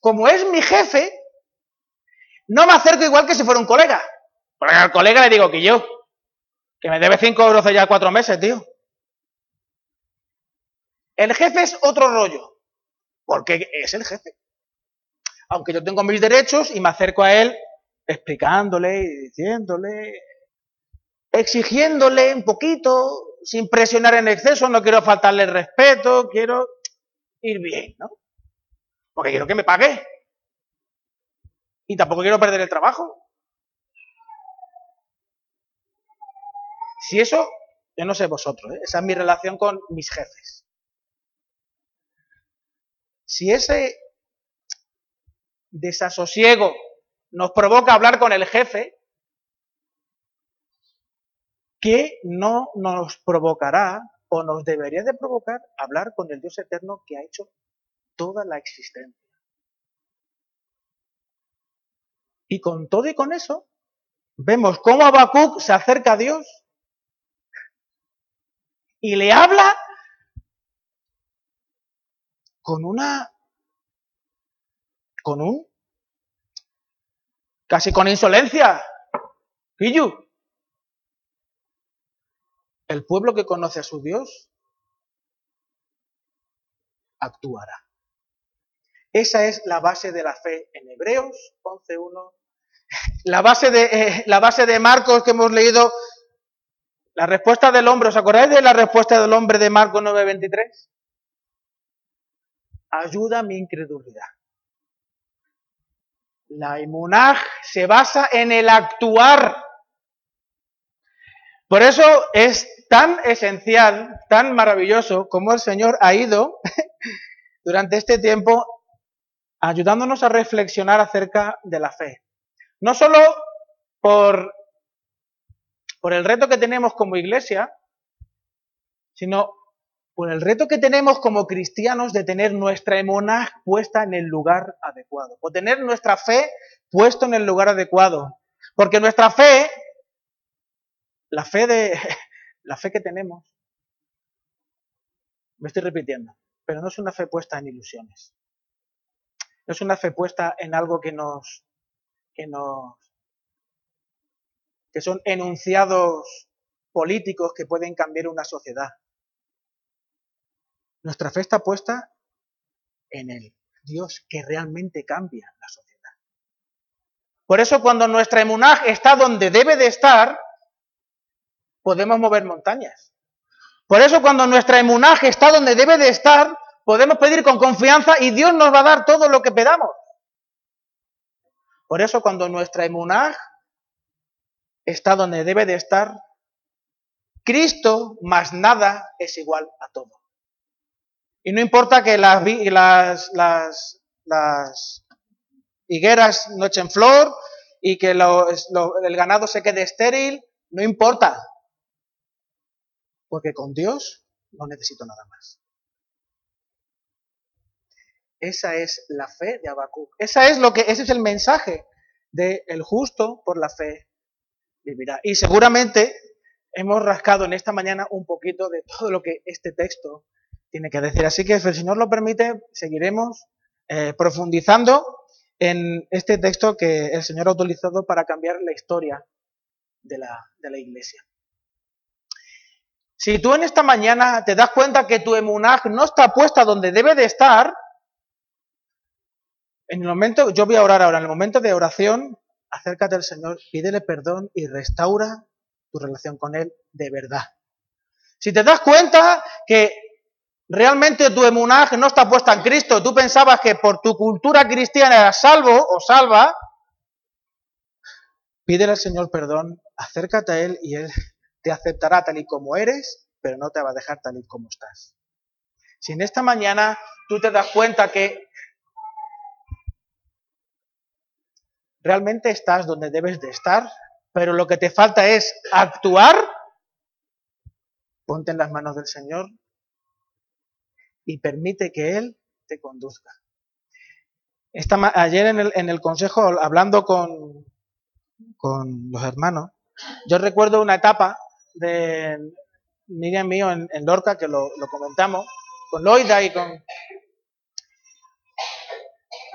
como 0.00 0.28
es 0.28 0.46
mi 0.48 0.62
jefe, 0.62 1.12
no 2.48 2.66
me 2.66 2.72
acerco 2.72 3.04
igual 3.04 3.26
que 3.26 3.34
si 3.34 3.44
fuera 3.44 3.60
un 3.60 3.66
colega. 3.66 4.02
Porque 4.58 4.74
al 4.74 4.92
colega 4.92 5.22
le 5.22 5.34
digo 5.34 5.50
que 5.50 5.62
yo, 5.62 5.84
que 6.80 6.88
me 6.88 7.00
debe 7.00 7.18
5 7.18 7.42
euros 7.42 7.64
ya 7.72 7.86
cuatro 7.86 8.10
meses, 8.10 8.38
tío. 8.38 8.64
El 11.16 11.34
jefe 11.34 11.62
es 11.62 11.78
otro 11.82 12.08
rollo, 12.08 12.60
porque 13.24 13.68
es 13.82 13.94
el 13.94 14.04
jefe 14.04 14.36
aunque 15.52 15.72
yo 15.74 15.84
tengo 15.84 16.02
mis 16.02 16.20
derechos 16.20 16.74
y 16.74 16.80
me 16.80 16.88
acerco 16.88 17.22
a 17.22 17.34
él 17.34 17.54
explicándole 18.06 19.02
y 19.02 19.16
diciéndole, 19.28 20.14
exigiéndole 21.30 22.34
un 22.34 22.42
poquito, 22.42 23.31
sin 23.44 23.68
presionar 23.68 24.14
en 24.14 24.28
exceso, 24.28 24.68
no 24.68 24.82
quiero 24.82 25.02
faltarle 25.02 25.46
respeto, 25.46 26.28
quiero 26.28 26.66
ir 27.42 27.58
bien, 27.60 27.94
¿no? 27.98 28.10
Porque 29.12 29.30
quiero 29.30 29.46
que 29.46 29.54
me 29.54 29.64
pague. 29.64 30.06
Y 31.86 31.96
tampoco 31.96 32.22
quiero 32.22 32.38
perder 32.38 32.60
el 32.60 32.68
trabajo. 32.68 33.28
Si 37.08 37.20
eso, 37.20 37.48
yo 37.96 38.04
no 38.04 38.14
sé 38.14 38.26
vosotros, 38.26 38.72
¿eh? 38.72 38.78
esa 38.82 38.98
es 38.98 39.04
mi 39.04 39.14
relación 39.14 39.58
con 39.58 39.80
mis 39.90 40.10
jefes. 40.10 40.64
Si 43.24 43.50
ese 43.50 43.98
desasosiego 45.70 46.74
nos 47.32 47.50
provoca 47.52 47.94
hablar 47.94 48.18
con 48.18 48.32
el 48.32 48.46
jefe, 48.46 48.98
¿qué 51.82 52.20
no 52.22 52.70
nos 52.76 53.18
provocará 53.18 54.00
o 54.28 54.44
nos 54.44 54.64
debería 54.64 55.02
de 55.02 55.12
provocar 55.12 55.60
hablar 55.76 56.14
con 56.16 56.32
el 56.32 56.40
Dios 56.40 56.56
eterno 56.58 57.02
que 57.06 57.18
ha 57.18 57.22
hecho 57.22 57.50
toda 58.16 58.44
la 58.46 58.56
existencia? 58.56 59.20
Y 62.48 62.60
con 62.60 62.88
todo 62.88 63.06
y 63.06 63.14
con 63.14 63.32
eso, 63.32 63.66
vemos 64.36 64.78
cómo 64.78 65.04
Habacuc 65.04 65.60
se 65.60 65.72
acerca 65.72 66.12
a 66.12 66.16
Dios 66.16 66.46
y 69.00 69.16
le 69.16 69.32
habla 69.32 69.74
con 72.62 72.84
una 72.84 73.28
con 75.22 75.40
un, 75.40 75.66
casi 77.66 77.92
con 77.92 78.08
insolencia. 78.08 78.82
Pillu. 79.76 80.31
El 82.92 83.06
pueblo 83.06 83.34
que 83.34 83.46
conoce 83.46 83.80
a 83.80 83.82
su 83.82 84.02
Dios 84.02 84.50
actuará. 87.18 87.86
Esa 89.10 89.46
es 89.46 89.62
la 89.64 89.80
base 89.80 90.12
de 90.12 90.22
la 90.22 90.34
fe 90.34 90.68
en 90.74 90.90
Hebreos 90.90 91.54
11.1. 91.62 92.32
La 93.24 93.40
base 93.40 93.70
de, 93.70 93.84
eh, 93.84 94.24
la 94.26 94.40
base 94.40 94.66
de 94.66 94.78
Marcos 94.78 95.22
que 95.22 95.30
hemos 95.30 95.50
leído, 95.50 95.90
la 97.14 97.26
respuesta 97.26 97.72
del 97.72 97.88
hombre, 97.88 98.10
¿os 98.10 98.16
acordáis 98.16 98.50
de 98.50 98.60
la 98.60 98.74
respuesta 98.74 99.20
del 99.20 99.32
hombre 99.32 99.58
de 99.58 99.70
Marcos 99.70 100.02
9.23? 100.02 100.88
Ayuda 102.90 103.42
mi 103.42 103.56
incredulidad. 103.56 104.26
La 106.48 106.78
imunaj 106.78 107.38
se 107.62 107.86
basa 107.86 108.28
en 108.30 108.52
el 108.52 108.68
actuar. 108.68 109.71
Por 111.72 111.80
eso 111.80 112.02
es 112.34 112.68
tan 112.90 113.18
esencial, 113.24 114.20
tan 114.28 114.54
maravilloso 114.54 115.30
como 115.30 115.54
el 115.54 115.58
Señor 115.58 115.96
ha 116.02 116.12
ido 116.12 116.60
durante 117.64 117.96
este 117.96 118.18
tiempo 118.18 118.66
ayudándonos 119.58 120.22
a 120.22 120.28
reflexionar 120.28 121.00
acerca 121.00 121.58
de 121.62 121.80
la 121.80 121.90
fe. 121.90 122.22
No 122.82 122.92
solo 122.92 123.16
por, 124.02 124.52
el 126.02 126.24
reto 126.26 126.46
que 126.46 126.58
tenemos 126.58 126.92
como 126.92 127.16
iglesia, 127.16 127.72
sino 129.14 129.54
por 130.12 130.30
el 130.30 130.42
reto 130.42 130.68
que 130.68 130.76
tenemos 130.76 131.20
como 131.20 131.46
cristianos 131.46 132.12
de 132.12 132.24
tener 132.24 132.52
nuestra 132.52 132.98
emonaj 132.98 133.48
puesta 133.64 134.02
en 134.02 134.12
el 134.12 134.26
lugar 134.26 134.76
adecuado, 134.82 135.38
o 135.40 135.50
tener 135.50 135.80
nuestra 135.80 136.18
fe 136.18 136.50
puesto 136.90 137.24
en 137.24 137.32
el 137.32 137.46
lugar 137.46 137.70
adecuado. 137.70 138.40
Porque 138.74 139.00
nuestra 139.00 139.30
fe, 139.30 139.70
la 141.32 141.44
fe 141.44 141.66
de 141.66 141.92
la 142.62 142.76
fe 142.76 142.92
que 142.92 143.00
tenemos, 143.00 143.44
me 145.58 145.68
estoy 145.68 145.82
repitiendo, 145.82 146.36
pero 146.64 146.80
no 146.80 146.88
es 146.88 146.98
una 146.98 147.12
fe 147.12 147.26
puesta 147.26 147.58
en 147.58 147.68
ilusiones. 147.68 148.34
No 149.66 149.72
es 149.72 149.80
una 149.80 149.96
fe 149.96 150.12
puesta 150.12 150.54
en 150.58 150.74
algo 150.74 151.00
que 151.00 151.12
nos 151.12 151.64
que 152.34 152.46
nos 152.46 152.96
que 154.92 155.00
son 155.00 155.20
enunciados 155.24 156.48
políticos 156.92 157.52
que 157.56 157.64
pueden 157.64 157.94
cambiar 157.94 158.28
una 158.28 158.44
sociedad. 158.44 158.90
Nuestra 161.02 161.30
fe 161.30 161.40
está 161.40 161.60
puesta 161.60 162.12
en 163.08 163.30
el 163.30 163.54
Dios 163.84 164.26
que 164.28 164.42
realmente 164.42 165.04
cambia 165.04 165.46
la 165.58 165.68
sociedad. 165.68 166.10
Por 167.46 167.60
eso 167.60 167.80
cuando 167.80 168.06
nuestra 168.06 168.42
emunaj 168.42 168.86
está 168.86 169.16
donde 169.16 169.50
debe 169.50 169.76
de 169.76 169.86
estar, 169.86 170.38
podemos 171.82 172.18
mover 172.18 172.44
montañas. 172.44 173.12
Por 173.86 174.00
eso 174.00 174.22
cuando 174.22 174.46
nuestra 174.46 174.78
emunaj 174.78 175.24
está 175.24 175.50
donde 175.50 175.74
debe 175.74 175.98
de 175.98 176.08
estar, 176.08 176.56
podemos 176.84 177.18
pedir 177.18 177.42
con 177.42 177.58
confianza 177.58 178.14
y 178.20 178.30
Dios 178.30 178.54
nos 178.54 178.72
va 178.72 178.80
a 178.80 178.84
dar 178.84 179.04
todo 179.04 179.28
lo 179.28 179.42
que 179.42 179.52
pedamos. 179.52 179.90
Por 181.86 182.00
eso 182.00 182.22
cuando 182.22 182.48
nuestra 182.48 182.84
emunaj 182.84 183.36
está 184.86 185.14
donde 185.14 185.44
debe 185.44 185.66
de 185.66 185.74
estar, 185.74 186.14
Cristo 187.44 188.16
más 188.22 188.52
nada 188.52 189.10
es 189.18 189.36
igual 189.36 189.68
a 189.80 189.88
todo. 189.88 190.10
Y 191.44 191.52
no 191.52 191.60
importa 191.60 192.02
que 192.02 192.16
las, 192.16 192.42
las, 192.44 193.30
las, 193.34 194.00
las 194.24 195.04
higueras 195.88 196.48
no 196.56 196.66
echen 196.66 196.90
flor 196.90 197.34
y 197.80 197.98
que 197.98 198.12
el 198.12 199.16
ganado 199.16 199.46
se 199.46 199.62
quede 199.62 199.82
estéril, 199.82 200.40
no 200.70 200.82
importa. 200.82 201.36
Porque 203.32 203.54
con 203.54 203.72
Dios 203.72 204.26
no 204.50 204.66
necesito 204.66 205.06
nada 205.06 205.24
más. 205.30 205.58
Esa 208.38 208.76
es 208.76 209.06
la 209.08 209.26
fe 209.26 209.58
de 209.62 209.70
Habacuc. 209.70 210.14
Esa 210.18 210.50
es 210.50 210.58
lo 210.58 210.74
que, 210.74 210.82
ese 210.82 211.04
es 211.04 211.08
el 211.08 211.20
mensaje 211.20 211.86
de 212.30 212.62
el 212.66 212.82
justo 212.82 213.40
por 213.42 213.56
la 213.56 213.70
fe 213.70 214.06
vivirá. 214.84 215.18
Y 215.22 215.34
seguramente 215.34 216.14
hemos 216.74 217.02
rascado 217.02 217.46
en 217.46 217.54
esta 217.54 217.72
mañana 217.72 218.06
un 218.10 218.26
poquito 218.26 218.68
de 218.68 218.82
todo 218.82 219.10
lo 219.10 219.22
que 219.22 219.38
este 219.46 219.72
texto 219.72 220.26
tiene 220.70 220.90
que 220.90 221.00
decir. 221.00 221.24
Así 221.24 221.46
que, 221.46 221.58
si 221.58 221.68
el 221.68 221.74
Señor 221.74 221.96
lo 221.96 222.10
permite, 222.10 222.60
seguiremos 222.74 223.46
eh, 223.88 224.12
profundizando 224.12 225.06
en 225.58 226.06
este 226.10 226.36
texto 226.36 226.76
que 226.76 227.06
el 227.06 227.22
Señor 227.22 227.48
ha 227.48 227.52
utilizado 227.52 228.04
para 228.04 228.26
cambiar 228.26 228.60
la 228.60 228.72
historia 228.72 229.24
de 230.02 230.18
la, 230.18 230.38
de 230.58 230.70
la 230.70 230.78
iglesia. 230.78 231.22
Si 233.22 233.38
tú 233.38 233.54
en 233.54 233.62
esta 233.62 233.84
mañana 233.84 234.44
te 234.44 234.56
das 234.56 234.70
cuenta 234.70 235.06
que 235.06 235.20
tu 235.20 235.36
emunaj 235.36 235.84
no 235.84 236.02
está 236.02 236.34
puesta 236.34 236.64
donde 236.64 236.90
debe 236.90 237.14
de 237.14 237.24
estar, 237.24 237.72
en 239.86 240.02
el 240.02 240.08
momento, 240.08 240.50
yo 240.50 240.66
voy 240.66 240.74
a 240.74 240.82
orar 240.82 241.02
ahora, 241.02 241.18
en 241.18 241.22
el 241.22 241.28
momento 241.28 241.60
de 241.60 241.72
oración, 241.72 242.36
acércate 242.68 243.14
al 243.14 243.22
Señor, 243.22 243.60
pídele 243.70 244.00
perdón 244.00 244.50
y 244.54 244.66
restaura 244.66 245.44
tu 245.92 246.00
relación 246.00 246.36
con 246.36 246.56
Él 246.56 246.72
de 246.90 247.10
verdad. 247.12 247.44
Si 248.40 248.52
te 248.52 248.64
das 248.64 248.80
cuenta 248.80 249.44
que 249.68 249.94
realmente 250.68 251.30
tu 251.30 251.44
emunaj 251.44 251.92
no 251.92 252.08
está 252.08 252.28
puesta 252.28 252.52
en 252.52 252.62
Cristo, 252.62 253.04
tú 253.04 253.14
pensabas 253.14 253.60
que 253.60 253.76
por 253.76 254.00
tu 254.00 254.16
cultura 254.16 254.66
cristiana 254.66 255.14
eras 255.14 255.40
salvo 255.40 255.70
o 255.70 256.00
salva, 256.00 256.56
pídele 258.64 258.90
al 258.90 258.98
Señor 258.98 259.30
perdón, 259.30 259.80
acércate 259.96 260.50
a 260.50 260.58
Él 260.58 260.76
y 260.82 260.96
Él 260.96 261.08
te 261.62 261.70
aceptará 261.70 262.22
tal 262.24 262.38
y 262.38 262.44
como 262.44 262.76
eres, 262.76 263.28
pero 263.40 263.56
no 263.56 263.70
te 263.70 263.82
va 263.82 263.90
a 263.90 263.94
dejar 263.94 264.20
tal 264.22 264.36
y 264.36 264.46
como 264.46 264.68
estás. 264.68 265.14
Si 265.98 266.12
en 266.12 266.20
esta 266.20 266.42
mañana 266.42 266.98
tú 267.28 267.40
te 267.40 267.50
das 267.50 267.68
cuenta 267.72 268.10
que 268.10 268.48
realmente 272.00 272.50
estás 272.50 272.86
donde 272.86 273.10
debes 273.10 273.40
de 273.40 273.50
estar, 273.50 273.88
pero 274.32 274.52
lo 274.52 274.66
que 274.66 274.76
te 274.76 274.90
falta 274.90 275.28
es 275.28 275.54
actuar, 275.70 276.36
ponte 278.26 278.50
en 278.50 278.58
las 278.58 278.70
manos 278.70 278.96
del 278.96 279.06
Señor 279.06 279.46
y 281.24 281.38
permite 281.38 281.92
que 281.92 282.16
Él 282.16 282.36
te 282.66 282.80
conduzca. 282.80 283.30
Ayer 285.14 285.46
en 285.46 285.60
el, 285.60 285.72
en 285.76 285.90
el 285.90 286.00
consejo, 286.00 286.40
hablando 286.60 287.04
con 287.04 287.66
los 289.12 289.22
hermanos, 289.22 289.70
yo 290.26 290.38
recuerdo 290.38 290.80
una 290.80 290.94
etapa 290.94 291.36
de 291.74 292.38
Miriam 293.06 293.46
mío 293.46 293.70
en, 293.70 293.88
Lorca, 294.04 294.36
que 294.36 294.48
lo, 294.48 294.70
comentamos, 294.90 295.46
con 295.90 296.04
Loida 296.04 296.42
y 296.42 296.50
con... 296.52 296.84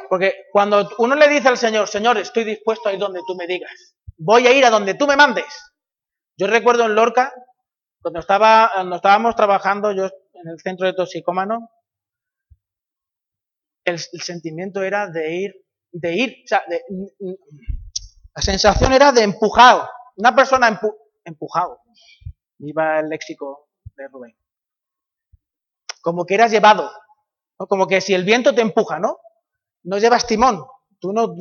Porque 0.10 0.46
cuando 0.52 0.90
uno 1.00 1.16
le 1.16 1.28
dice 1.28 1.50
al 1.50 1.58
Señor, 1.58 1.88
Señor, 1.88 2.18
estoy 2.18 2.44
dispuesto 2.46 2.88
a 2.88 2.94
ir 2.94 3.00
donde 3.00 3.22
tú 3.28 3.36
me 3.36 3.46
digas, 3.46 3.72
voy 4.18 4.48
a 4.48 4.54
ir 4.54 4.64
a 4.66 4.70
donde 4.70 4.94
tú 4.94 5.06
me 5.06 5.18
mandes. 5.18 5.46
Yo 6.38 6.48
recuerdo 6.48 6.86
en 6.86 6.96
Lorca, 6.96 7.34
cuando, 8.02 8.20
estaba, 8.20 8.72
estábamos 8.94 9.36
trabajando 9.36 9.92
yo 9.92 10.06
en 10.06 10.48
el 10.50 10.60
centro 10.60 10.88
de 10.88 10.94
toxicómano, 10.94 11.70
el, 13.84 13.96
el 13.96 14.22
sentimiento 14.22 14.82
era 14.84 15.08
de 15.08 15.36
ir, 15.36 15.56
de 15.92 16.16
ir, 16.16 16.44
o 16.46 16.48
sea, 16.48 16.64
de, 16.70 16.82
la 18.38 18.42
sensación 18.42 18.94
era 18.94 19.12
de 19.12 19.24
empujado, 19.24 19.90
una 20.16 20.36
persona 20.36 20.68
empu, 20.68 20.96
empujado, 21.28 21.80
iba 22.60 23.00
el 23.00 23.10
léxico 23.10 23.68
de 23.96 24.08
Rubén. 24.08 24.38
Como 26.02 26.26
que 26.26 26.36
eras 26.36 26.52
llevado, 26.52 26.90
¿no? 27.60 27.68
como 27.68 27.88
que 27.88 28.02
si 28.02 28.14
el 28.14 28.24
viento 28.24 28.56
te 28.56 28.62
empuja, 28.62 29.00
¿no? 29.00 29.20
No 29.84 29.98
llevas 29.98 30.26
timón, 30.26 30.66
tú 31.00 31.14
no 31.14 31.36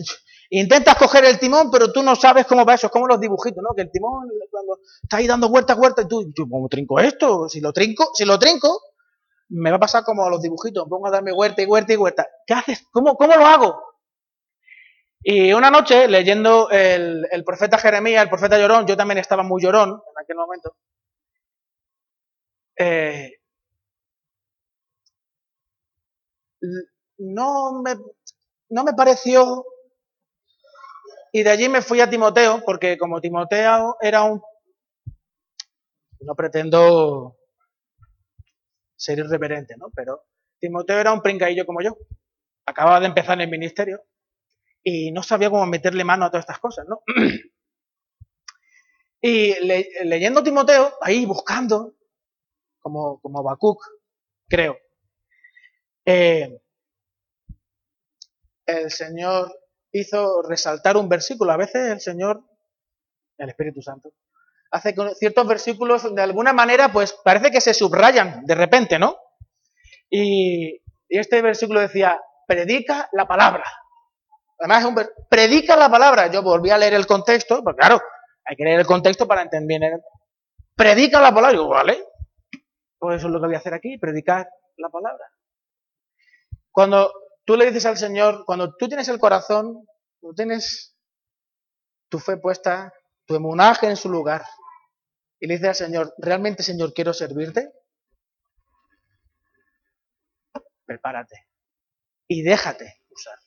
intentas 0.50 0.96
coger 0.96 1.24
el 1.24 1.38
timón, 1.38 1.70
pero 1.70 1.92
tú 1.92 2.02
no 2.02 2.16
sabes 2.16 2.46
cómo 2.46 2.64
va 2.64 2.74
eso, 2.74 2.86
es 2.86 2.92
como 2.92 3.06
los 3.06 3.20
dibujitos, 3.20 3.62
¿no? 3.62 3.74
Que 3.74 3.82
el 3.82 3.90
timón 3.90 4.28
cuando 4.50 4.78
está 5.02 5.18
ahí 5.18 5.26
dando 5.26 5.48
vueltas, 5.48 5.76
vueltas, 5.76 6.04
y 6.04 6.08
tú, 6.08 6.32
tú, 6.32 6.48
¿cómo 6.48 6.68
trinco 6.68 7.00
esto? 7.00 7.48
Si 7.48 7.60
lo 7.60 7.72
trinco, 7.72 8.10
si 8.14 8.24
lo 8.24 8.38
trinco, 8.38 8.80
me 9.48 9.70
va 9.70 9.76
a 9.76 9.80
pasar 9.80 10.04
como 10.04 10.24
a 10.24 10.30
los 10.30 10.42
dibujitos, 10.42 10.84
me 10.84 10.90
pongo 10.90 11.06
a 11.06 11.10
darme 11.10 11.32
huerta 11.32 11.62
y 11.62 11.66
huerta 11.66 11.92
y 11.92 11.96
huerta. 11.96 12.26
¿Qué 12.46 12.54
haces? 12.54 12.84
¿Cómo, 12.90 13.16
cómo 13.16 13.36
lo 13.36 13.46
hago? 13.46 13.80
Y 15.22 15.52
una 15.52 15.70
noche, 15.70 16.08
leyendo 16.08 16.70
el, 16.70 17.26
profeta 17.44 17.78
Jeremías, 17.78 18.22
el 18.22 18.28
profeta 18.28 18.58
llorón, 18.58 18.86
yo 18.86 18.96
también 18.96 19.18
estaba 19.18 19.42
muy 19.42 19.62
llorón 19.62 19.90
en 19.90 20.22
aquel 20.22 20.36
momento, 20.36 20.76
eh, 22.78 23.32
no, 27.18 27.82
me, 27.82 27.96
no 28.68 28.84
me 28.84 28.92
pareció, 28.92 29.64
y 31.32 31.42
de 31.42 31.50
allí 31.50 31.68
me 31.68 31.82
fui 31.82 32.00
a 32.00 32.10
Timoteo, 32.10 32.62
porque 32.64 32.96
como 32.98 33.20
Timoteo 33.20 33.96
era 34.00 34.22
un, 34.22 34.42
no 36.20 36.34
pretendo 36.34 37.36
ser 38.96 39.18
irreverente, 39.18 39.76
¿no? 39.76 39.90
Pero 39.94 40.24
Timoteo 40.58 40.98
era 40.98 41.12
un 41.12 41.22
pringaillo 41.22 41.66
como 41.66 41.82
yo, 41.82 41.96
acababa 42.66 43.00
de 43.00 43.06
empezar 43.06 43.34
en 43.34 43.42
el 43.42 43.50
ministerio, 43.50 44.02
y 44.88 45.10
no 45.10 45.20
sabía 45.24 45.50
cómo 45.50 45.66
meterle 45.66 46.04
mano 46.04 46.26
a 46.26 46.30
todas 46.30 46.44
estas 46.44 46.60
cosas, 46.60 46.86
¿no? 46.88 47.02
Y 49.20 49.58
le, 49.64 49.88
leyendo 50.04 50.44
Timoteo, 50.44 50.94
ahí 51.00 51.26
buscando, 51.26 51.96
como, 52.78 53.18
como 53.20 53.40
Habacuc, 53.40 53.82
creo, 54.48 54.78
eh, 56.04 56.60
el 58.66 58.90
Señor 58.92 59.58
hizo 59.90 60.42
resaltar 60.42 60.96
un 60.96 61.08
versículo. 61.08 61.50
A 61.50 61.56
veces 61.56 61.90
el 61.90 62.00
Señor, 62.00 62.44
el 63.38 63.48
Espíritu 63.48 63.82
Santo, 63.82 64.12
hace 64.70 64.94
con 64.94 65.12
ciertos 65.16 65.48
versículos 65.48 66.14
de 66.14 66.22
alguna 66.22 66.52
manera, 66.52 66.92
pues 66.92 67.12
parece 67.24 67.50
que 67.50 67.60
se 67.60 67.74
subrayan 67.74 68.44
de 68.46 68.54
repente, 68.54 69.00
¿no? 69.00 69.16
Y 70.08 70.80
este 71.08 71.42
versículo 71.42 71.80
decía, 71.80 72.20
predica 72.46 73.08
la 73.10 73.26
palabra. 73.26 73.64
Además, 74.58 75.08
predica 75.28 75.76
la 75.76 75.90
palabra. 75.90 76.30
Yo 76.30 76.42
volví 76.42 76.70
a 76.70 76.78
leer 76.78 76.94
el 76.94 77.06
contexto, 77.06 77.62
pues 77.62 77.76
claro, 77.76 78.00
hay 78.44 78.56
que 78.56 78.64
leer 78.64 78.80
el 78.80 78.86
contexto 78.86 79.26
para 79.26 79.42
entender. 79.42 80.00
Predica 80.74 81.20
la 81.20 81.34
palabra. 81.34 81.52
Digo, 81.52 81.68
vale, 81.68 82.04
pues 82.98 83.18
eso 83.18 83.26
es 83.26 83.32
lo 83.32 83.40
que 83.40 83.46
voy 83.46 83.54
a 83.54 83.58
hacer 83.58 83.74
aquí, 83.74 83.98
predicar 83.98 84.48
la 84.76 84.88
palabra. 84.88 85.24
Cuando 86.70 87.12
tú 87.44 87.56
le 87.56 87.66
dices 87.66 87.86
al 87.86 87.96
Señor, 87.96 88.44
cuando 88.44 88.74
tú 88.76 88.88
tienes 88.88 89.08
el 89.08 89.18
corazón, 89.18 89.86
tú 90.20 90.34
tienes 90.34 90.96
tu 92.08 92.18
fe 92.18 92.36
puesta, 92.36 92.92
tu 93.26 93.34
emunaje 93.34 93.88
en 93.88 93.96
su 93.96 94.08
lugar, 94.08 94.44
y 95.40 95.46
le 95.46 95.54
dices 95.54 95.68
al 95.68 95.86
Señor, 95.86 96.14
¿realmente, 96.18 96.62
Señor, 96.62 96.92
quiero 96.94 97.12
servirte? 97.12 97.72
Prepárate 100.84 101.46
y 102.28 102.42
déjate 102.42 103.00
usar. 103.10 103.38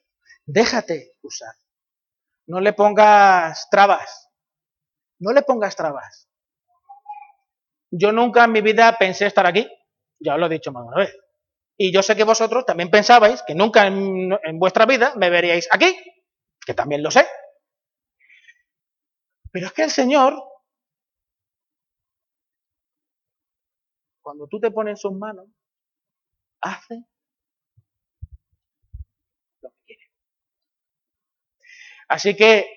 Déjate 0.51 1.11
usar. 1.21 1.53
No 2.47 2.59
le 2.59 2.73
pongas 2.73 3.69
trabas. 3.69 4.31
No 5.19 5.31
le 5.31 5.43
pongas 5.43 5.75
trabas. 5.75 6.27
Yo 7.91 8.11
nunca 8.11 8.45
en 8.45 8.53
mi 8.53 8.61
vida 8.61 8.97
pensé 8.97 9.27
estar 9.27 9.45
aquí. 9.45 9.69
Ya 10.19 10.33
os 10.33 10.39
lo 10.39 10.47
he 10.47 10.49
dicho 10.49 10.71
más 10.71 10.85
de 10.85 10.87
una 10.87 10.97
vez. 10.97 11.15
Y 11.77 11.93
yo 11.93 12.01
sé 12.01 12.15
que 12.15 12.23
vosotros 12.23 12.65
también 12.65 12.89
pensabais 12.89 13.43
que 13.43 13.53
nunca 13.53 13.85
en, 13.85 14.31
en 14.43 14.57
vuestra 14.57 14.87
vida 14.87 15.13
me 15.17 15.29
veríais 15.29 15.69
aquí, 15.71 15.95
que 16.65 16.73
también 16.73 17.03
lo 17.03 17.11
sé. 17.11 17.27
Pero 19.51 19.67
es 19.67 19.73
que 19.73 19.83
el 19.83 19.91
Señor, 19.91 20.33
cuando 24.23 24.47
tú 24.47 24.59
te 24.59 24.71
pones 24.71 24.93
en 24.93 24.97
sus 24.97 25.13
manos, 25.13 25.45
hace 26.61 27.05
Así 32.09 32.35
que 32.35 32.67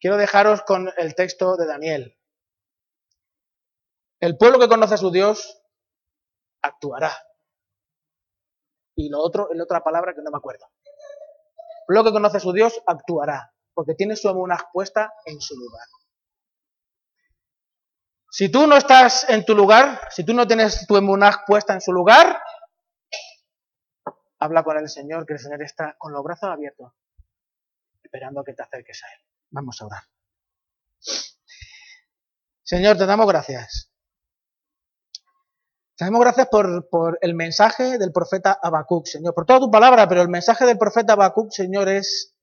quiero 0.00 0.16
dejaros 0.16 0.62
con 0.62 0.90
el 0.96 1.16
texto 1.16 1.56
de 1.56 1.66
Daniel. 1.66 2.16
El 4.20 4.38
pueblo 4.38 4.60
que 4.60 4.68
conoce 4.68 4.94
a 4.94 4.98
su 4.98 5.10
Dios 5.10 5.60
actuará. 6.62 7.12
Y 8.94 9.08
lo 9.08 9.20
otro, 9.20 9.48
es 9.52 9.60
otra 9.60 9.82
palabra 9.82 10.14
que 10.14 10.22
no 10.22 10.30
me 10.30 10.38
acuerdo. 10.38 10.66
El 10.76 11.86
pueblo 11.86 12.04
que 12.04 12.12
conoce 12.12 12.36
a 12.36 12.40
su 12.40 12.52
Dios 12.52 12.80
actuará, 12.86 13.52
porque 13.74 13.94
tiene 13.94 14.14
su 14.14 14.28
emunaj 14.28 14.70
puesta 14.72 15.12
en 15.24 15.40
su 15.40 15.56
lugar. 15.56 15.86
Si 18.30 18.48
tú 18.48 18.66
no 18.66 18.76
estás 18.76 19.28
en 19.28 19.44
tu 19.44 19.56
lugar, 19.56 20.00
si 20.10 20.24
tú 20.24 20.34
no 20.34 20.46
tienes 20.46 20.86
tu 20.86 20.96
emunaj 20.96 21.44
puesta 21.46 21.72
en 21.72 21.80
su 21.80 21.92
lugar, 21.92 22.40
habla 24.38 24.62
con 24.62 24.78
el 24.78 24.88
Señor, 24.88 25.26
que 25.26 25.32
el 25.32 25.38
Señor 25.40 25.62
está 25.62 25.96
con 25.98 26.12
los 26.12 26.22
brazos 26.22 26.50
abiertos 26.50 26.92
esperando 28.08 28.42
que 28.42 28.54
te 28.54 28.62
acerques 28.62 29.04
a 29.04 29.06
Él. 29.08 29.20
Vamos 29.50 29.80
a 29.80 29.86
orar. 29.86 30.02
Señor, 32.62 32.96
te 32.96 33.06
damos 33.06 33.26
gracias. 33.26 33.92
Te 35.96 36.04
damos 36.06 36.20
gracias 36.20 36.48
por, 36.48 36.88
por, 36.88 37.18
el 37.20 37.34
mensaje 37.34 37.98
del 37.98 38.12
profeta 38.12 38.58
Habacuc, 38.62 39.06
Señor, 39.06 39.34
por 39.34 39.44
toda 39.44 39.60
tu 39.60 39.70
palabra, 39.70 40.08
pero 40.08 40.22
el 40.22 40.28
mensaje 40.28 40.64
del 40.64 40.78
profeta 40.78 41.12
Habacuc, 41.12 41.50
Señor, 41.50 41.88
es. 41.88 42.34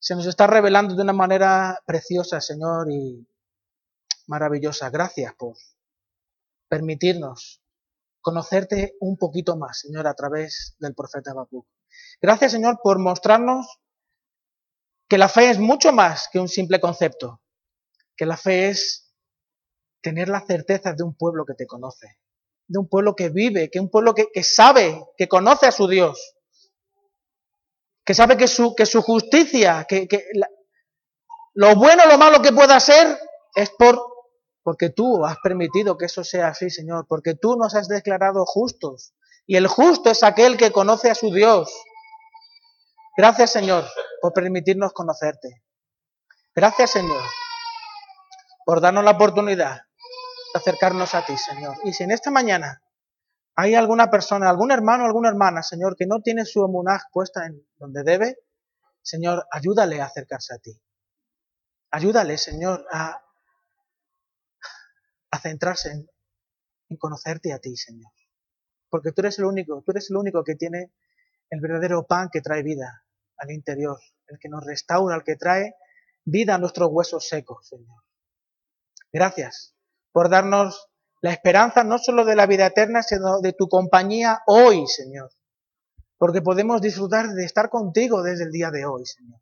Se 0.00 0.14
nos 0.14 0.26
está 0.26 0.46
revelando 0.46 0.96
de 0.96 1.02
una 1.02 1.12
manera 1.12 1.78
preciosa, 1.86 2.40
Señor, 2.40 2.90
y 2.90 3.28
maravillosa. 4.26 4.88
Gracias 4.90 5.34
por 5.34 5.56
permitirnos 6.68 7.62
conocerte 8.20 8.96
un 9.00 9.18
poquito 9.18 9.56
más, 9.56 9.80
Señor, 9.80 10.06
a 10.06 10.14
través 10.14 10.74
del 10.78 10.94
profeta 10.94 11.32
Habacuc. 11.32 11.66
Gracias, 12.20 12.52
Señor, 12.52 12.78
por 12.82 12.98
mostrarnos 12.98 13.66
que 15.10 15.18
la 15.18 15.28
fe 15.28 15.50
es 15.50 15.58
mucho 15.58 15.92
más 15.92 16.28
que 16.32 16.38
un 16.38 16.48
simple 16.48 16.80
concepto, 16.80 17.42
que 18.16 18.24
la 18.24 18.36
fe 18.36 18.68
es 18.68 19.12
tener 20.00 20.28
la 20.28 20.40
certeza 20.46 20.92
de 20.92 21.02
un 21.02 21.16
pueblo 21.16 21.44
que 21.44 21.54
te 21.54 21.66
conoce, 21.66 22.20
de 22.68 22.78
un 22.78 22.88
pueblo 22.88 23.16
que 23.16 23.28
vive, 23.28 23.70
que 23.70 23.80
un 23.80 23.90
pueblo 23.90 24.14
que, 24.14 24.44
sabe, 24.44 25.04
que 25.18 25.26
conoce 25.26 25.66
a 25.66 25.72
su 25.72 25.88
Dios, 25.88 26.36
que 28.06 28.14
sabe 28.14 28.36
que 28.36 28.46
su, 28.46 28.72
justicia, 29.02 29.84
que, 29.88 30.06
lo 31.54 31.74
bueno 31.74 32.04
o 32.04 32.06
lo 32.06 32.16
malo 32.16 32.40
que 32.40 32.52
pueda 32.52 32.78
ser, 32.78 33.18
es 33.56 33.70
por, 33.70 34.00
porque 34.62 34.90
tú 34.90 35.26
has 35.26 35.38
permitido 35.42 35.98
que 35.98 36.06
eso 36.06 36.22
sea 36.22 36.48
así, 36.48 36.70
Señor, 36.70 37.06
porque 37.08 37.34
tú 37.34 37.56
nos 37.56 37.74
has 37.74 37.88
declarado 37.88 38.44
justos. 38.46 39.12
Y 39.44 39.56
el 39.56 39.66
justo 39.66 40.08
es 40.08 40.22
aquel 40.22 40.56
que 40.56 40.70
conoce 40.70 41.10
a 41.10 41.16
su 41.16 41.34
Dios. 41.34 41.68
Gracias, 43.16 43.52
Señor, 43.52 43.84
por 44.20 44.32
permitirnos 44.32 44.92
conocerte. 44.92 45.64
Gracias, 46.54 46.90
Señor, 46.90 47.22
por 48.64 48.80
darnos 48.80 49.04
la 49.04 49.12
oportunidad 49.12 49.82
de 50.52 50.58
acercarnos 50.58 51.14
a 51.14 51.24
ti, 51.24 51.36
Señor. 51.36 51.76
Y 51.84 51.92
si 51.92 52.04
en 52.04 52.12
esta 52.12 52.30
mañana 52.30 52.82
hay 53.56 53.74
alguna 53.74 54.10
persona, 54.10 54.48
algún 54.48 54.70
hermano, 54.70 55.04
alguna 55.04 55.28
hermana, 55.28 55.62
Señor, 55.62 55.96
que 55.96 56.06
no 56.06 56.20
tiene 56.20 56.44
su 56.44 56.64
emunaj 56.64 57.02
puesta 57.12 57.46
en 57.46 57.66
donde 57.78 58.02
debe, 58.04 58.38
Señor, 59.02 59.46
ayúdale 59.50 60.00
a 60.00 60.06
acercarse 60.06 60.54
a 60.54 60.58
ti. 60.58 60.80
Ayúdale, 61.90 62.38
Señor, 62.38 62.86
a, 62.92 63.22
centrarse 65.42 65.90
en, 65.90 66.06
en 66.90 66.96
conocerte 66.96 67.52
a 67.52 67.58
ti, 67.58 67.76
Señor. 67.76 68.12
Porque 68.88 69.12
tú 69.12 69.22
eres 69.22 69.38
el 69.38 69.46
único, 69.46 69.82
tú 69.82 69.92
eres 69.92 70.10
el 70.10 70.16
único 70.16 70.44
que 70.44 70.54
tiene 70.54 70.92
el 71.50 71.60
verdadero 71.60 72.06
pan 72.06 72.28
que 72.32 72.40
trae 72.40 72.62
vida 72.62 73.04
al 73.36 73.50
interior, 73.50 73.98
el 74.28 74.38
que 74.38 74.48
nos 74.48 74.64
restaura, 74.64 75.16
el 75.16 75.24
que 75.24 75.36
trae 75.36 75.74
vida 76.24 76.54
a 76.54 76.58
nuestros 76.58 76.88
huesos 76.92 77.28
secos, 77.28 77.68
Señor. 77.68 78.02
Gracias 79.12 79.74
por 80.12 80.30
darnos 80.30 80.88
la 81.20 81.32
esperanza 81.32 81.84
no 81.84 81.98
solo 81.98 82.24
de 82.24 82.36
la 82.36 82.46
vida 82.46 82.66
eterna, 82.66 83.02
sino 83.02 83.40
de 83.40 83.52
tu 83.52 83.68
compañía 83.68 84.40
hoy, 84.46 84.86
Señor. 84.86 85.30
Porque 86.16 86.42
podemos 86.42 86.80
disfrutar 86.80 87.28
de 87.28 87.44
estar 87.44 87.68
contigo 87.68 88.22
desde 88.22 88.44
el 88.44 88.52
día 88.52 88.70
de 88.70 88.86
hoy, 88.86 89.04
Señor. 89.06 89.40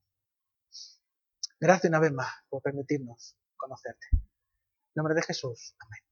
Gracias 1.60 1.90
una 1.90 2.00
vez 2.00 2.12
más 2.12 2.32
por 2.48 2.62
permitirnos 2.62 3.36
conocerte. 3.56 4.06
En 4.12 4.22
nombre 4.94 5.14
de 5.14 5.22
Jesús. 5.22 5.74
Amén. 5.80 6.07